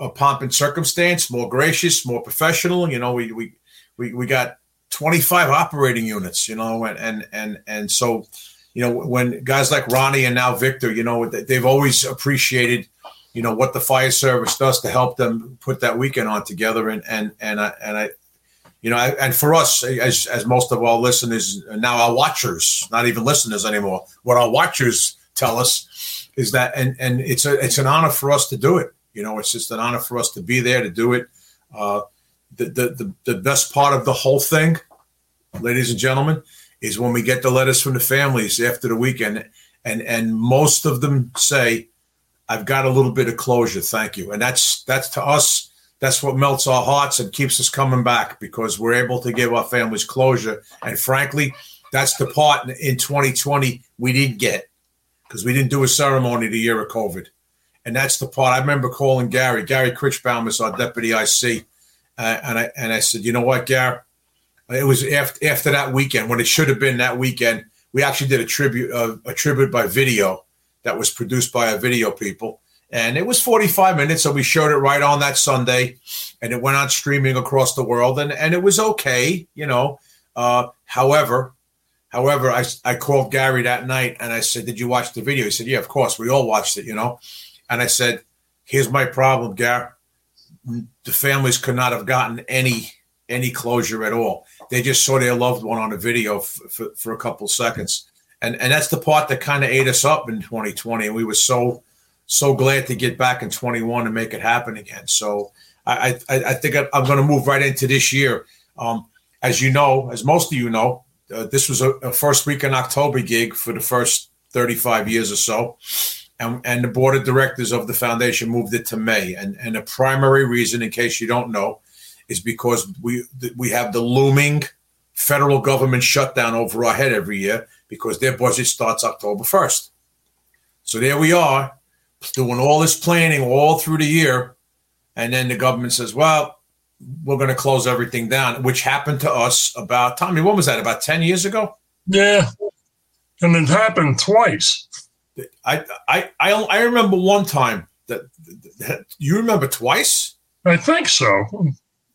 uh, 0.00 0.08
pomp 0.08 0.42
and 0.42 0.54
circumstance, 0.54 1.30
more 1.30 1.48
gracious, 1.48 2.06
more 2.06 2.22
professional. 2.22 2.90
You 2.90 2.98
know, 2.98 3.12
we, 3.12 3.30
we, 3.32 3.54
we, 3.98 4.14
we 4.14 4.26
got 4.26 4.56
25 4.92 5.50
operating 5.50 6.06
units, 6.06 6.48
you 6.48 6.54
know, 6.54 6.84
and 6.84 6.98
and 6.98 7.28
and 7.32 7.60
and 7.66 7.90
so, 7.90 8.26
you 8.74 8.82
know, 8.82 8.90
when 8.90 9.42
guys 9.42 9.70
like 9.70 9.86
Ronnie 9.88 10.26
and 10.26 10.34
now 10.34 10.54
Victor, 10.54 10.92
you 10.92 11.02
know, 11.02 11.28
they've 11.28 11.64
always 11.64 12.04
appreciated, 12.04 12.86
you 13.32 13.42
know, 13.42 13.54
what 13.54 13.72
the 13.72 13.80
fire 13.80 14.10
service 14.10 14.56
does 14.56 14.80
to 14.82 14.90
help 14.90 15.16
them 15.16 15.58
put 15.60 15.80
that 15.80 15.98
weekend 15.98 16.28
on 16.28 16.44
together, 16.44 16.90
and 16.90 17.02
and 17.08 17.32
and 17.40 17.60
I 17.60 17.72
and 17.82 17.96
I, 17.96 18.10
you 18.82 18.90
know, 18.90 18.98
and 18.98 19.34
for 19.34 19.54
us, 19.54 19.82
as 19.82 20.26
as 20.26 20.46
most 20.46 20.72
of 20.72 20.82
our 20.82 20.98
listeners 20.98 21.64
now, 21.70 21.96
our 21.96 22.14
watchers, 22.14 22.86
not 22.92 23.06
even 23.06 23.24
listeners 23.24 23.64
anymore, 23.64 24.04
what 24.24 24.36
our 24.36 24.50
watchers 24.50 25.16
tell 25.34 25.58
us 25.58 26.28
is 26.36 26.52
that, 26.52 26.72
and 26.76 26.96
and 27.00 27.20
it's 27.20 27.46
a 27.46 27.58
it's 27.64 27.78
an 27.78 27.86
honor 27.86 28.10
for 28.10 28.30
us 28.30 28.48
to 28.50 28.58
do 28.58 28.76
it. 28.76 28.92
You 29.14 29.22
know, 29.22 29.38
it's 29.38 29.52
just 29.52 29.70
an 29.70 29.80
honor 29.80 30.00
for 30.00 30.18
us 30.18 30.30
to 30.32 30.42
be 30.42 30.60
there 30.60 30.82
to 30.82 30.90
do 30.90 31.14
it. 31.14 31.28
Uh, 31.74 32.02
the, 32.56 32.64
the, 32.66 33.14
the, 33.24 33.34
best 33.38 33.72
part 33.72 33.94
of 33.94 34.04
the 34.04 34.12
whole 34.12 34.40
thing, 34.40 34.76
ladies 35.60 35.90
and 35.90 35.98
gentlemen, 35.98 36.42
is 36.80 36.98
when 36.98 37.12
we 37.12 37.22
get 37.22 37.42
the 37.42 37.50
letters 37.50 37.80
from 37.80 37.94
the 37.94 38.00
families 38.00 38.60
after 38.60 38.88
the 38.88 38.96
weekend, 38.96 39.48
and 39.84 40.02
and 40.02 40.34
most 40.34 40.84
of 40.84 41.00
them 41.00 41.32
say, 41.36 41.88
"I've 42.48 42.66
got 42.66 42.84
a 42.84 42.90
little 42.90 43.12
bit 43.12 43.28
of 43.28 43.36
closure, 43.36 43.80
thank 43.80 44.16
you," 44.16 44.32
and 44.32 44.40
that's 44.40 44.82
that's 44.84 45.08
to 45.10 45.24
us 45.24 45.72
that's 46.02 46.20
what 46.20 46.36
melts 46.36 46.66
our 46.66 46.84
hearts 46.84 47.20
and 47.20 47.32
keeps 47.32 47.60
us 47.60 47.70
coming 47.70 48.02
back 48.02 48.40
because 48.40 48.76
we're 48.76 48.92
able 48.92 49.20
to 49.20 49.32
give 49.32 49.54
our 49.54 49.62
families 49.62 50.02
closure. 50.02 50.64
And 50.82 50.98
frankly, 50.98 51.54
that's 51.92 52.16
the 52.16 52.26
part 52.26 52.68
in 52.68 52.96
2020 52.96 53.84
we 53.98 54.12
didn't 54.12 54.38
get 54.38 54.68
because 55.28 55.44
we 55.44 55.52
didn't 55.52 55.70
do 55.70 55.84
a 55.84 55.88
ceremony 55.88 56.48
the 56.48 56.58
year 56.58 56.82
of 56.82 56.90
COVID. 56.90 57.28
And 57.84 57.94
that's 57.94 58.18
the 58.18 58.26
part 58.26 58.52
I 58.52 58.58
remember 58.58 58.88
calling 58.88 59.28
Gary. 59.28 59.62
Gary 59.62 59.92
Critchbaum 59.92 60.48
is 60.48 60.60
our 60.60 60.76
deputy 60.76 61.12
IC. 61.12 61.66
Uh, 62.18 62.38
and 62.42 62.58
I 62.58 62.70
and 62.76 62.92
I 62.92 63.00
said, 63.00 63.24
you 63.24 63.32
know 63.32 63.40
what, 63.42 63.66
Gary? 63.66 63.98
It 64.68 64.84
was 64.84 65.04
after 65.04 65.46
after 65.46 65.70
that 65.70 65.92
weekend 65.92 66.30
when 66.30 66.40
it 66.40 66.46
should 66.46 66.68
have 66.68 66.78
been 66.78 66.98
that 66.98 67.18
weekend. 67.18 67.64
We 67.92 68.02
actually 68.02 68.28
did 68.28 68.40
a 68.40 68.46
tribute 68.46 68.90
uh, 68.92 69.16
a 69.26 69.34
tribute 69.34 69.70
by 69.70 69.86
video 69.86 70.44
that 70.82 70.98
was 70.98 71.10
produced 71.10 71.52
by 71.52 71.72
our 71.72 71.78
video 71.78 72.10
people, 72.10 72.60
and 72.90 73.18
it 73.18 73.26
was 73.26 73.40
45 73.42 73.96
minutes. 73.96 74.22
So 74.22 74.32
we 74.32 74.42
showed 74.42 74.70
it 74.70 74.76
right 74.76 75.02
on 75.02 75.20
that 75.20 75.36
Sunday, 75.36 75.98
and 76.40 76.52
it 76.52 76.62
went 76.62 76.76
on 76.76 76.88
streaming 76.88 77.36
across 77.36 77.74
the 77.74 77.84
world, 77.84 78.18
and 78.18 78.32
and 78.32 78.54
it 78.54 78.62
was 78.62 78.78
okay, 78.78 79.46
you 79.54 79.66
know. 79.66 79.98
Uh, 80.34 80.68
however, 80.84 81.52
however, 82.08 82.50
I 82.50 82.64
I 82.84 82.94
called 82.94 83.32
Gary 83.32 83.62
that 83.62 83.86
night 83.86 84.16
and 84.20 84.32
I 84.32 84.40
said, 84.40 84.64
"Did 84.64 84.80
you 84.80 84.88
watch 84.88 85.12
the 85.12 85.22
video?" 85.22 85.44
He 85.44 85.50
said, 85.50 85.66
"Yeah, 85.66 85.78
of 85.78 85.88
course. 85.88 86.18
We 86.18 86.30
all 86.30 86.46
watched 86.46 86.76
it, 86.78 86.86
you 86.86 86.94
know." 86.94 87.18
And 87.68 87.82
I 87.82 87.86
said, 87.88 88.22
"Here's 88.64 88.90
my 88.90 89.04
problem, 89.04 89.54
Gary. 89.54 89.88
The 90.64 91.12
families 91.12 91.58
could 91.58 91.76
not 91.76 91.92
have 91.92 92.06
gotten 92.06 92.40
any." 92.48 92.92
any 93.28 93.50
closure 93.50 94.04
at 94.04 94.12
all. 94.12 94.46
They 94.70 94.82
just 94.82 95.04
saw 95.04 95.18
their 95.18 95.34
loved 95.34 95.64
one 95.64 95.78
on 95.78 95.92
a 95.92 95.96
video 95.96 96.40
for, 96.40 96.68
for, 96.68 96.94
for 96.96 97.12
a 97.12 97.16
couple 97.16 97.48
seconds. 97.48 98.10
And, 98.42 98.56
and 98.56 98.72
that's 98.72 98.88
the 98.88 98.98
part 98.98 99.28
that 99.28 99.40
kind 99.40 99.64
of 99.64 99.70
ate 99.70 99.88
us 99.88 100.04
up 100.04 100.28
in 100.28 100.42
2020. 100.42 101.06
And 101.06 101.14
we 101.14 101.24
were 101.24 101.34
so, 101.34 101.82
so 102.26 102.54
glad 102.54 102.86
to 102.88 102.94
get 102.94 103.16
back 103.16 103.42
in 103.42 103.50
21 103.50 104.06
and 104.06 104.14
make 104.14 104.34
it 104.34 104.42
happen 104.42 104.76
again. 104.76 105.06
So 105.06 105.52
I, 105.86 106.18
I, 106.28 106.44
I 106.44 106.54
think 106.54 106.76
I'm 106.76 107.04
going 107.04 107.18
to 107.18 107.24
move 107.24 107.46
right 107.46 107.62
into 107.62 107.86
this 107.86 108.12
year. 108.12 108.46
Um, 108.78 109.06
as 109.42 109.60
you 109.60 109.72
know, 109.72 110.10
as 110.10 110.24
most 110.24 110.52
of 110.52 110.58
you 110.58 110.70
know, 110.70 111.04
uh, 111.32 111.44
this 111.44 111.68
was 111.68 111.80
a, 111.80 111.90
a, 112.00 112.12
first 112.12 112.46
week 112.46 112.62
in 112.62 112.74
October 112.74 113.20
gig 113.20 113.54
for 113.54 113.72
the 113.72 113.80
first 113.80 114.30
35 114.50 115.08
years 115.08 115.32
or 115.32 115.36
so. 115.36 115.78
And, 116.42 116.60
and 116.64 116.82
the 116.82 116.88
board 116.88 117.14
of 117.14 117.24
directors 117.24 117.72
of 117.72 117.86
the 117.86 117.94
foundation 117.94 118.48
moved 118.48 118.74
it 118.74 118.84
to 118.86 118.96
May. 118.96 119.34
And, 119.34 119.56
and 119.60 119.76
the 119.76 119.82
primary 119.82 120.44
reason, 120.44 120.82
in 120.82 120.90
case 120.90 121.20
you 121.20 121.28
don't 121.28 121.52
know, 121.52 121.80
is 122.28 122.40
because 122.40 122.92
we 123.00 123.24
we 123.56 123.70
have 123.70 123.92
the 123.92 124.00
looming 124.00 124.64
federal 125.14 125.60
government 125.60 126.02
shutdown 126.02 126.54
over 126.54 126.84
our 126.84 126.94
head 126.94 127.12
every 127.12 127.38
year 127.38 127.68
because 127.88 128.18
their 128.18 128.36
budget 128.36 128.66
starts 128.66 129.04
October 129.04 129.44
1st. 129.44 129.90
So 130.82 130.98
there 130.98 131.18
we 131.18 131.32
are 131.32 131.72
doing 132.32 132.58
all 132.58 132.80
this 132.80 132.98
planning 132.98 133.42
all 133.42 133.78
through 133.78 133.98
the 133.98 134.06
year. 134.06 134.56
And 135.16 135.32
then 135.32 135.48
the 135.48 135.56
government 135.56 135.92
says, 135.92 136.14
well, 136.14 136.58
we're 137.24 137.36
going 137.36 137.48
to 137.48 137.54
close 137.54 137.86
everything 137.86 138.28
down, 138.28 138.62
which 138.62 138.82
happened 138.82 139.20
to 139.20 139.30
us 139.30 139.72
about, 139.76 140.16
Tommy, 140.16 140.40
what 140.40 140.56
was 140.56 140.66
that, 140.66 140.78
about 140.78 141.02
10 141.02 141.22
years 141.22 141.44
ago? 141.44 141.76
Yeah. 142.06 142.50
And 143.40 143.56
it 143.56 143.68
happened 143.68 144.18
twice. 144.18 144.88
I, 145.64 145.84
I, 146.08 146.30
I, 146.40 146.52
I 146.52 146.82
remember 146.82 147.16
one 147.16 147.44
time 147.44 147.88
that, 148.06 148.22
that 148.78 149.06
you 149.18 149.36
remember 149.36 149.66
twice? 149.66 150.34
I 150.64 150.76
think 150.76 151.08
so. 151.08 151.44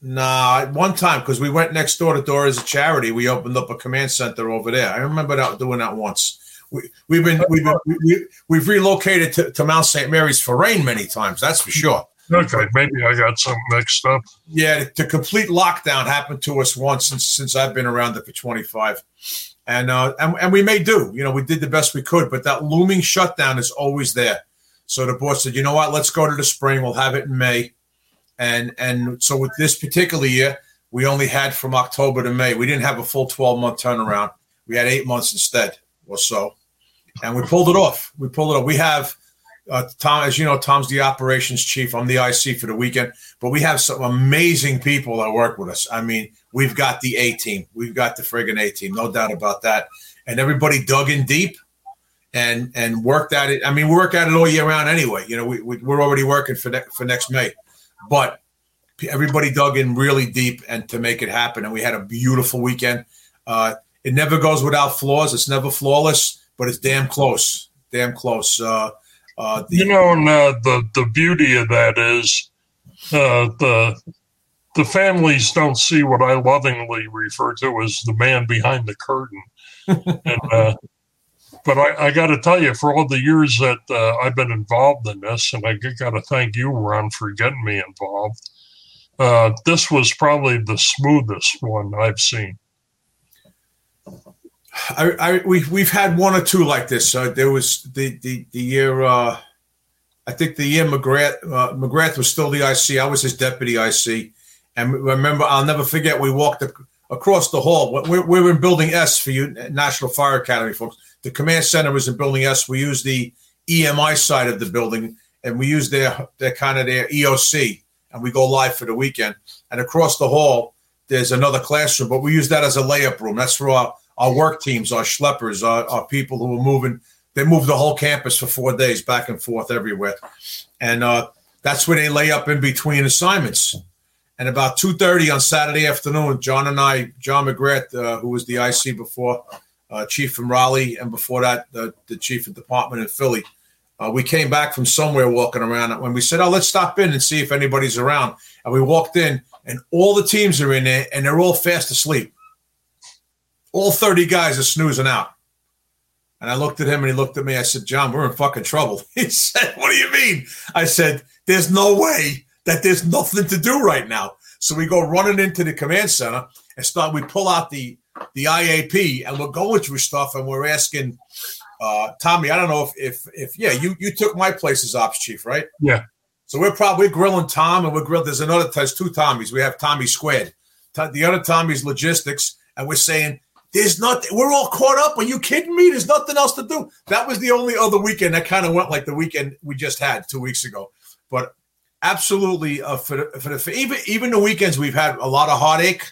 Nah, 0.02 0.68
one 0.68 0.96
time 0.96 1.22
because 1.22 1.40
we 1.40 1.50
went 1.50 1.74
next 1.74 1.98
door 1.98 2.14
to 2.14 2.22
door 2.22 2.46
as 2.46 2.58
a 2.58 2.64
charity. 2.64 3.12
We 3.12 3.28
opened 3.28 3.58
up 3.58 3.70
a 3.70 3.76
command 3.76 4.12
center 4.12 4.52
over 4.52 4.72
there. 4.72 4.90
I 4.90 4.98
remember 4.98 5.36
that 5.36 5.58
doing 5.58 5.80
that 5.80 5.98
once. 5.98 6.40
We, 6.70 6.90
we've 7.08 7.24
been 7.24 7.44
we've 7.50 7.64
been, 7.64 7.78
we, 8.04 8.28
we've 8.48 8.68
relocated 8.68 9.34
to, 9.34 9.52
to 9.52 9.66
Mount 9.66 9.86
St. 9.86 10.12
Mary's 10.12 10.40
for 10.40 10.56
rain 10.56 10.86
many 10.86 11.08
times. 11.08 11.42
That's 11.42 11.62
for 11.62 11.72
sure. 11.72 12.06
Okay, 12.32 12.68
maybe 12.74 13.04
I 13.04 13.14
got 13.14 13.40
something 13.40 13.62
mixed 13.70 14.06
up. 14.06 14.22
Yeah, 14.48 14.86
the 14.96 15.06
complete 15.06 15.48
lockdown 15.48 16.06
happened 16.06 16.42
to 16.44 16.60
us 16.60 16.76
once 16.76 17.08
since 17.08 17.26
since 17.26 17.56
I've 17.56 17.74
been 17.74 17.86
around 17.86 18.18
it 18.18 18.26
for 18.26 18.34
25, 18.34 19.02
and 19.68 19.92
uh, 19.92 20.14
and 20.20 20.36
and 20.42 20.52
we 20.52 20.64
may 20.64 20.80
do. 20.80 21.12
You 21.14 21.24
know, 21.24 21.32
we 21.32 21.44
did 21.44 21.62
the 21.62 21.68
best 21.68 21.94
we 21.94 22.02
could, 22.02 22.30
but 22.30 22.44
that 22.44 22.64
looming 22.64 23.02
shutdown 23.02 23.60
is 23.60 23.72
always 23.72 24.14
there. 24.14 24.42
So 24.86 25.06
the 25.06 25.14
board 25.14 25.38
said, 25.38 25.56
you 25.56 25.64
know 25.64 25.74
what? 25.74 25.92
Let's 25.92 26.10
go 26.10 26.30
to 26.30 26.36
the 26.36 26.44
spring. 26.44 26.82
We'll 26.82 26.94
have 26.94 27.14
it 27.16 27.26
in 27.26 27.38
May 27.38 27.74
and 28.40 28.74
and 28.78 29.22
so 29.22 29.38
with 29.38 29.52
this 29.58 29.78
particular 29.78 30.26
year, 30.26 30.58
we 30.92 31.06
only 31.06 31.28
had 31.28 31.54
from 31.54 31.76
October 31.76 32.24
to 32.24 32.34
May. 32.34 32.54
We 32.54 32.66
didn't 32.66 32.84
have 32.84 33.00
a 33.00 33.04
full 33.04 33.28
12 33.28 33.60
month 33.60 33.82
turnaround. 33.82 34.32
We 34.68 34.76
had 34.76 34.88
eight 34.88 35.08
months 35.08 35.34
instead 35.34 35.78
or 36.06 36.18
so, 36.18 36.56
and 37.24 37.36
we 37.36 37.42
pulled 37.44 37.70
it 37.70 37.76
off. 37.76 38.14
We 38.18 38.30
pulled 38.30 38.56
it 38.56 38.60
off. 38.60 38.66
We 38.66 38.76
have 38.76 39.16
uh, 39.70 39.88
Tom, 40.00 40.24
as 40.24 40.38
you 40.38 40.46
know, 40.46 40.58
Tom's 40.58 40.88
the 40.88 41.02
operations 41.02 41.64
chief. 41.64 41.94
I'm 41.94 42.08
the 42.08 42.18
IC 42.18 42.60
for 42.60 42.68
the 42.68 42.76
weekend, 42.76 43.14
but 43.40 43.50
we 43.50 43.62
have 43.62 43.82
some 43.82 44.02
amazing 44.02 44.80
people 44.80 45.18
that 45.18 45.32
work 45.32 45.58
with 45.58 45.70
us. 45.70 45.88
I 45.92 46.02
mean, 46.02 46.32
we've 46.54 46.76
got 46.76 47.02
the 47.02 47.16
A 47.18 47.34
team, 47.34 47.68
we've 47.74 47.96
got 47.96 48.16
the 48.16 48.24
friggin' 48.24 48.60
A 48.60 48.72
team, 48.72 48.94
no 48.94 49.12
doubt 49.12 49.32
about 49.32 49.62
that. 49.64 49.88
And 50.26 50.40
everybody 50.40 50.84
dug 50.84 51.10
in 51.10 51.26
deep 51.26 51.58
and 52.34 52.72
and 52.76 53.04
worked 53.04 53.34
at 53.34 53.50
it. 53.50 53.66
I 53.66 53.74
mean, 53.74 53.88
we 53.88 53.96
work 53.96 54.14
at 54.14 54.28
it 54.28 54.34
all 54.34 54.48
year 54.48 54.68
round 54.68 54.90
anyway. 54.90 55.26
You 55.28 55.38
know, 55.38 55.46
we, 55.46 55.62
we 55.62 55.78
are 55.78 56.02
already 56.02 56.24
working 56.24 56.56
for 56.56 56.70
ne- 56.70 56.84
for 56.94 57.06
next 57.06 57.32
May. 57.32 57.52
But 58.10 58.42
everybody 59.10 59.52
dug 59.52 59.78
in 59.78 59.96
really 59.96 60.30
deep 60.30 60.62
and 60.68 60.88
to 60.90 61.00
make 61.00 61.22
it 61.22 61.30
happen. 61.30 61.64
And 61.64 61.74
we 61.74 61.82
had 61.82 61.94
a 61.94 62.04
beautiful 62.04 62.62
weekend. 62.62 63.06
Uh, 63.46 63.76
it 64.04 64.14
never 64.14 64.38
goes 64.38 64.64
without 64.64 65.00
flaws. 65.00 65.34
It's 65.34 65.50
never 65.50 65.72
flawless, 65.72 66.44
but 66.58 66.68
it's 66.68 66.80
damn 66.80 67.08
close. 67.08 67.70
Damn 67.92 68.14
close. 68.14 68.60
Uh, 68.60 68.92
uh, 69.38 69.64
the, 69.70 69.78
you 69.78 69.86
know, 69.86 70.12
and 70.12 70.28
uh, 70.28 70.54
the 70.64 70.88
the 70.96 71.06
beauty 71.06 71.56
of 71.56 71.70
that 71.70 71.98
is 71.98 72.50
uh, 73.14 73.50
the 73.60 74.00
the 74.76 74.86
families 74.86 75.52
don't 75.52 75.78
see 75.78 76.04
what 76.04 76.22
I 76.22 76.34
lovingly 76.40 77.08
refer 77.08 77.54
to 77.56 77.82
as 77.82 78.00
the 78.06 78.14
man 78.14 78.46
behind 78.48 78.88
the 78.88 78.96
curtain. 78.96 79.44
and 79.88 80.54
uh, 80.54 80.76
but 81.66 81.78
I, 81.78 82.08
I 82.08 82.12
got 82.12 82.28
to 82.28 82.40
tell 82.40 82.62
you, 82.62 82.74
for 82.74 82.96
all 82.96 83.08
the 83.08 83.22
years 83.22 83.58
that 83.60 83.80
uh, 83.90 84.18
I've 84.18 84.36
been 84.36 84.52
involved 84.52 85.08
in 85.08 85.20
this, 85.22 85.54
and 85.54 85.66
I 85.66 85.74
got 86.00 86.12
to 86.12 86.22
thank 86.22 86.56
you, 86.56 86.70
Ron, 86.70 87.10
for 87.10 87.32
getting 87.32 87.64
me 87.64 87.82
involved. 87.86 88.50
Uh, 89.20 89.52
this 89.66 89.90
was 89.90 90.14
probably 90.14 90.60
the 90.60 90.78
smoothest 90.78 91.58
one 91.62 91.94
I've 92.00 92.20
seen. 92.20 92.58
I, 94.90 95.12
I 95.20 95.42
we 95.46 95.64
we've 95.70 95.92
had 95.92 96.18
one 96.18 96.36
or 96.36 96.44
two 96.44 96.64
like 96.64 96.88
this. 96.88 97.14
Uh, 97.16 97.30
there 97.30 97.52
was 97.52 97.84
the 97.84 98.18
the 98.20 98.46
the 98.52 98.62
year. 98.62 99.04
Uh, 99.04 99.38
I 100.26 100.32
think 100.34 100.56
the 100.56 100.66
year 100.66 100.86
McGrath 100.86 101.36
uh, 101.44 101.74
McGrath 101.74 102.18
was 102.18 102.30
still 102.30 102.50
the 102.50 102.70
IC. 102.70 103.00
I 103.00 103.06
was 103.08 103.22
his 103.22 103.36
deputy 103.36 103.78
IC, 103.78 104.32
and 104.76 104.94
remember, 104.94 105.46
I'll 105.46 105.66
never 105.66 105.84
forget. 105.84 106.20
We 106.20 106.32
walked 106.32 106.64
across 107.10 107.52
the 107.52 107.62
hall. 107.62 107.94
We're, 107.94 108.26
we're 108.26 108.52
in 108.52 108.60
Building 108.60 108.94
S 108.94 109.18
for 109.18 109.32
you, 109.32 109.48
National 109.72 110.12
Fire 110.12 110.40
Academy 110.42 110.74
folks. 110.74 110.98
The 111.24 111.32
command 111.32 111.66
center 111.66 111.92
was 111.92 112.08
in 112.08 112.18
Building 112.18 112.44
S. 112.44 112.70
We 112.70 112.80
used 112.80 113.06
the 113.06 113.34
EMI 113.68 114.18
side 114.18 114.48
of 114.48 114.60
the 114.60 114.66
building, 114.66 115.18
and 115.44 115.58
we 115.58 115.68
use 115.68 115.90
their 115.90 116.28
their 116.38 116.54
kind 116.54 116.78
of 116.78 116.86
their 116.86 117.08
EOC, 117.08 117.82
and 118.12 118.22
we 118.22 118.32
go 118.32 118.46
live 118.46 118.76
for 118.76 118.86
the 118.86 118.96
weekend. 118.96 119.36
And 119.72 119.82
across 119.82 120.18
the 120.18 120.28
hall, 120.28 120.76
there's 121.08 121.32
another 121.32 121.60
classroom, 121.60 122.10
but 122.10 122.20
we 122.20 122.34
use 122.34 122.50
that 122.50 122.64
as 122.64 122.78
a 122.78 122.82
layup 122.82 123.20
room. 123.20 123.38
That's 123.38 123.56
for 123.56 123.70
our, 123.70 123.94
our 124.18 124.34
work 124.34 124.62
teams, 124.62 124.92
our 124.92 125.04
schleppers, 125.04 125.64
our, 125.64 125.88
our 125.88 126.08
people 126.08 126.38
who 126.38 126.60
are 126.60 126.64
moving. 126.64 127.02
They 127.34 127.46
move 127.46 127.68
the 127.68 127.78
whole 127.78 127.96
campus 127.96 128.38
for 128.38 128.48
four 128.48 128.76
days, 128.76 129.04
back 129.04 129.30
and 129.30 129.42
forth 129.42 129.70
everywhere, 129.70 130.16
and 130.82 131.04
uh, 131.04 131.30
that's 131.62 131.88
where 131.88 131.98
they 131.98 132.10
lay 132.10 132.32
up 132.32 132.48
in 132.50 132.60
between 132.60 133.06
assignments. 133.06 133.76
And 134.40 134.48
about 134.50 134.78
two 134.78 134.94
thirty 134.94 135.30
on 135.30 135.40
Saturday 135.40 135.86
afternoon, 135.86 136.42
John 136.42 136.68
and 136.68 136.80
I, 136.80 137.14
John 137.20 137.46
McGrath, 137.46 137.94
uh, 137.94 138.20
who 138.20 138.30
was 138.30 138.46
the 138.46 138.56
IC 138.58 138.98
before, 138.98 139.44
uh, 139.90 140.06
chief 140.08 140.34
from 140.34 140.52
Raleigh, 140.52 140.98
and 140.98 141.12
before 141.12 141.42
that, 141.42 141.72
the, 141.72 141.94
the 142.08 142.18
chief 142.18 142.48
of 142.48 142.54
department 142.54 143.02
in 143.02 143.08
Philly. 143.08 143.44
Uh, 144.00 144.12
we 144.14 144.22
came 144.22 144.50
back 144.50 144.76
from 144.76 144.86
somewhere 144.86 145.30
walking 145.30 145.64
around 145.64 146.00
when 146.02 146.14
we 146.14 146.22
said, 146.22 146.40
"Oh, 146.40 146.50
let's 146.50 146.68
stop 146.68 147.00
in 147.00 147.12
and 147.12 147.22
see 147.22 147.42
if 147.42 147.52
anybody's 147.52 147.98
around." 147.98 148.36
And 148.64 148.74
we 148.74 148.82
walked 148.82 149.16
in, 149.16 149.42
and 149.66 149.80
all 149.92 150.14
the 150.14 150.24
teams 150.24 150.62
are 150.62 150.74
in 150.74 150.84
there, 150.84 151.08
and 151.14 151.26
they're 151.26 151.40
all 151.40 151.54
fast 151.54 151.90
asleep. 151.90 152.34
All 153.74 153.92
thirty 153.92 154.26
guys 154.26 154.58
are 154.60 154.64
snoozing 154.64 155.08
out. 155.08 155.32
And 156.40 156.52
I 156.52 156.56
looked 156.56 156.80
at 156.80 156.88
him, 156.88 157.00
and 157.00 157.08
he 157.08 157.14
looked 157.14 157.38
at 157.38 157.46
me. 157.46 157.58
I 157.58 157.64
said, 157.64 157.86
"John, 157.86 158.12
we're 158.12 158.26
in 158.26 158.34
fucking 158.34 158.64
trouble." 158.64 159.02
He 159.16 159.30
said, 159.30 159.74
"What 159.76 159.90
do 159.90 159.98
you 159.98 160.12
mean?" 160.12 160.46
I 160.76 160.86
said, 160.86 161.24
"There's 161.46 161.72
no 161.72 162.00
way 162.00 162.46
that 162.66 162.84
there's 162.84 163.06
nothing 163.06 163.46
to 163.46 163.58
do 163.58 163.80
right 163.80 164.08
now." 164.08 164.34
So 164.60 164.76
we 164.76 164.86
go 164.86 165.02
running 165.02 165.40
into 165.40 165.64
the 165.64 165.74
command 165.74 166.10
center 166.10 166.48
and 166.76 166.86
start. 166.86 167.14
We 167.14 167.22
pull 167.24 167.48
out 167.48 167.70
the 167.70 167.98
the 168.34 168.46
IAP, 168.46 169.28
and 169.28 169.40
we're 169.40 169.48
going 169.48 169.82
through 169.82 169.98
stuff, 170.00 170.36
and 170.36 170.48
we're 170.48 170.66
asking 170.66 171.18
uh, 171.82 172.12
Tommy. 172.22 172.52
I 172.52 172.56
don't 172.56 172.70
know 172.70 172.84
if 172.84 172.92
if 172.98 173.28
if 173.34 173.58
yeah, 173.58 173.72
you 173.72 173.96
you 174.00 174.14
took 174.14 174.36
my 174.36 174.52
place 174.52 174.84
as 174.84 174.96
ops 174.96 175.20
chief, 175.20 175.46
right? 175.46 175.66
Yeah. 175.80 176.04
So 176.46 176.60
we're 176.60 176.72
probably 176.72 177.10
grilling 177.10 177.48
Tom, 177.48 177.86
and 177.86 177.94
we're 177.94 178.04
grilling. 178.04 178.26
There's 178.26 178.42
another. 178.42 178.70
There's 178.70 178.94
two 178.94 179.06
Tommies. 179.06 179.52
We 179.52 179.62
have 179.62 179.78
Tommy 179.78 180.06
squared. 180.06 180.54
The 180.94 181.24
other 181.26 181.44
Tommy's 181.44 181.86
logistics, 181.86 182.56
and 182.76 182.88
we're 182.88 182.96
saying 182.96 183.40
there's 183.78 184.00
nothing. 184.00 184.36
We're 184.36 184.52
all 184.52 184.68
caught 184.68 184.98
up. 184.98 185.18
Are 185.18 185.24
you 185.24 185.40
kidding 185.40 185.76
me? 185.76 185.90
There's 185.90 186.08
nothing 186.08 186.36
else 186.36 186.54
to 186.54 186.68
do. 186.68 186.90
That 187.08 187.28
was 187.28 187.40
the 187.40 187.52
only 187.52 187.76
other 187.78 188.00
weekend 188.00 188.34
that 188.34 188.46
kind 188.46 188.66
of 188.66 188.74
went 188.74 188.90
like 188.90 189.06
the 189.06 189.14
weekend 189.14 189.56
we 189.64 189.76
just 189.76 190.00
had 190.00 190.26
two 190.30 190.40
weeks 190.40 190.66
ago. 190.66 190.92
But 191.30 191.54
absolutely. 192.02 192.82
Uh, 192.82 192.98
for, 192.98 193.30
for 193.40 193.58
for 193.60 193.72
even 193.72 193.98
even 194.08 194.32
the 194.32 194.40
weekends, 194.40 194.80
we've 194.80 194.94
had 194.94 195.16
a 195.18 195.28
lot 195.28 195.50
of 195.50 195.60
heartache, 195.60 196.12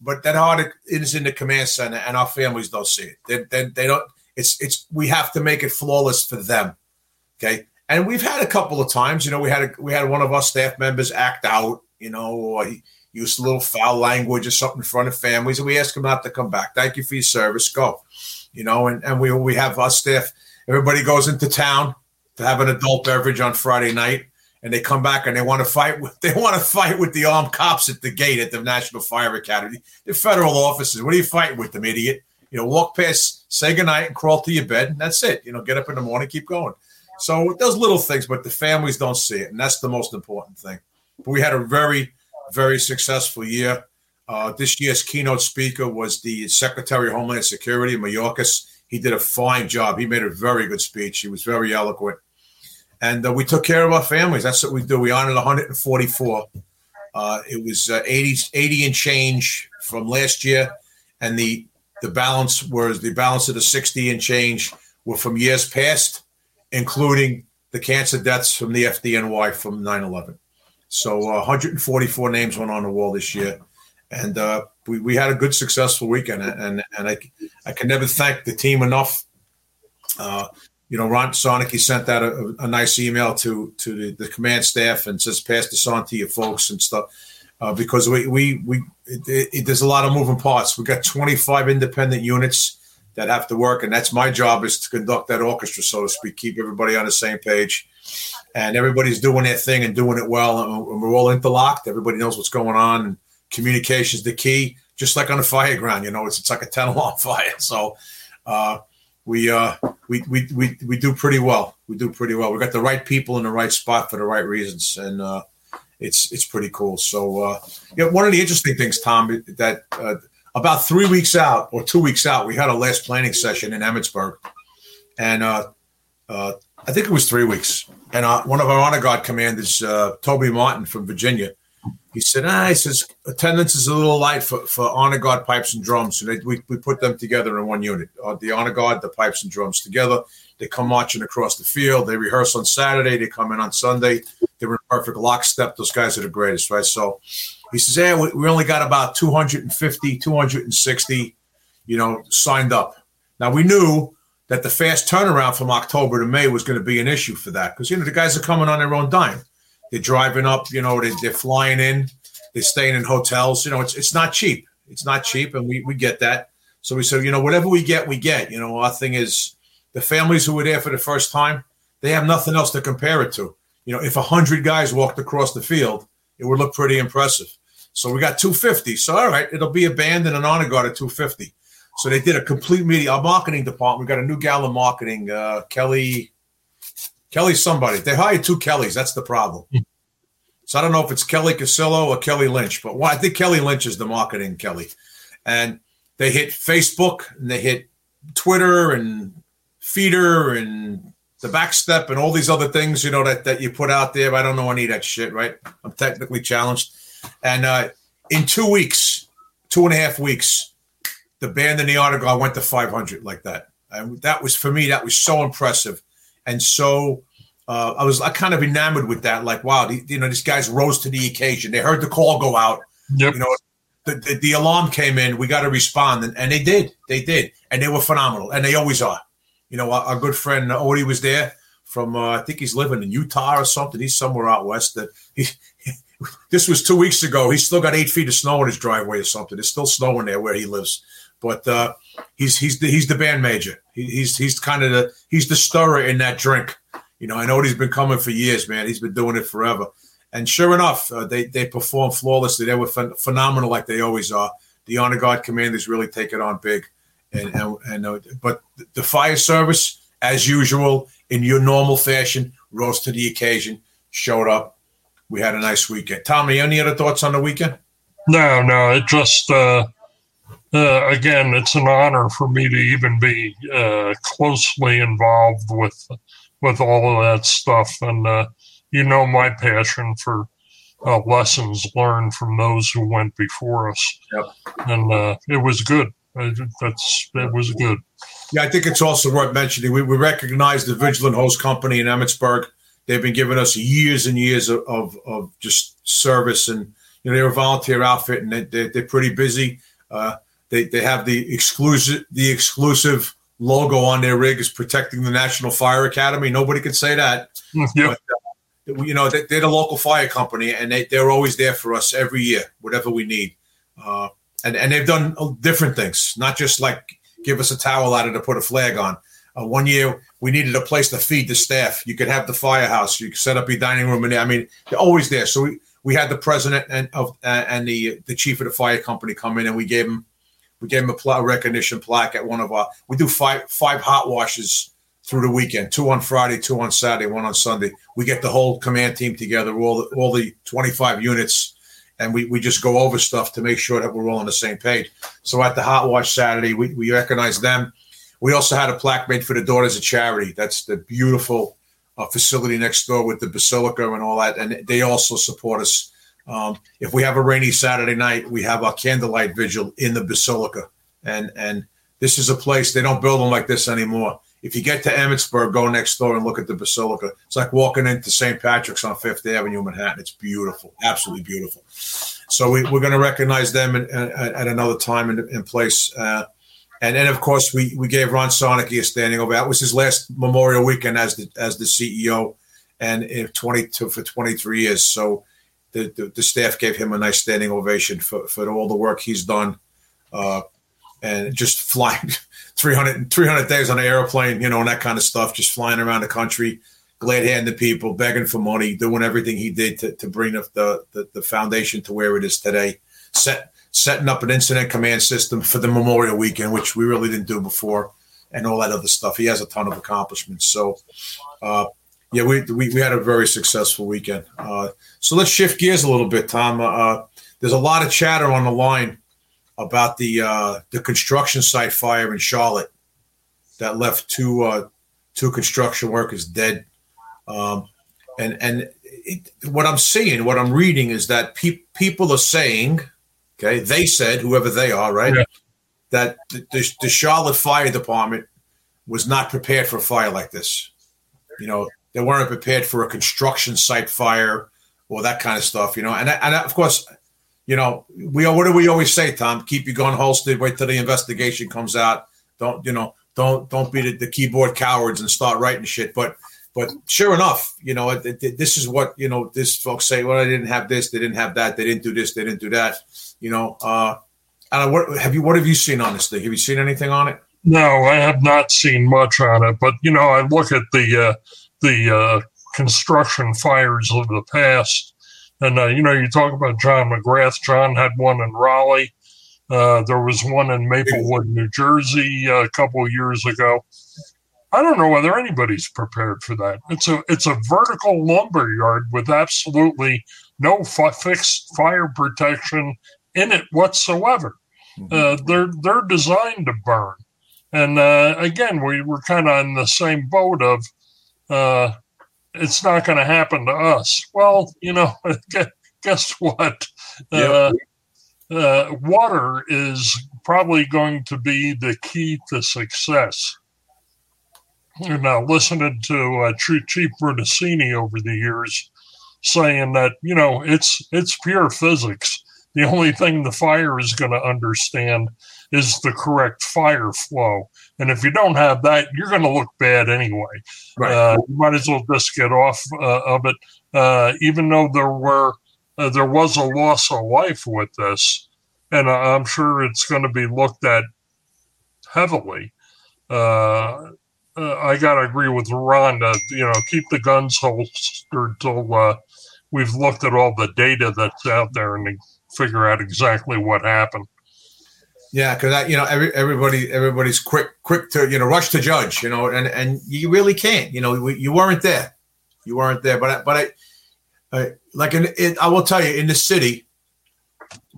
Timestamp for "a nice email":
82.58-83.32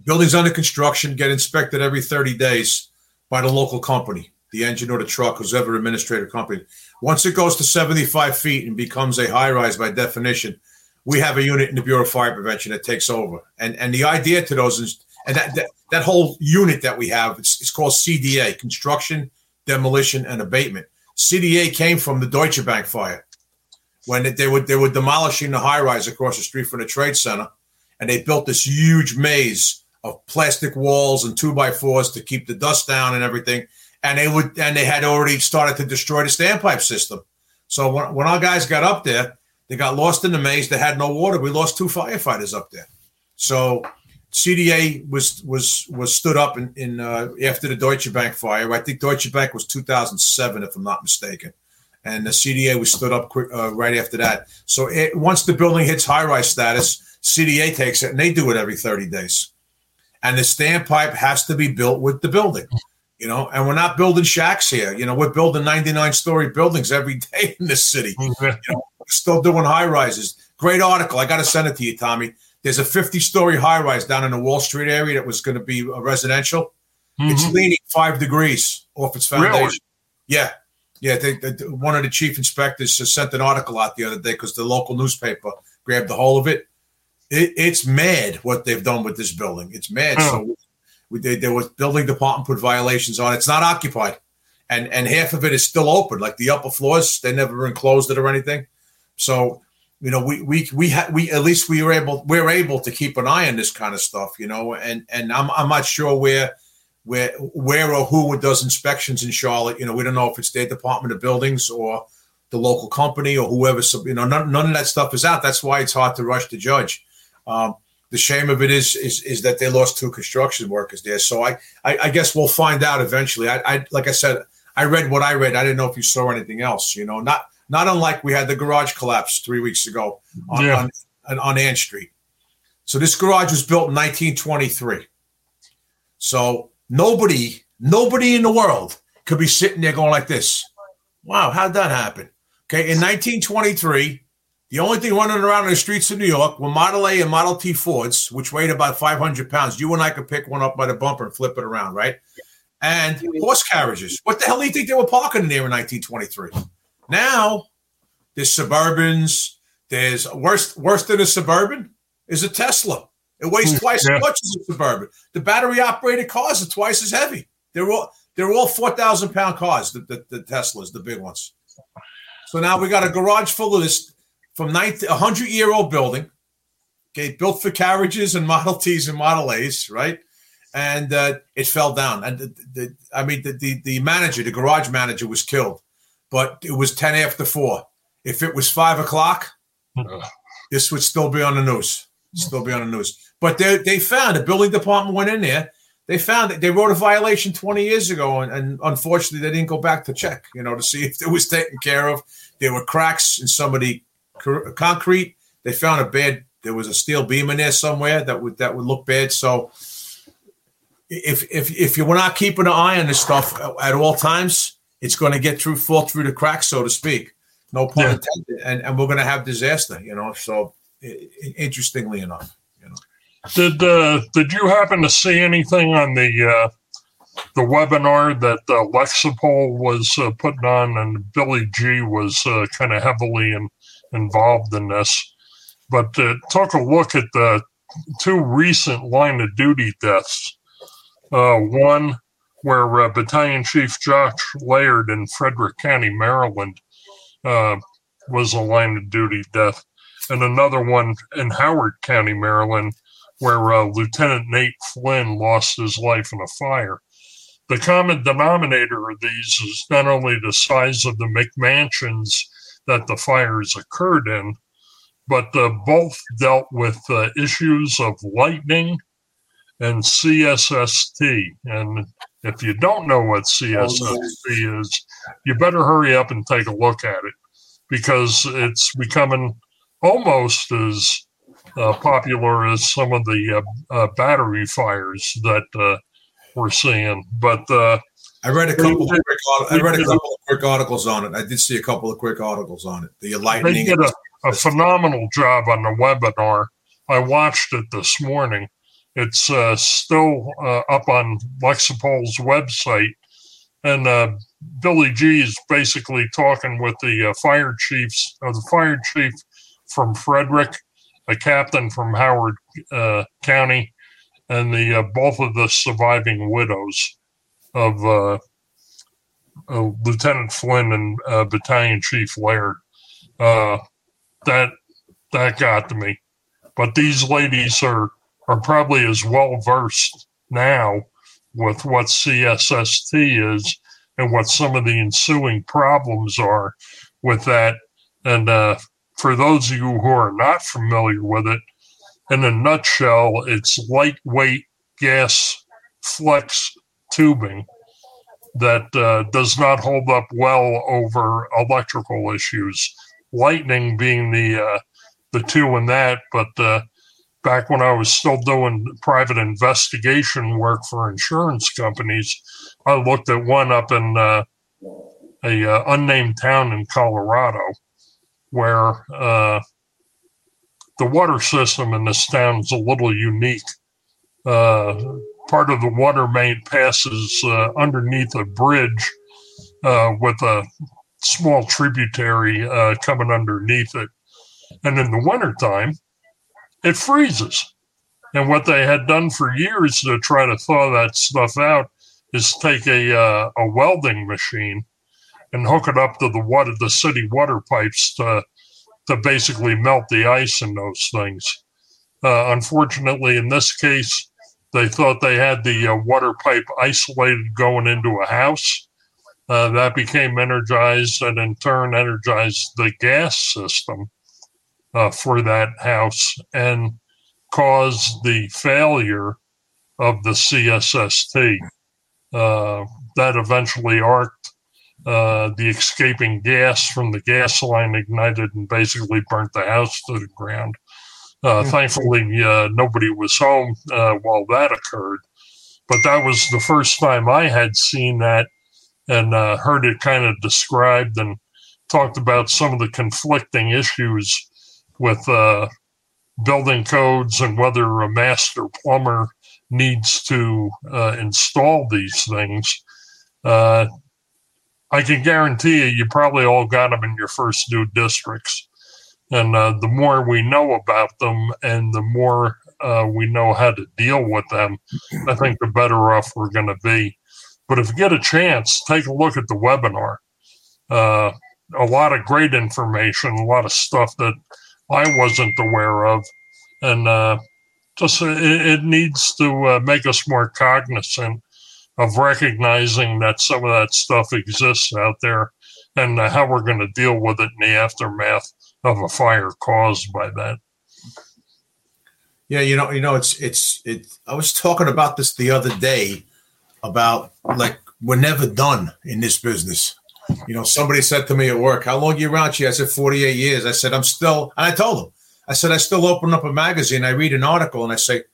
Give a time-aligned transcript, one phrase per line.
[0.07, 2.89] buildings under construction get inspected every thirty days
[3.29, 6.65] by the local company the engine or the truck who's ever administrator company.
[7.03, 10.59] Once it goes to seventy five feet and becomes a high rise by definition
[11.05, 13.43] we have a unit in the Bureau of Fire Prevention that takes over.
[13.59, 17.09] And and the idea to those is and that, that, that whole unit that we
[17.09, 19.31] have, it's, it's called CDA, Construction,
[19.67, 20.87] Demolition, and Abatement.
[21.17, 23.25] CDA came from the Deutsche Bank fire.
[24.07, 27.17] when they were they were demolishing the high rise across the street from the trade
[27.17, 27.49] center,
[28.01, 32.47] and they built this huge maze of plastic walls and two by fours to keep
[32.47, 33.67] the dust down and everything.
[34.03, 37.21] And they would and they had already started to destroy the standpipe system.
[37.69, 40.69] So when, when our guys got up there, they got lost in the maze.
[40.69, 41.39] They had no water.
[41.39, 42.87] We lost two firefighters up there.
[43.37, 43.83] So
[44.35, 48.71] CDA was was was stood up in, in uh, after the Deutsche Bank fire.
[48.73, 51.53] I think Deutsche Bank was 2007, if I'm not mistaken,
[52.05, 54.49] and the CDA was stood up quick, uh, right after that.
[54.67, 58.51] So it, once the building hits high rise status, CDA takes it, and they do
[58.51, 59.53] it every 30 days.
[60.25, 62.67] And the standpipe has to be built with the building,
[63.19, 63.49] you know.
[63.51, 65.15] And we're not building shacks here, you know.
[65.15, 68.17] We're building 99 story buildings every day in this city.
[68.19, 70.37] You know, still doing high rises.
[70.57, 71.21] Great article.
[71.21, 74.25] I got to send it to you, Tommy there's a 50 story high rise down
[74.25, 76.73] in the Wall Street area that was going to be a residential.
[77.21, 77.31] Mm-hmm.
[77.31, 79.61] It's leaning five degrees off its foundation.
[79.61, 79.79] Really?
[80.27, 80.51] Yeah.
[81.01, 81.19] Yeah.
[81.19, 84.55] They, they, one of the chief inspectors sent an article out the other day because
[84.55, 85.51] the local newspaper
[85.85, 86.67] grabbed the whole of it.
[87.31, 87.53] it.
[87.57, 89.71] It's mad what they've done with this building.
[89.73, 90.17] It's mad.
[90.19, 90.31] Oh.
[90.31, 90.57] So
[91.11, 93.37] we, they, there was building department put violations on it.
[93.37, 94.17] It's not occupied.
[94.71, 97.21] And, and half of it is still open, like the upper floors.
[97.21, 98.67] They never enclosed it or anything.
[99.17, 99.61] So
[100.01, 102.91] you know, we we we ha- we at least we were able we're able to
[102.91, 105.85] keep an eye on this kind of stuff, you know, and and I'm I'm not
[105.85, 106.57] sure where
[107.05, 109.79] where where or who does inspections in Charlotte.
[109.79, 112.07] You know, we don't know if it's their Department of Buildings or
[112.51, 113.83] the local company or whoever.
[113.83, 115.43] So, you know, none, none of that stuff is out.
[115.43, 117.05] That's why it's hard to rush to judge.
[117.47, 117.75] Um,
[118.11, 121.19] the shame of it is is is that they lost two construction workers there.
[121.19, 123.49] So I I, I guess we'll find out eventually.
[123.49, 124.45] I, I like I said,
[124.77, 125.57] I read what I read.
[125.57, 126.95] I didn't know if you saw anything else.
[126.95, 130.89] You know, not not unlike we had the garage collapse three weeks ago on, yeah.
[131.29, 132.11] on, on Ann Street.
[132.85, 135.07] So this garage was built in 1923.
[136.19, 140.65] So nobody, nobody in the world could be sitting there going like this.
[141.25, 142.29] Wow, how'd that happen?
[142.67, 144.25] Okay, in 1923,
[144.71, 147.31] the only thing running around in the streets of New York were Model A and
[147.31, 149.79] Model T Fords, which weighed about 500 pounds.
[149.79, 152.17] You and I could pick one up by the bumper and flip it around, right?
[152.83, 154.21] And horse carriages.
[154.25, 156.51] What the hell do you think they were parking in there in 1923?
[157.09, 157.67] Now
[158.35, 159.51] there's Suburbans.
[159.91, 161.91] There's worse worse than a Suburban
[162.29, 163.09] is a Tesla.
[163.41, 164.17] It weighs hmm, twice yeah.
[164.17, 165.09] as much as a Suburban.
[165.33, 167.49] The battery operated cars are twice as heavy.
[167.73, 169.93] They're all they're all four thousand pound cars.
[169.93, 171.55] The, the, the Teslas, the big ones.
[172.47, 174.15] So now we got a garage full of this
[174.55, 176.31] from 90, a hundred year old building.
[177.17, 180.19] Okay, built for carriages and Model Ts and Model A's, right?
[180.75, 182.25] And uh, it fell down.
[182.25, 185.81] And the, the, I mean, the, the the manager, the garage manager, was killed
[186.31, 187.87] but it was 10 after four.
[188.25, 189.51] If it was five o'clock,
[190.71, 192.07] this would still be on the news.
[192.35, 193.33] Still be on the news.
[193.41, 195.71] But they, they found the building department went in there.
[196.07, 199.69] They found that they wrote a violation 20 years ago, and, and unfortunately, they didn't
[199.69, 202.23] go back to check, you know, to see if it was taken care of.
[202.59, 204.03] There were cracks in some of the
[204.75, 205.37] concrete.
[205.63, 206.45] They found a bad.
[206.63, 209.33] There was a steel beam in there somewhere that would that would look bad.
[209.33, 209.71] So,
[211.09, 214.79] if if if you were not keeping an eye on this stuff at all times,
[215.05, 217.35] it's going to get through, fall through the cracks, so to speak.
[217.73, 218.11] No pun yeah.
[218.13, 218.65] intended.
[218.65, 220.33] And, and we're going to have disaster, you know.
[220.33, 220.75] So,
[221.59, 222.97] interestingly enough, you know.
[223.55, 226.69] Did uh, did you happen to see anything on the uh,
[227.55, 232.95] the webinar that uh, Lexipol was uh, putting on, and Billy G was uh, kind
[232.95, 233.69] of heavily in,
[234.13, 235.35] involved in this?
[235.91, 237.61] But uh, took a look at the
[238.21, 240.57] two recent line of duty deaths.
[241.31, 242.17] Uh, one
[242.65, 246.81] where uh, Battalion Chief Josh Laird in Frederick County, Maryland,
[247.45, 247.77] uh,
[248.29, 249.85] was a line of duty death,
[250.31, 252.95] and another one in Howard County, Maryland,
[253.39, 257.01] where uh, Lieutenant Nate Flynn lost his life in a fire.
[257.69, 262.45] The common denominator of these is not only the size of the McMansions
[262.87, 264.55] that the fires occurred in,
[265.29, 268.97] but uh, both dealt with uh, issues of lightning
[269.81, 271.45] and CSST.
[271.67, 272.07] And
[272.45, 275.07] if you don't know what CSST is,
[275.47, 277.35] you better hurry up and take a look at it
[277.89, 279.55] because it's becoming
[280.03, 281.27] almost as
[281.77, 285.97] uh, popular as some of the uh, uh, battery fires that uh,
[286.55, 287.25] we're seeing.
[287.33, 287.99] But uh,
[288.45, 289.03] I read a couple.
[289.03, 291.35] Of quick, I read a couple of quick articles on it.
[291.35, 293.11] I did see a couple of quick articles on it.
[293.21, 293.73] The lightning.
[293.73, 294.13] They did a,
[294.45, 296.67] a phenomenal job on the webinar.
[297.09, 298.69] I watched it this morning
[299.17, 303.13] it's uh, still uh, up on Lexipol's website.
[303.85, 304.33] And uh,
[304.81, 309.33] Billy G is basically talking with the uh, fire chiefs, or the fire chief
[309.87, 310.75] from Frederick,
[311.29, 312.57] a captain from Howard
[312.91, 313.93] uh, County,
[314.49, 317.19] and the uh, both of the surviving widows
[317.75, 318.01] of
[319.69, 321.19] Lieutenant Flynn and
[321.51, 322.77] Battalion Chief Laird.
[323.39, 324.71] that
[325.33, 326.19] that got to me.
[326.77, 328.11] But these ladies are
[328.49, 331.03] are probably as well versed now
[331.55, 333.79] with what CSST is
[334.19, 336.75] and what some of the ensuing problems are
[337.23, 337.77] with that.
[338.25, 338.77] And uh,
[339.17, 341.61] for those of you who are not familiar with it,
[342.31, 344.65] in a nutshell, it's lightweight
[344.99, 345.65] gas
[346.03, 346.73] flex
[347.13, 347.67] tubing
[348.55, 352.95] that uh, does not hold up well over electrical issues.
[353.33, 354.79] Lightning being the uh,
[355.33, 356.81] the two in that, but uh,
[357.45, 362.35] back when I was still doing private investigation work for insurance companies,
[362.87, 364.45] I looked at one up in uh,
[365.45, 367.61] a uh, unnamed town in Colorado
[368.51, 369.61] where uh,
[370.99, 373.63] the water system in this town is a little unique.
[374.47, 374.95] Uh,
[375.49, 379.13] part of the water main passes uh, underneath a bridge
[379.85, 380.65] uh, with a
[381.23, 382.67] small tributary
[383.05, 384.09] coming underneath it.
[384.83, 385.95] And in the wintertime,
[386.85, 387.75] it freezes.
[388.35, 391.91] And what they had done for years to try to thaw that stuff out
[392.33, 394.85] is take a uh, a welding machine
[395.53, 398.43] and hook it up to the water the city water pipes to
[399.07, 401.65] to basically melt the ice in those things.
[402.25, 404.31] Uh, unfortunately, in this case,
[404.73, 408.89] they thought they had the uh, water pipe isolated going into a house.
[409.49, 414.11] Uh, that became energized and in turn energized the gas system
[414.95, 416.93] uh, for that house and
[417.53, 419.37] caused the failure
[419.99, 421.59] of the CSST.
[422.33, 422.85] Uh,
[423.17, 424.55] that eventually arced
[425.07, 430.19] uh, the escaping gas from the gas line ignited and basically burnt the house to
[430.19, 430.75] the ground.
[431.45, 431.71] Uh, mm-hmm.
[431.71, 435.21] Thankfully, uh, nobody was home uh, while that occurred.
[435.87, 438.49] But that was the first time I had seen that
[439.09, 441.37] and uh, heard it kind of described and
[441.91, 444.51] talked about some of the conflicting issues
[444.99, 445.69] with uh,
[446.45, 449.29] building codes and whether a master plumber
[449.71, 452.83] needs to uh, install these things.
[453.45, 453.87] Uh,
[454.91, 458.69] I can guarantee you, you probably all got them in your first due districts.
[459.31, 463.73] And uh, the more we know about them and the more uh, we know how
[463.73, 464.77] to deal with them,
[465.27, 467.17] I think the better off we're going to be.
[467.69, 470.17] But if you get a chance, take a look at the webinar.
[470.91, 471.33] Uh,
[471.79, 474.35] a lot of great information, a lot of stuff that
[474.91, 476.25] I wasn't aware of,
[476.83, 477.39] and uh,
[477.97, 481.43] just uh, it, it, needs to uh, make us more cognizant
[481.99, 485.53] of recognizing that some of that stuff exists out there,
[485.97, 489.51] and uh, how we're going to deal with it in the aftermath of a fire
[489.61, 490.59] caused by that.
[492.49, 494.07] Yeah, you know, you know, it's it's it.
[494.27, 496.25] I was talking about this the other day
[496.83, 499.99] about like we're never done in this business.
[500.47, 502.69] You know, somebody said to me at work, How long you around here?
[502.69, 503.67] I said, 48 years.
[503.67, 505.13] I said, I'm still, and I told them,
[505.47, 508.25] I said, I still open up a magazine, I read an article, and I say,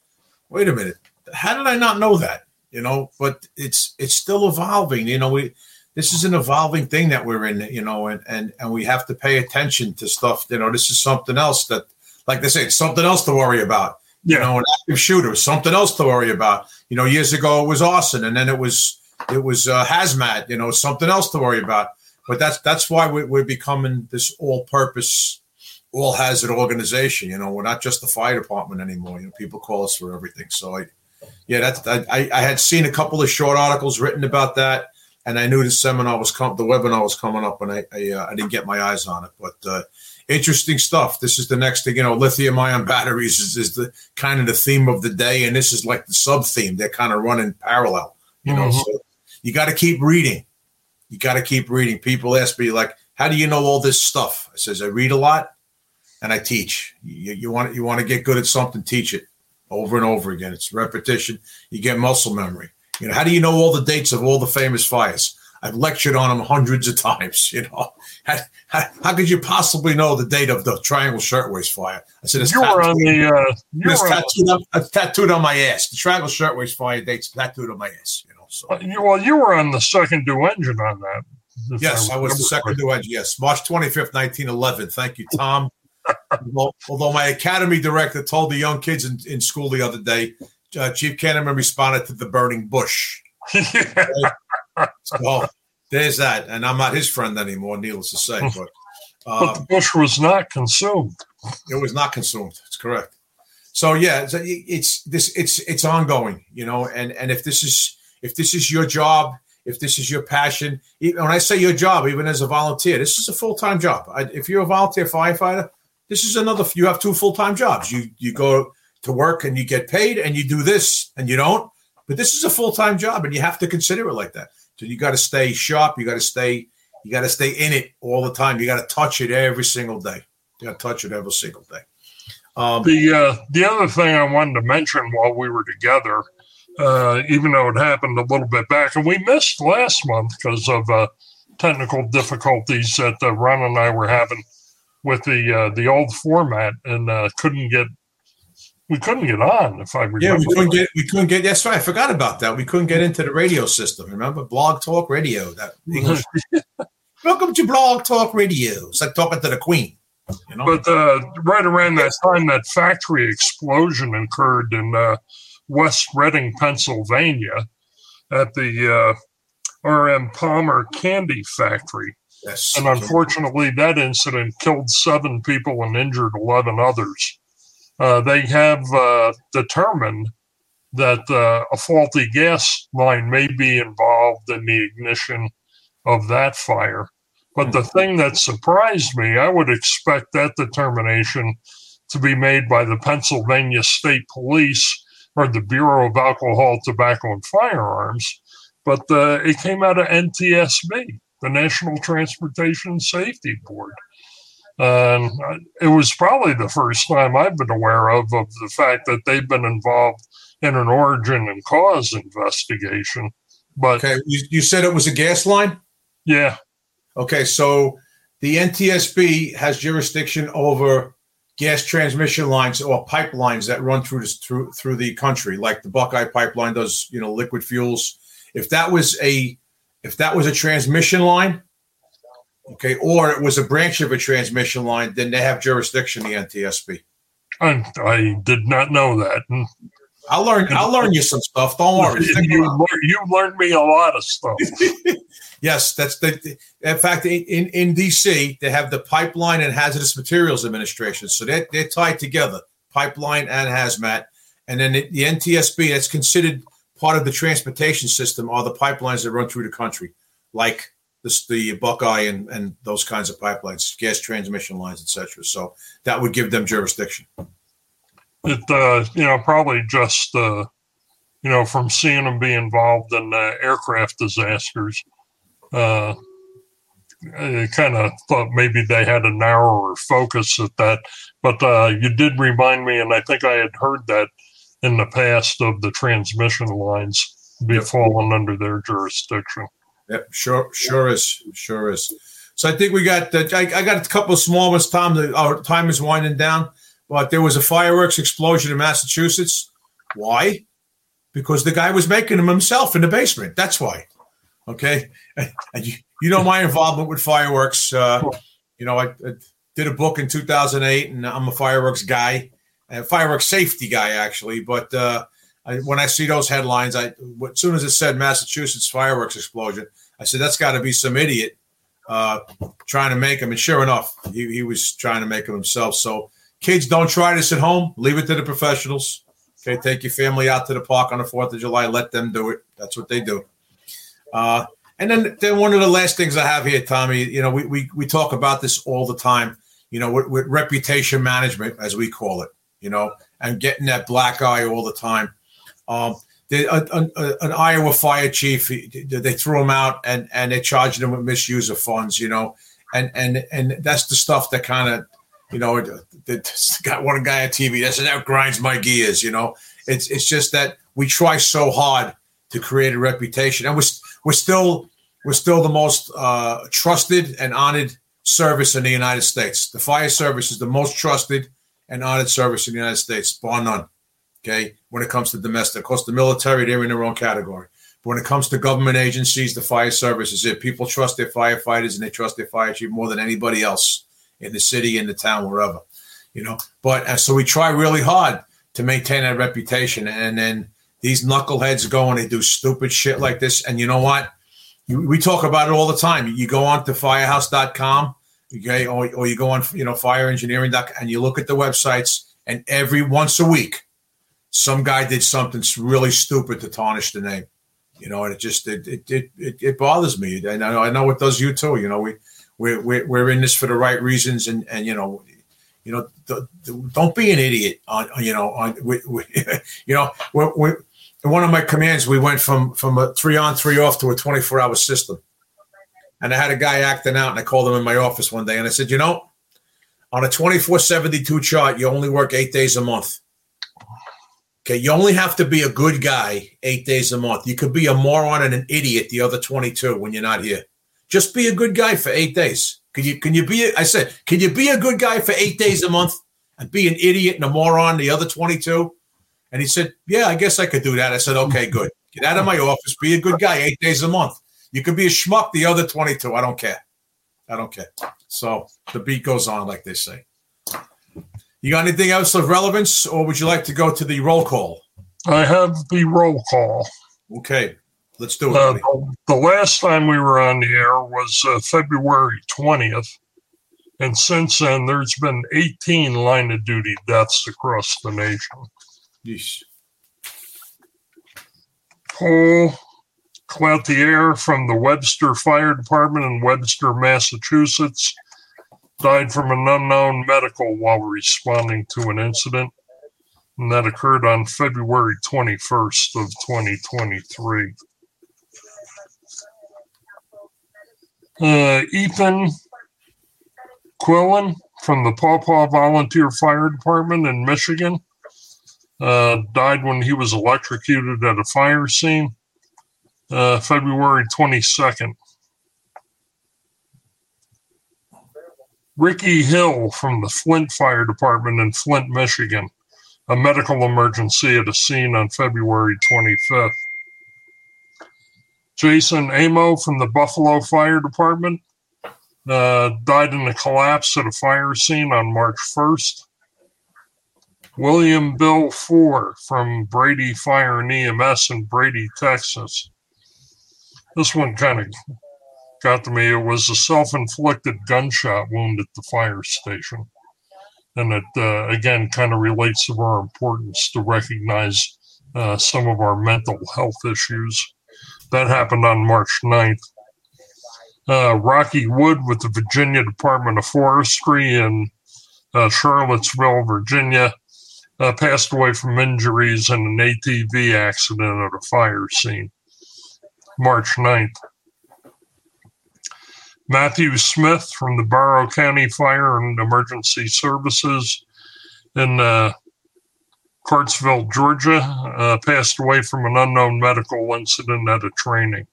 [0.49, 0.97] Wait a minute,
[1.33, 2.45] how did I not know that?
[2.71, 5.09] You know, but it's it's still evolving.
[5.09, 5.55] You know, we
[5.95, 9.07] this is an evolving thing that we're in, you know, and and and we have
[9.07, 10.47] to pay attention to stuff.
[10.49, 11.87] You know, this is something else that,
[12.29, 13.99] like they say, something else to worry about.
[14.25, 14.39] Yeah.
[14.39, 16.67] You know, an active shooter, something else to worry about.
[16.89, 19.00] You know, years ago it was arson, and then it was
[19.33, 21.91] it was uh, hazmat, you know, something else to worry about.
[22.29, 25.41] But that's that's why we, we're becoming this all-purpose,
[25.93, 27.31] all-hazard organization.
[27.31, 29.21] You know, we're not just the fire department anymore.
[29.21, 30.47] You know, people call us for everything.
[30.51, 30.87] So I,
[31.47, 34.89] yeah, that's I, I had seen a couple of short articles written about that,
[35.27, 38.11] and I knew the seminar was coming, the webinar was coming up, and I I,
[38.11, 39.57] uh, I didn't get my eyes on it, but.
[39.67, 39.83] Uh,
[40.31, 41.21] interesting stuff.
[41.21, 44.47] This is the next thing, you know, lithium ion batteries is, is, the kind of
[44.47, 46.77] the theme of the day, and this is like the sub theme.
[46.77, 48.69] They're kind of running parallel, you know.
[48.69, 48.79] Mm-hmm.
[48.79, 49.01] So
[49.43, 50.45] you got to keep reading.
[51.09, 51.99] You got to keep reading.
[51.99, 55.11] People ask me like, "How do you know all this stuff?" I says, "I read
[55.11, 55.51] a lot,
[56.23, 56.95] and I teach.
[57.03, 59.25] You, you want you want to get good at something, teach it
[59.71, 60.53] over and over again.
[60.53, 61.39] It's repetition.
[61.71, 62.71] You get muscle memory.
[63.01, 65.37] You know, how do you know all the dates of all the famous fires?
[65.63, 67.53] I've lectured on them hundreds of times.
[67.61, 67.93] You know,
[68.25, 68.37] how,
[68.69, 72.03] how, how could you possibly know the date of the Triangle Shirtwaist fire?
[72.23, 75.89] I said it's you tattooed, on the uh, it's tattooed, on, tattooed on my ass.
[75.89, 78.25] The Triangle Shirtwaist fire date's tattooed on my ass.
[78.29, 81.23] You know, so well, you were on the second due engine on that.
[81.81, 83.13] Yes, I, I was the second due engine.
[83.13, 84.89] Yes, March twenty fifth, nineteen eleven.
[84.89, 85.71] Thank you, Tom.
[86.33, 90.35] although, although, my academy director told the young kids in, in school the other day,
[90.77, 93.21] uh, Chief Kanterman responded to the burning bush.
[95.05, 95.47] so
[95.91, 97.79] there's that, and I'm not his friend anymore.
[97.79, 98.69] Needless to say, but,
[99.27, 101.17] uh, but the bush was not consumed.
[101.69, 102.59] It was not consumed.
[102.67, 103.15] It's correct.
[103.73, 105.37] So yeah, it's, it's this.
[105.37, 106.89] It's it's ongoing, you know.
[106.89, 110.81] And and if this is if this is your job, if this is your passion,
[111.01, 113.79] even when I say your job, even as a volunteer, this is a full time
[113.79, 114.07] job.
[114.13, 115.69] I, if you're a volunteer firefighter,
[116.09, 116.65] this is another.
[116.75, 117.91] You have two full time jobs.
[117.93, 121.37] You you go to work and you get paid, and you do this and you
[121.37, 121.71] don't.
[122.09, 124.49] But this is a full time job, and you have to consider it like that.
[124.77, 125.99] So you got to stay sharp.
[125.99, 126.69] You got to stay.
[127.05, 128.59] You got to stay in it all the time.
[128.59, 130.23] You got to touch it every single day.
[130.61, 131.81] You got to touch it every single day.
[132.57, 136.23] Um, the uh, the other thing I wanted to mention while we were together,
[136.81, 140.69] uh, even though it happened a little bit back, and we missed last month because
[140.69, 141.07] of uh,
[141.59, 144.43] technical difficulties that uh, Ron and I were having
[145.05, 147.87] with the uh, the old format, and uh, couldn't get
[148.89, 149.81] we couldn't get on.
[149.81, 151.45] If I remember, yeah, we couldn't get we couldn't get.
[151.45, 151.77] That's right.
[151.77, 152.57] I forgot about that.
[152.57, 154.11] We couldn't get into the radio system.
[154.11, 155.53] Remember, Blog Talk Radio.
[155.53, 156.23] That English.
[157.25, 158.89] Welcome to Blog Talk Radio.
[158.89, 159.97] It's like talking to the Queen.
[160.49, 160.65] You know?
[160.65, 165.17] But uh, right around that time, that factory explosion occurred and uh,
[165.71, 167.67] West Reading, Pennsylvania,
[168.33, 169.15] at the uh,
[169.85, 170.31] R.M.
[170.35, 172.17] Palmer Candy Factory.
[172.45, 172.75] Yes.
[172.79, 177.39] And unfortunately, that incident killed seven people and injured 11 others.
[178.01, 180.29] Uh, they have uh, determined
[180.95, 185.49] that uh, a faulty gas line may be involved in the ignition
[186.07, 187.09] of that fire.
[187.57, 191.57] But the thing that surprised me, I would expect that determination
[192.11, 195.05] to be made by the Pennsylvania State Police
[195.37, 198.41] or the Bureau of Alcohol, Tobacco, and Firearms,
[198.85, 203.93] but uh, it came out of NTSB, the National Transportation Safety Board.
[204.79, 205.31] And
[205.83, 209.47] it was probably the first time I've been aware of of the fact that they've
[209.47, 210.27] been involved
[210.63, 213.31] in an origin and cause investigation.
[213.77, 215.79] But okay, you, you said it was a gas line.
[216.25, 216.57] Yeah.
[217.17, 217.99] Okay, so
[218.41, 221.15] the NTSB has jurisdiction over
[221.61, 225.91] gas transmission lines or pipelines that run through this, through through the country, like the
[225.91, 227.07] Buckeye pipeline does.
[227.11, 228.19] You know, liquid fuels.
[228.55, 229.59] If that was a
[230.03, 231.63] if that was a transmission line,
[232.73, 236.23] okay, or it was a branch of a transmission line, then they have jurisdiction.
[236.23, 237.03] The NTSB.
[237.61, 239.43] I, I did not know that.
[239.49, 239.65] Hmm.
[240.31, 240.67] I'll learn.
[240.71, 241.77] I'll learn you some stuff.
[241.77, 242.25] Don't worry.
[242.43, 244.57] you, you learned me a lot of stuff.
[245.61, 246.59] yes, that's the.
[246.83, 251.67] In fact, in in DC, they have the Pipeline and Hazardous Materials Administration, so they're
[251.73, 252.61] they're tied together,
[252.93, 254.27] pipeline and hazmat,
[254.69, 256.63] and then the, the NTSB that's considered
[256.99, 260.13] part of the transportation system are the pipelines that run through the country,
[260.53, 260.93] like
[261.23, 265.45] this, the Buckeye and, and those kinds of pipelines, gas transmission lines, etc.
[265.45, 267.27] So that would give them jurisdiction
[268.45, 270.65] it uh, you know probably just uh,
[271.43, 275.03] you know from seeing them be involved in uh, aircraft disasters
[275.73, 276.15] uh,
[277.39, 281.01] I kind of thought maybe they had a narrower focus at that
[281.43, 284.29] but uh, you did remind me and i think i had heard that
[284.83, 287.85] in the past of the transmission lines be yep.
[287.85, 289.67] falling under their jurisdiction
[290.09, 292.11] yep sure sure is sure is
[292.55, 295.15] so i think we got uh, I, I, got a couple of small ones tom
[295.15, 296.71] the, our time is winding down
[297.11, 299.69] but there was a fireworks explosion in Massachusetts.
[300.15, 300.65] Why?
[301.35, 303.57] Because the guy was making them himself in the basement.
[303.57, 304.07] That's why.
[304.71, 305.11] Okay.
[305.73, 307.93] And you, you know my involvement with fireworks.
[307.93, 308.23] Uh,
[308.79, 309.35] you know, I, I,
[309.77, 312.51] did a book in 2008, and I'm a fireworks guy,
[312.91, 314.61] a fireworks safety guy actually.
[314.61, 315.25] But uh,
[315.65, 317.15] I, when I see those headlines, I as
[317.55, 319.87] soon as it said Massachusetts fireworks explosion,
[320.19, 321.57] I said that's got to be some idiot
[322.09, 322.41] uh,
[322.87, 323.51] trying to make them.
[323.51, 325.95] And sure enough, he, he was trying to make them himself.
[325.95, 327.95] So Kids, don't try this at home.
[327.97, 329.25] Leave it to the professionals.
[329.67, 331.87] Okay, take your family out to the park on the Fourth of July.
[331.87, 332.61] Let them do it.
[332.77, 333.45] That's what they do.
[334.33, 334.67] Uh,
[334.99, 337.25] and then, then one of the last things I have here, Tommy.
[337.25, 339.57] You know, we we, we talk about this all the time.
[339.91, 342.51] You know, with, with reputation management, as we call it.
[342.81, 345.35] You know, and getting that black eye all the time.
[345.89, 346.17] Um,
[346.49, 351.03] the, a, a, an Iowa fire chief, they threw him out and and they charged
[351.03, 352.19] him with misuse of funds.
[352.19, 352.57] You know,
[352.95, 355.07] and and and that's the stuff that kind of
[355.51, 355.81] you know,
[356.83, 359.23] got one guy on TV that said that grinds my gears.
[359.23, 359.57] You know,
[359.87, 362.15] it's it's just that we try so hard
[362.51, 363.83] to create a reputation, and we're
[364.25, 364.91] we're still
[365.25, 369.71] we're still the most uh, trusted and honored service in the United States.
[369.71, 371.49] The fire service is the most trusted
[371.89, 373.89] and honored service in the United States, bar none.
[374.43, 377.69] Okay, when it comes to domestic, of course, the military they're in their own category.
[378.03, 380.61] But when it comes to government agencies, the fire service is it.
[380.61, 384.05] People trust their firefighters and they trust their fire chief more than anybody else
[384.41, 385.81] in the city, in the town, wherever,
[386.33, 386.57] you know.
[386.81, 388.43] But uh, so we try really hard
[388.75, 390.09] to maintain that reputation.
[390.09, 390.71] And then
[391.01, 393.65] these knuckleheads go and they do stupid shit like this.
[393.65, 394.31] And you know what?
[394.87, 396.29] You, we talk about it all the time.
[396.29, 398.15] You go on to firehouse.com,
[398.57, 402.33] okay, or, or you go on, you know, fireengineering.com and you look at the websites,
[402.47, 403.83] and every once a week,
[404.51, 407.45] some guy did something really stupid to tarnish the name.
[407.99, 410.39] You know, and it just it it it, it bothers me.
[410.39, 411.77] And I know I know it does you too.
[411.77, 412.15] You know, we
[412.59, 415.23] we're, we're, we're in this for the right reasons and and you know
[415.85, 415.93] You
[416.27, 416.47] know,
[416.93, 417.81] don't be an idiot.
[417.89, 419.25] On you know, on we, we,
[419.87, 420.77] you know, we, we, in
[421.23, 424.17] one of my commands, we went from from a three on three off to a
[424.17, 425.23] twenty four hour system,
[426.23, 428.47] and I had a guy acting out, and I called him in my office one
[428.47, 429.31] day, and I said, you know,
[430.13, 433.21] on a twenty four seventy two chart, you only work eight days a month.
[434.67, 437.47] Okay, you only have to be a good guy eight days a month.
[437.47, 440.65] You could be a moron and an idiot the other 22 when you're not here.
[441.09, 442.81] Just be a good guy for eight days.
[442.93, 445.59] Can you can you be I said, can you be a good guy for eight
[445.59, 446.15] days a month
[446.59, 448.95] and be an idiot and a moron the other 22?
[449.53, 451.13] And he said, Yeah, I guess I could do that.
[451.13, 451.91] I said, Okay, good.
[452.13, 454.35] Get out of my office, be a good guy eight days a month.
[454.73, 456.35] You could be a schmuck the other 22.
[456.35, 456.85] I don't care.
[457.49, 457.89] I don't care.
[458.29, 460.25] So the beat goes on, like they say.
[461.63, 464.45] You got anything else of relevance, or would you like to go to the roll
[464.45, 464.81] call?
[465.27, 466.89] I have the roll call.
[467.39, 467.77] Okay,
[468.19, 468.57] let's do it.
[468.57, 468.79] Uh,
[469.27, 473.19] the last time we were on the air was uh, February 20th.
[473.99, 478.65] And since then, there's been 18 line of duty deaths across the nation.
[479.27, 479.63] Yeesh.
[482.13, 482.75] Paul
[483.49, 488.15] Cloutier from the Webster Fire Department in Webster, Massachusetts,
[489.01, 492.73] died from an unknown medical while responding to an incident.
[493.59, 497.75] And that occurred on February 21st of 2023.
[501.43, 502.51] Uh, Ethan
[504.01, 508.01] Quillen from the Paw Paw Volunteer Fire Department in Michigan
[509.01, 512.35] uh, died when he was electrocuted at a fire scene
[513.31, 515.15] uh, February 22nd.
[518.97, 522.69] Ricky Hill from the Flint Fire Department in Flint, Michigan,
[523.29, 526.71] a medical emergency at a scene on February 25th.
[528.77, 531.61] Jason Arno from the Buffalo Fire Department
[532.49, 536.27] uh, died in a collapse at a fire scene on March 1st.
[537.81, 542.91] William Bill Four from Brady Fire and EMS in Brady, Texas.
[544.15, 544.87] This one kind of
[545.83, 546.31] got to me.
[546.31, 550.05] It was a self inflicted gunshot wound at the fire station.
[550.95, 554.99] And it, uh, again, kind of relates to our importance to recognize
[555.35, 557.75] uh, some of our mental health issues.
[558.31, 559.81] That happened on March 9th.
[561.09, 564.91] Uh, Rocky Wood with the Virginia Department of Forestry in
[565.55, 567.33] uh, Charlottesville, Virginia,
[568.01, 572.51] uh, passed away from injuries in an ATV accident at a fire scene.
[573.59, 574.35] March 9th.
[576.69, 581.25] Matthew Smith from the Barrow County Fire and Emergency Services
[581.97, 582.53] in uh,
[584.33, 584.79] Georgia,
[585.17, 588.67] uh, passed away from an unknown medical incident at a training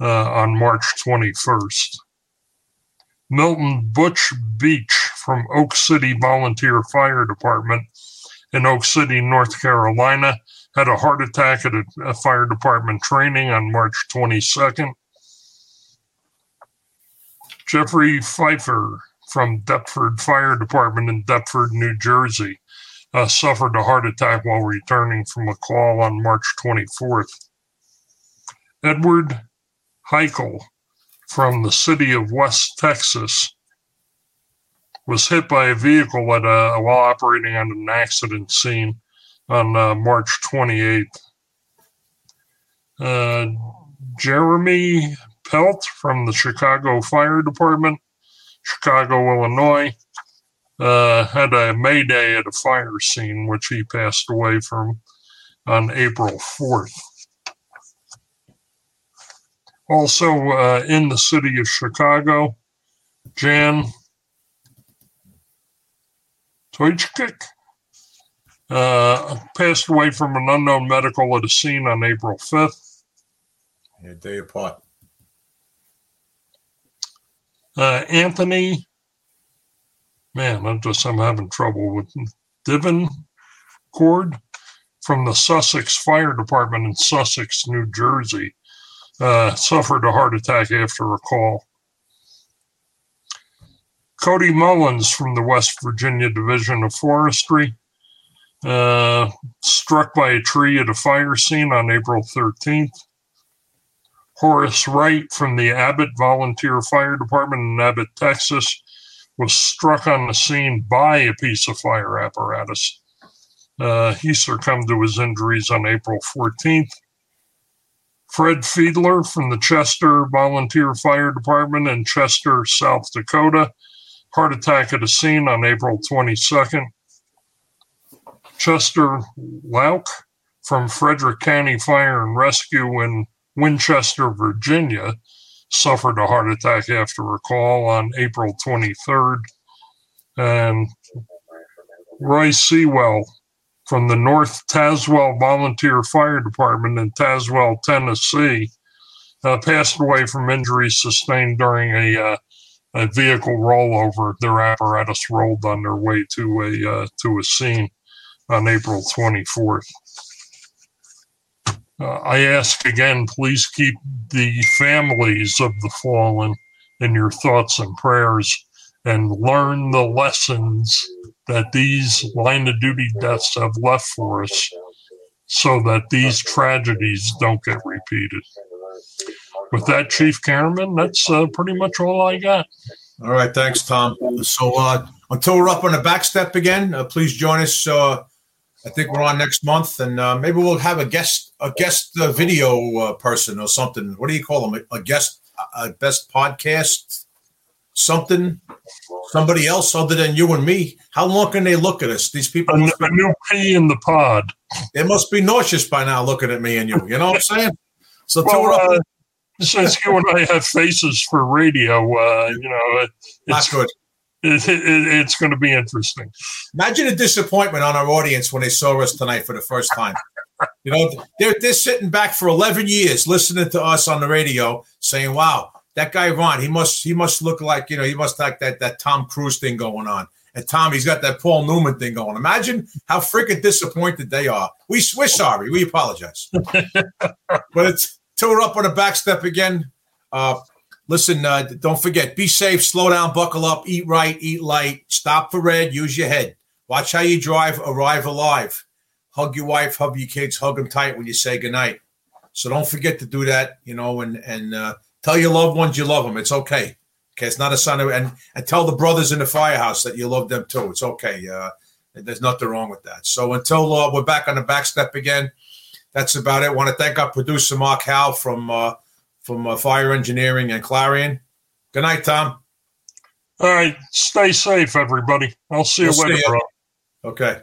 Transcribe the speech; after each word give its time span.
uh, 0.00 0.30
on 0.30 0.58
March 0.58 0.84
21st. 1.04 1.96
Milton 3.30 3.90
Butch 3.92 4.32
Beach 4.58 5.10
from 5.16 5.46
Oak 5.54 5.74
City 5.74 6.14
Volunteer 6.20 6.82
Fire 6.92 7.24
Department 7.24 7.84
in 8.52 8.66
Oak 8.66 8.84
City, 8.84 9.20
North 9.20 9.60
Carolina, 9.60 10.36
had 10.74 10.88
a 10.88 10.96
heart 10.96 11.22
attack 11.22 11.64
at 11.64 11.72
a, 12.04 12.14
fire 12.14 12.46
department 12.46 13.02
training 13.02 13.50
on 13.50 13.72
March 13.72 13.94
22nd. 14.12 14.92
Jeffrey 17.66 18.20
Pfeiffer 18.20 18.98
from 19.30 19.60
Deptford 19.60 20.20
Fire 20.20 20.56
Department 20.56 21.08
in 21.08 21.24
Deptford, 21.24 21.72
New 21.72 21.96
Jersey, 21.96 22.58
uh, 23.14 23.26
suffered 23.26 23.76
a 23.76 23.82
heart 23.82 24.06
attack 24.06 24.44
while 24.44 24.60
returning 24.60 25.24
from 25.24 25.48
a 25.48 25.56
call 25.56 26.02
on 26.02 26.22
March 26.22 26.44
24th. 26.62 27.48
Edward 28.84 29.40
Heichel 30.10 30.60
from 31.28 31.62
the 31.62 31.72
city 31.72 32.12
of 32.12 32.32
West 32.32 32.76
Texas 32.78 33.54
was 35.06 35.28
hit 35.28 35.48
by 35.48 35.66
a 35.66 35.74
vehicle 35.74 36.32
at 36.34 36.44
a, 36.44 36.80
while 36.80 36.98
operating 36.98 37.56
on 37.56 37.70
an 37.70 37.88
accident 37.90 38.50
scene 38.50 39.00
on 39.48 39.76
uh, 39.76 39.94
March 39.94 40.38
28th. 40.50 41.06
Uh, 43.00 43.46
Jeremy 44.18 45.16
Pelt 45.48 45.84
from 45.84 46.26
the 46.26 46.32
Chicago 46.32 47.00
Fire 47.00 47.42
Department, 47.42 47.98
Chicago, 48.62 49.34
Illinois, 49.34 49.94
uh, 50.78 51.26
had 51.26 51.52
a 51.52 51.74
mayday 51.74 52.36
at 52.36 52.46
a 52.46 52.52
fire 52.52 52.98
scene, 53.00 53.46
which 53.46 53.66
he 53.66 53.82
passed 53.84 54.30
away 54.30 54.60
from 54.60 55.00
on 55.66 55.90
April 55.90 56.38
4th. 56.58 56.92
Also 59.88 60.50
uh, 60.50 60.84
in 60.88 61.08
the 61.08 61.18
city 61.18 61.58
of 61.60 61.68
Chicago, 61.68 62.56
Jan 63.36 63.84
Tchoryk 66.90 67.42
uh, 68.70 69.38
passed 69.56 69.88
away 69.88 70.10
from 70.10 70.36
an 70.36 70.48
unknown 70.48 70.88
medical 70.88 71.36
at 71.36 71.44
a 71.44 71.48
scene 71.48 71.86
on 71.86 72.04
April 72.04 72.36
5th. 72.38 73.02
Yeah, 74.02 74.14
day 74.18 74.38
apart. 74.38 74.82
Uh, 77.76 78.04
Anthony, 78.08 78.86
man, 80.34 80.66
I'm 80.66 80.80
just 80.80 81.06
I'm 81.06 81.18
having 81.18 81.48
trouble 81.48 81.94
with 81.94 82.12
Divin 82.64 83.08
Cord 83.92 84.36
from 85.02 85.24
the 85.24 85.32
Sussex 85.32 85.96
Fire 85.96 86.34
Department 86.34 86.86
in 86.86 86.94
Sussex, 86.94 87.66
New 87.66 87.86
Jersey, 87.86 88.54
uh, 89.20 89.54
suffered 89.54 90.04
a 90.04 90.12
heart 90.12 90.34
attack 90.34 90.70
after 90.70 91.14
a 91.14 91.18
call. 91.18 91.64
Cody 94.22 94.52
Mullins 94.52 95.10
from 95.10 95.34
the 95.34 95.42
West 95.42 95.82
Virginia 95.82 96.30
Division 96.30 96.84
of 96.84 96.94
Forestry, 96.94 97.74
uh, 98.64 99.28
struck 99.64 100.14
by 100.14 100.30
a 100.30 100.40
tree 100.40 100.78
at 100.78 100.88
a 100.88 100.94
fire 100.94 101.34
scene 101.34 101.72
on 101.72 101.90
April 101.90 102.22
13th. 102.22 102.92
Horace 104.36 104.86
Wright 104.86 105.24
from 105.32 105.56
the 105.56 105.72
Abbott 105.72 106.10
Volunteer 106.16 106.80
Fire 106.82 107.16
Department 107.16 107.62
in 107.62 107.80
Abbott, 107.80 108.10
Texas, 108.14 108.80
was 109.38 109.52
struck 109.52 110.06
on 110.06 110.28
the 110.28 110.34
scene 110.34 110.86
by 110.88 111.16
a 111.16 111.34
piece 111.34 111.66
of 111.66 111.78
fire 111.80 112.20
apparatus. 112.20 113.00
Uh, 113.80 114.14
he 114.14 114.32
succumbed 114.32 114.86
to 114.86 115.02
his 115.02 115.18
injuries 115.18 115.68
on 115.68 115.84
April 115.84 116.20
14th. 116.36 116.92
Fred 118.30 118.58
Fiedler 118.58 119.28
from 119.28 119.50
the 119.50 119.58
Chester 119.58 120.26
Volunteer 120.26 120.94
Fire 120.94 121.32
Department 121.32 121.88
in 121.88 122.04
Chester, 122.04 122.64
South 122.64 123.10
Dakota, 123.12 123.72
heart 124.34 124.52
attack 124.52 124.92
at 124.92 125.02
a 125.02 125.08
scene 125.08 125.48
on 125.48 125.64
April 125.64 125.98
22nd. 125.98 126.86
Chester 128.58 129.20
Lauk 129.68 130.06
from 130.62 130.88
Frederick 130.88 131.40
County 131.40 131.78
Fire 131.78 132.22
and 132.22 132.36
Rescue 132.36 133.02
in 133.02 133.26
Winchester, 133.56 134.30
Virginia, 134.30 135.14
suffered 135.70 136.18
a 136.18 136.26
heart 136.26 136.50
attack 136.50 136.88
after 136.88 137.34
a 137.34 137.38
call 137.40 137.86
on 137.88 138.10
April 138.16 138.54
23rd. 138.64 139.38
And 140.36 140.88
Roy 142.20 142.50
Sewell 142.52 143.24
from 143.86 144.08
the 144.08 144.16
North 144.16 144.62
Tazewell 144.68 145.38
Volunteer 145.40 146.02
Fire 146.04 146.40
Department 146.40 146.98
in 146.98 147.10
Tazewell, 147.12 147.82
Tennessee, 147.82 148.70
uh, 149.44 149.58
passed 149.58 150.00
away 150.00 150.24
from 150.24 150.50
injuries 150.50 151.00
sustained 151.00 151.58
during 151.58 151.94
a, 151.94 152.22
uh, 152.22 152.36
a 152.94 153.06
vehicle 153.06 153.56
rollover. 153.56 154.34
Their 154.40 154.60
apparatus 154.60 155.30
rolled 155.30 155.64
on 155.64 155.82
their 155.82 155.96
way 155.96 156.24
to 156.34 156.62
a 156.62 156.92
uh, 156.92 157.06
to 157.22 157.38
a 157.38 157.42
scene 157.42 157.88
on 158.48 158.68
April 158.68 159.02
24th. 159.16 159.86
Uh, 162.00 162.04
I 162.04 162.40
ask 162.40 162.84
again, 162.84 163.26
please 163.26 163.66
keep 163.66 163.94
the 164.30 164.62
families 164.76 165.60
of 165.60 165.72
the 165.80 165.90
fallen 166.02 166.54
in 167.00 167.14
your 167.14 167.30
thoughts 167.30 167.78
and 167.78 167.96
prayers 167.96 168.66
and 169.04 169.30
learn 169.30 169.90
the 169.90 170.02
lessons 170.02 171.04
that 171.46 171.72
these 171.72 172.24
line 172.34 172.68
of 172.68 172.80
duty 172.80 173.08
deaths 173.20 173.54
have 173.56 173.72
left 173.80 174.06
for 174.06 174.42
us 174.42 174.70
so 175.46 175.80
that 175.82 176.08
these 176.10 176.38
tragedies 176.38 177.32
don't 177.40 177.62
get 177.62 177.78
repeated. 177.84 178.42
With 179.72 179.86
that, 179.86 180.10
Chief 180.10 180.40
Kanterman, 180.42 180.96
that's 180.96 181.28
uh, 181.30 181.46
pretty 181.46 181.74
much 181.74 181.98
all 181.98 182.20
I 182.20 182.38
got. 182.38 182.66
All 183.22 183.30
right, 183.30 183.52
thanks, 183.54 183.82
Tom. 183.86 184.16
So 184.42 184.74
uh, 184.76 185.06
until 185.30 185.56
we're 185.56 185.68
up 185.68 185.82
on 185.82 185.92
the 185.92 186.00
back 186.00 186.24
step 186.24 186.54
again, 186.54 186.94
uh, 186.94 187.04
please 187.04 187.32
join 187.32 187.60
us. 187.60 187.86
Uh, 187.86 188.24
I 188.84 188.90
think 188.90 189.12
we're 189.12 189.22
on 189.22 189.38
next 189.38 189.64
month, 189.64 189.98
and 190.00 190.20
uh, 190.20 190.38
maybe 190.38 190.58
we'll 190.58 190.78
have 190.78 190.98
a 190.98 191.06
guest 191.06 191.54
a 191.60 191.72
guest 191.76 192.18
uh, 192.20 192.32
video 192.32 193.14
person 193.14 193.58
or 193.58 193.68
something. 193.68 194.12
What 194.18 194.28
do 194.28 194.34
you 194.34 194.44
call 194.44 194.68
them? 194.68 194.84
A 194.90 195.00
guest, 195.00 195.40
a 195.74 195.90
best 195.90 196.30
podcast, 196.30 197.24
something 197.94 198.60
somebody 199.30 199.66
else 199.66 199.94
other 199.94 200.14
than 200.14 200.34
you 200.36 200.52
and 200.52 200.64
me. 200.64 200.98
How 201.10 201.26
long 201.26 201.52
can 201.52 201.64
they 201.64 201.76
look 201.76 202.02
at 202.02 202.10
us? 202.10 202.30
These 202.30 202.50
people. 202.50 202.74
A, 202.74 202.92
a 203.00 203.10
new 203.10 203.34
pea 203.50 203.74
in 203.74 203.88
the 203.88 203.96
pod. 203.96 204.52
They 204.94 205.02
must 205.02 205.30
be 205.30 205.40
nauseous 205.40 205.88
by 205.88 206.04
now 206.04 206.24
looking 206.24 206.50
at 206.50 206.60
me 206.60 206.76
and 206.78 206.88
you. 206.88 207.00
You 207.06 207.18
know 207.18 207.28
what 207.28 207.36
I'm 207.36 207.40
saying? 207.40 207.78
So 208.26 208.42
well, 208.44 208.72
uh, 208.72 208.98
since 209.62 210.04
you 210.04 210.16
and 210.16 210.24
I 210.34 210.52
have 210.52 210.64
faces 210.64 211.22
for 211.22 211.44
radio, 211.44 212.00
uh, 212.00 212.48
you 212.48 212.68
know, 212.68 213.06
it's 213.46 213.70
good. 213.70 213.88
It, 214.42 214.68
it, 214.68 214.80
it's 215.20 215.36
going 215.36 215.52
to 215.52 215.56
be 215.56 215.72
interesting. 215.72 216.30
Imagine 216.74 217.06
the 217.06 217.14
disappointment 217.14 217.84
on 217.84 217.94
our 217.94 218.08
audience 218.08 218.52
when 218.52 218.62
they 218.62 218.68
saw 218.68 219.00
us 219.00 219.14
tonight 219.14 219.46
for 219.46 219.54
the 219.54 219.60
first 219.60 219.92
time. 219.94 220.16
you 220.84 220.92
know, 220.92 221.10
they're 221.38 221.54
they're 221.60 221.72
sitting 221.72 222.10
back 222.10 222.34
for 222.34 222.48
11 222.48 222.88
years 222.88 223.26
listening 223.26 223.70
to 223.70 223.82
us 223.82 224.08
on 224.08 224.20
the 224.20 224.28
radio, 224.28 224.84
saying, 224.98 225.32
"Wow, 225.32 225.70
that 225.94 226.12
guy 226.12 226.30
Ron, 226.30 226.60
he 226.60 226.68
must 226.68 227.04
he 227.04 227.14
must 227.14 227.40
look 227.40 227.60
like 227.60 227.88
you 227.88 227.96
know 227.96 228.04
he 228.04 228.14
must 228.14 228.38
like 228.38 228.58
that 228.58 228.80
that 228.80 228.98
Tom 228.98 229.26
Cruise 229.26 229.58
thing 229.58 229.76
going 229.76 230.06
on." 230.06 230.26
And 230.54 230.68
Tom, 230.68 230.92
he's 230.92 231.04
got 231.04 231.22
that 231.22 231.40
Paul 231.40 231.64
Newman 231.66 231.98
thing 231.98 232.14
going. 232.14 232.36
Imagine 232.36 232.86
how 233.06 233.20
freaking 233.20 233.62
disappointed 233.62 234.30
they 234.30 234.48
are. 234.48 234.70
We 234.88 235.02
we're 235.16 235.28
sorry. 235.28 235.70
We 235.70 235.84
apologize. 235.84 236.50
but 236.52 237.86
it's 237.86 238.18
till 238.42 238.50
we're 238.50 238.60
up 238.60 238.76
on 238.76 238.82
the 238.82 238.90
back 238.90 239.14
step 239.14 239.44
again. 239.44 239.88
Uh, 240.32 240.58
listen, 241.06 241.44
uh, 241.44 241.62
don't 241.78 242.02
forget, 242.02 242.34
be 242.34 242.48
safe, 242.48 242.84
slow 242.84 243.08
down, 243.08 243.32
buckle 243.32 243.64
up, 243.64 243.84
eat 243.86 244.04
right, 244.08 244.36
eat 244.40 244.60
light, 244.60 245.04
stop 245.06 245.52
for 245.52 245.60
red, 245.60 245.94
use 245.94 246.18
your 246.18 246.26
head. 246.26 246.56
Watch 246.88 247.12
how 247.12 247.20
you 247.20 247.40
drive, 247.40 247.78
arrive 247.78 248.26
alive. 248.26 248.84
Hug 249.30 249.54
your 249.54 249.66
wife, 249.66 249.96
hug 249.96 250.18
your 250.18 250.26
kids, 250.26 250.56
hug 250.56 250.74
them 250.74 250.88
tight 250.88 251.16
when 251.16 251.28
you 251.28 251.34
say 251.34 251.56
goodnight. 251.56 252.00
So 252.52 252.68
don't 252.68 252.86
forget 252.86 253.20
to 253.20 253.26
do 253.26 253.44
that, 253.44 253.78
you 253.84 253.94
know, 253.94 254.22
and 254.22 254.38
and 254.38 254.74
uh, 254.74 254.96
tell 255.22 255.38
your 255.38 255.52
loved 255.52 255.76
ones 255.76 255.96
you 255.96 256.04
love 256.04 256.24
them. 256.24 256.36
It's 256.36 256.50
okay. 256.50 256.96
Okay, 257.34 257.46
it's 257.46 257.60
not 257.60 257.72
a 257.72 257.76
sign 257.76 258.00
of 258.00 258.10
and 258.10 258.32
and 258.56 258.66
tell 258.66 258.84
the 258.84 258.96
brothers 258.96 259.30
in 259.30 259.38
the 259.38 259.46
firehouse 259.46 260.02
that 260.02 260.18
you 260.18 260.26
love 260.26 260.48
them 260.48 260.66
too. 260.68 260.90
It's 260.90 261.02
okay. 261.04 261.48
Uh, 261.48 261.70
there's 262.14 262.42
nothing 262.42 262.68
wrong 262.68 262.90
with 262.90 263.04
that. 263.04 263.24
So 263.24 263.52
until 263.52 263.92
uh, 263.92 264.12
we're 264.12 264.24
back 264.24 264.48
on 264.48 264.56
the 264.56 264.62
back 264.62 264.84
step 264.84 265.14
again, 265.14 265.52
that's 266.14 266.34
about 266.34 266.62
it. 266.62 266.66
I 266.66 266.72
want 266.72 266.88
to 266.88 266.94
thank 267.02 267.18
our 267.18 267.30
producer 267.30 267.76
Mark 267.76 268.02
Howe 268.02 268.32
from 268.32 268.70
uh, 268.70 268.94
from 269.40 269.66
uh, 269.66 269.76
Fire 269.76 270.12
Engineering 270.12 270.70
and 270.70 270.82
Clarion. 270.82 271.40
Good 271.92 272.02
night, 272.02 272.24
Tom. 272.24 272.58
All 273.60 273.68
right, 273.68 273.96
stay 274.10 274.52
safe, 274.52 274.96
everybody. 274.96 275.54
I'll 275.70 275.84
see 275.84 276.04
we'll 276.04 276.28
you 276.28 276.34
later, 276.34 276.42
bro. 276.48 276.60
Okay. 277.24 277.60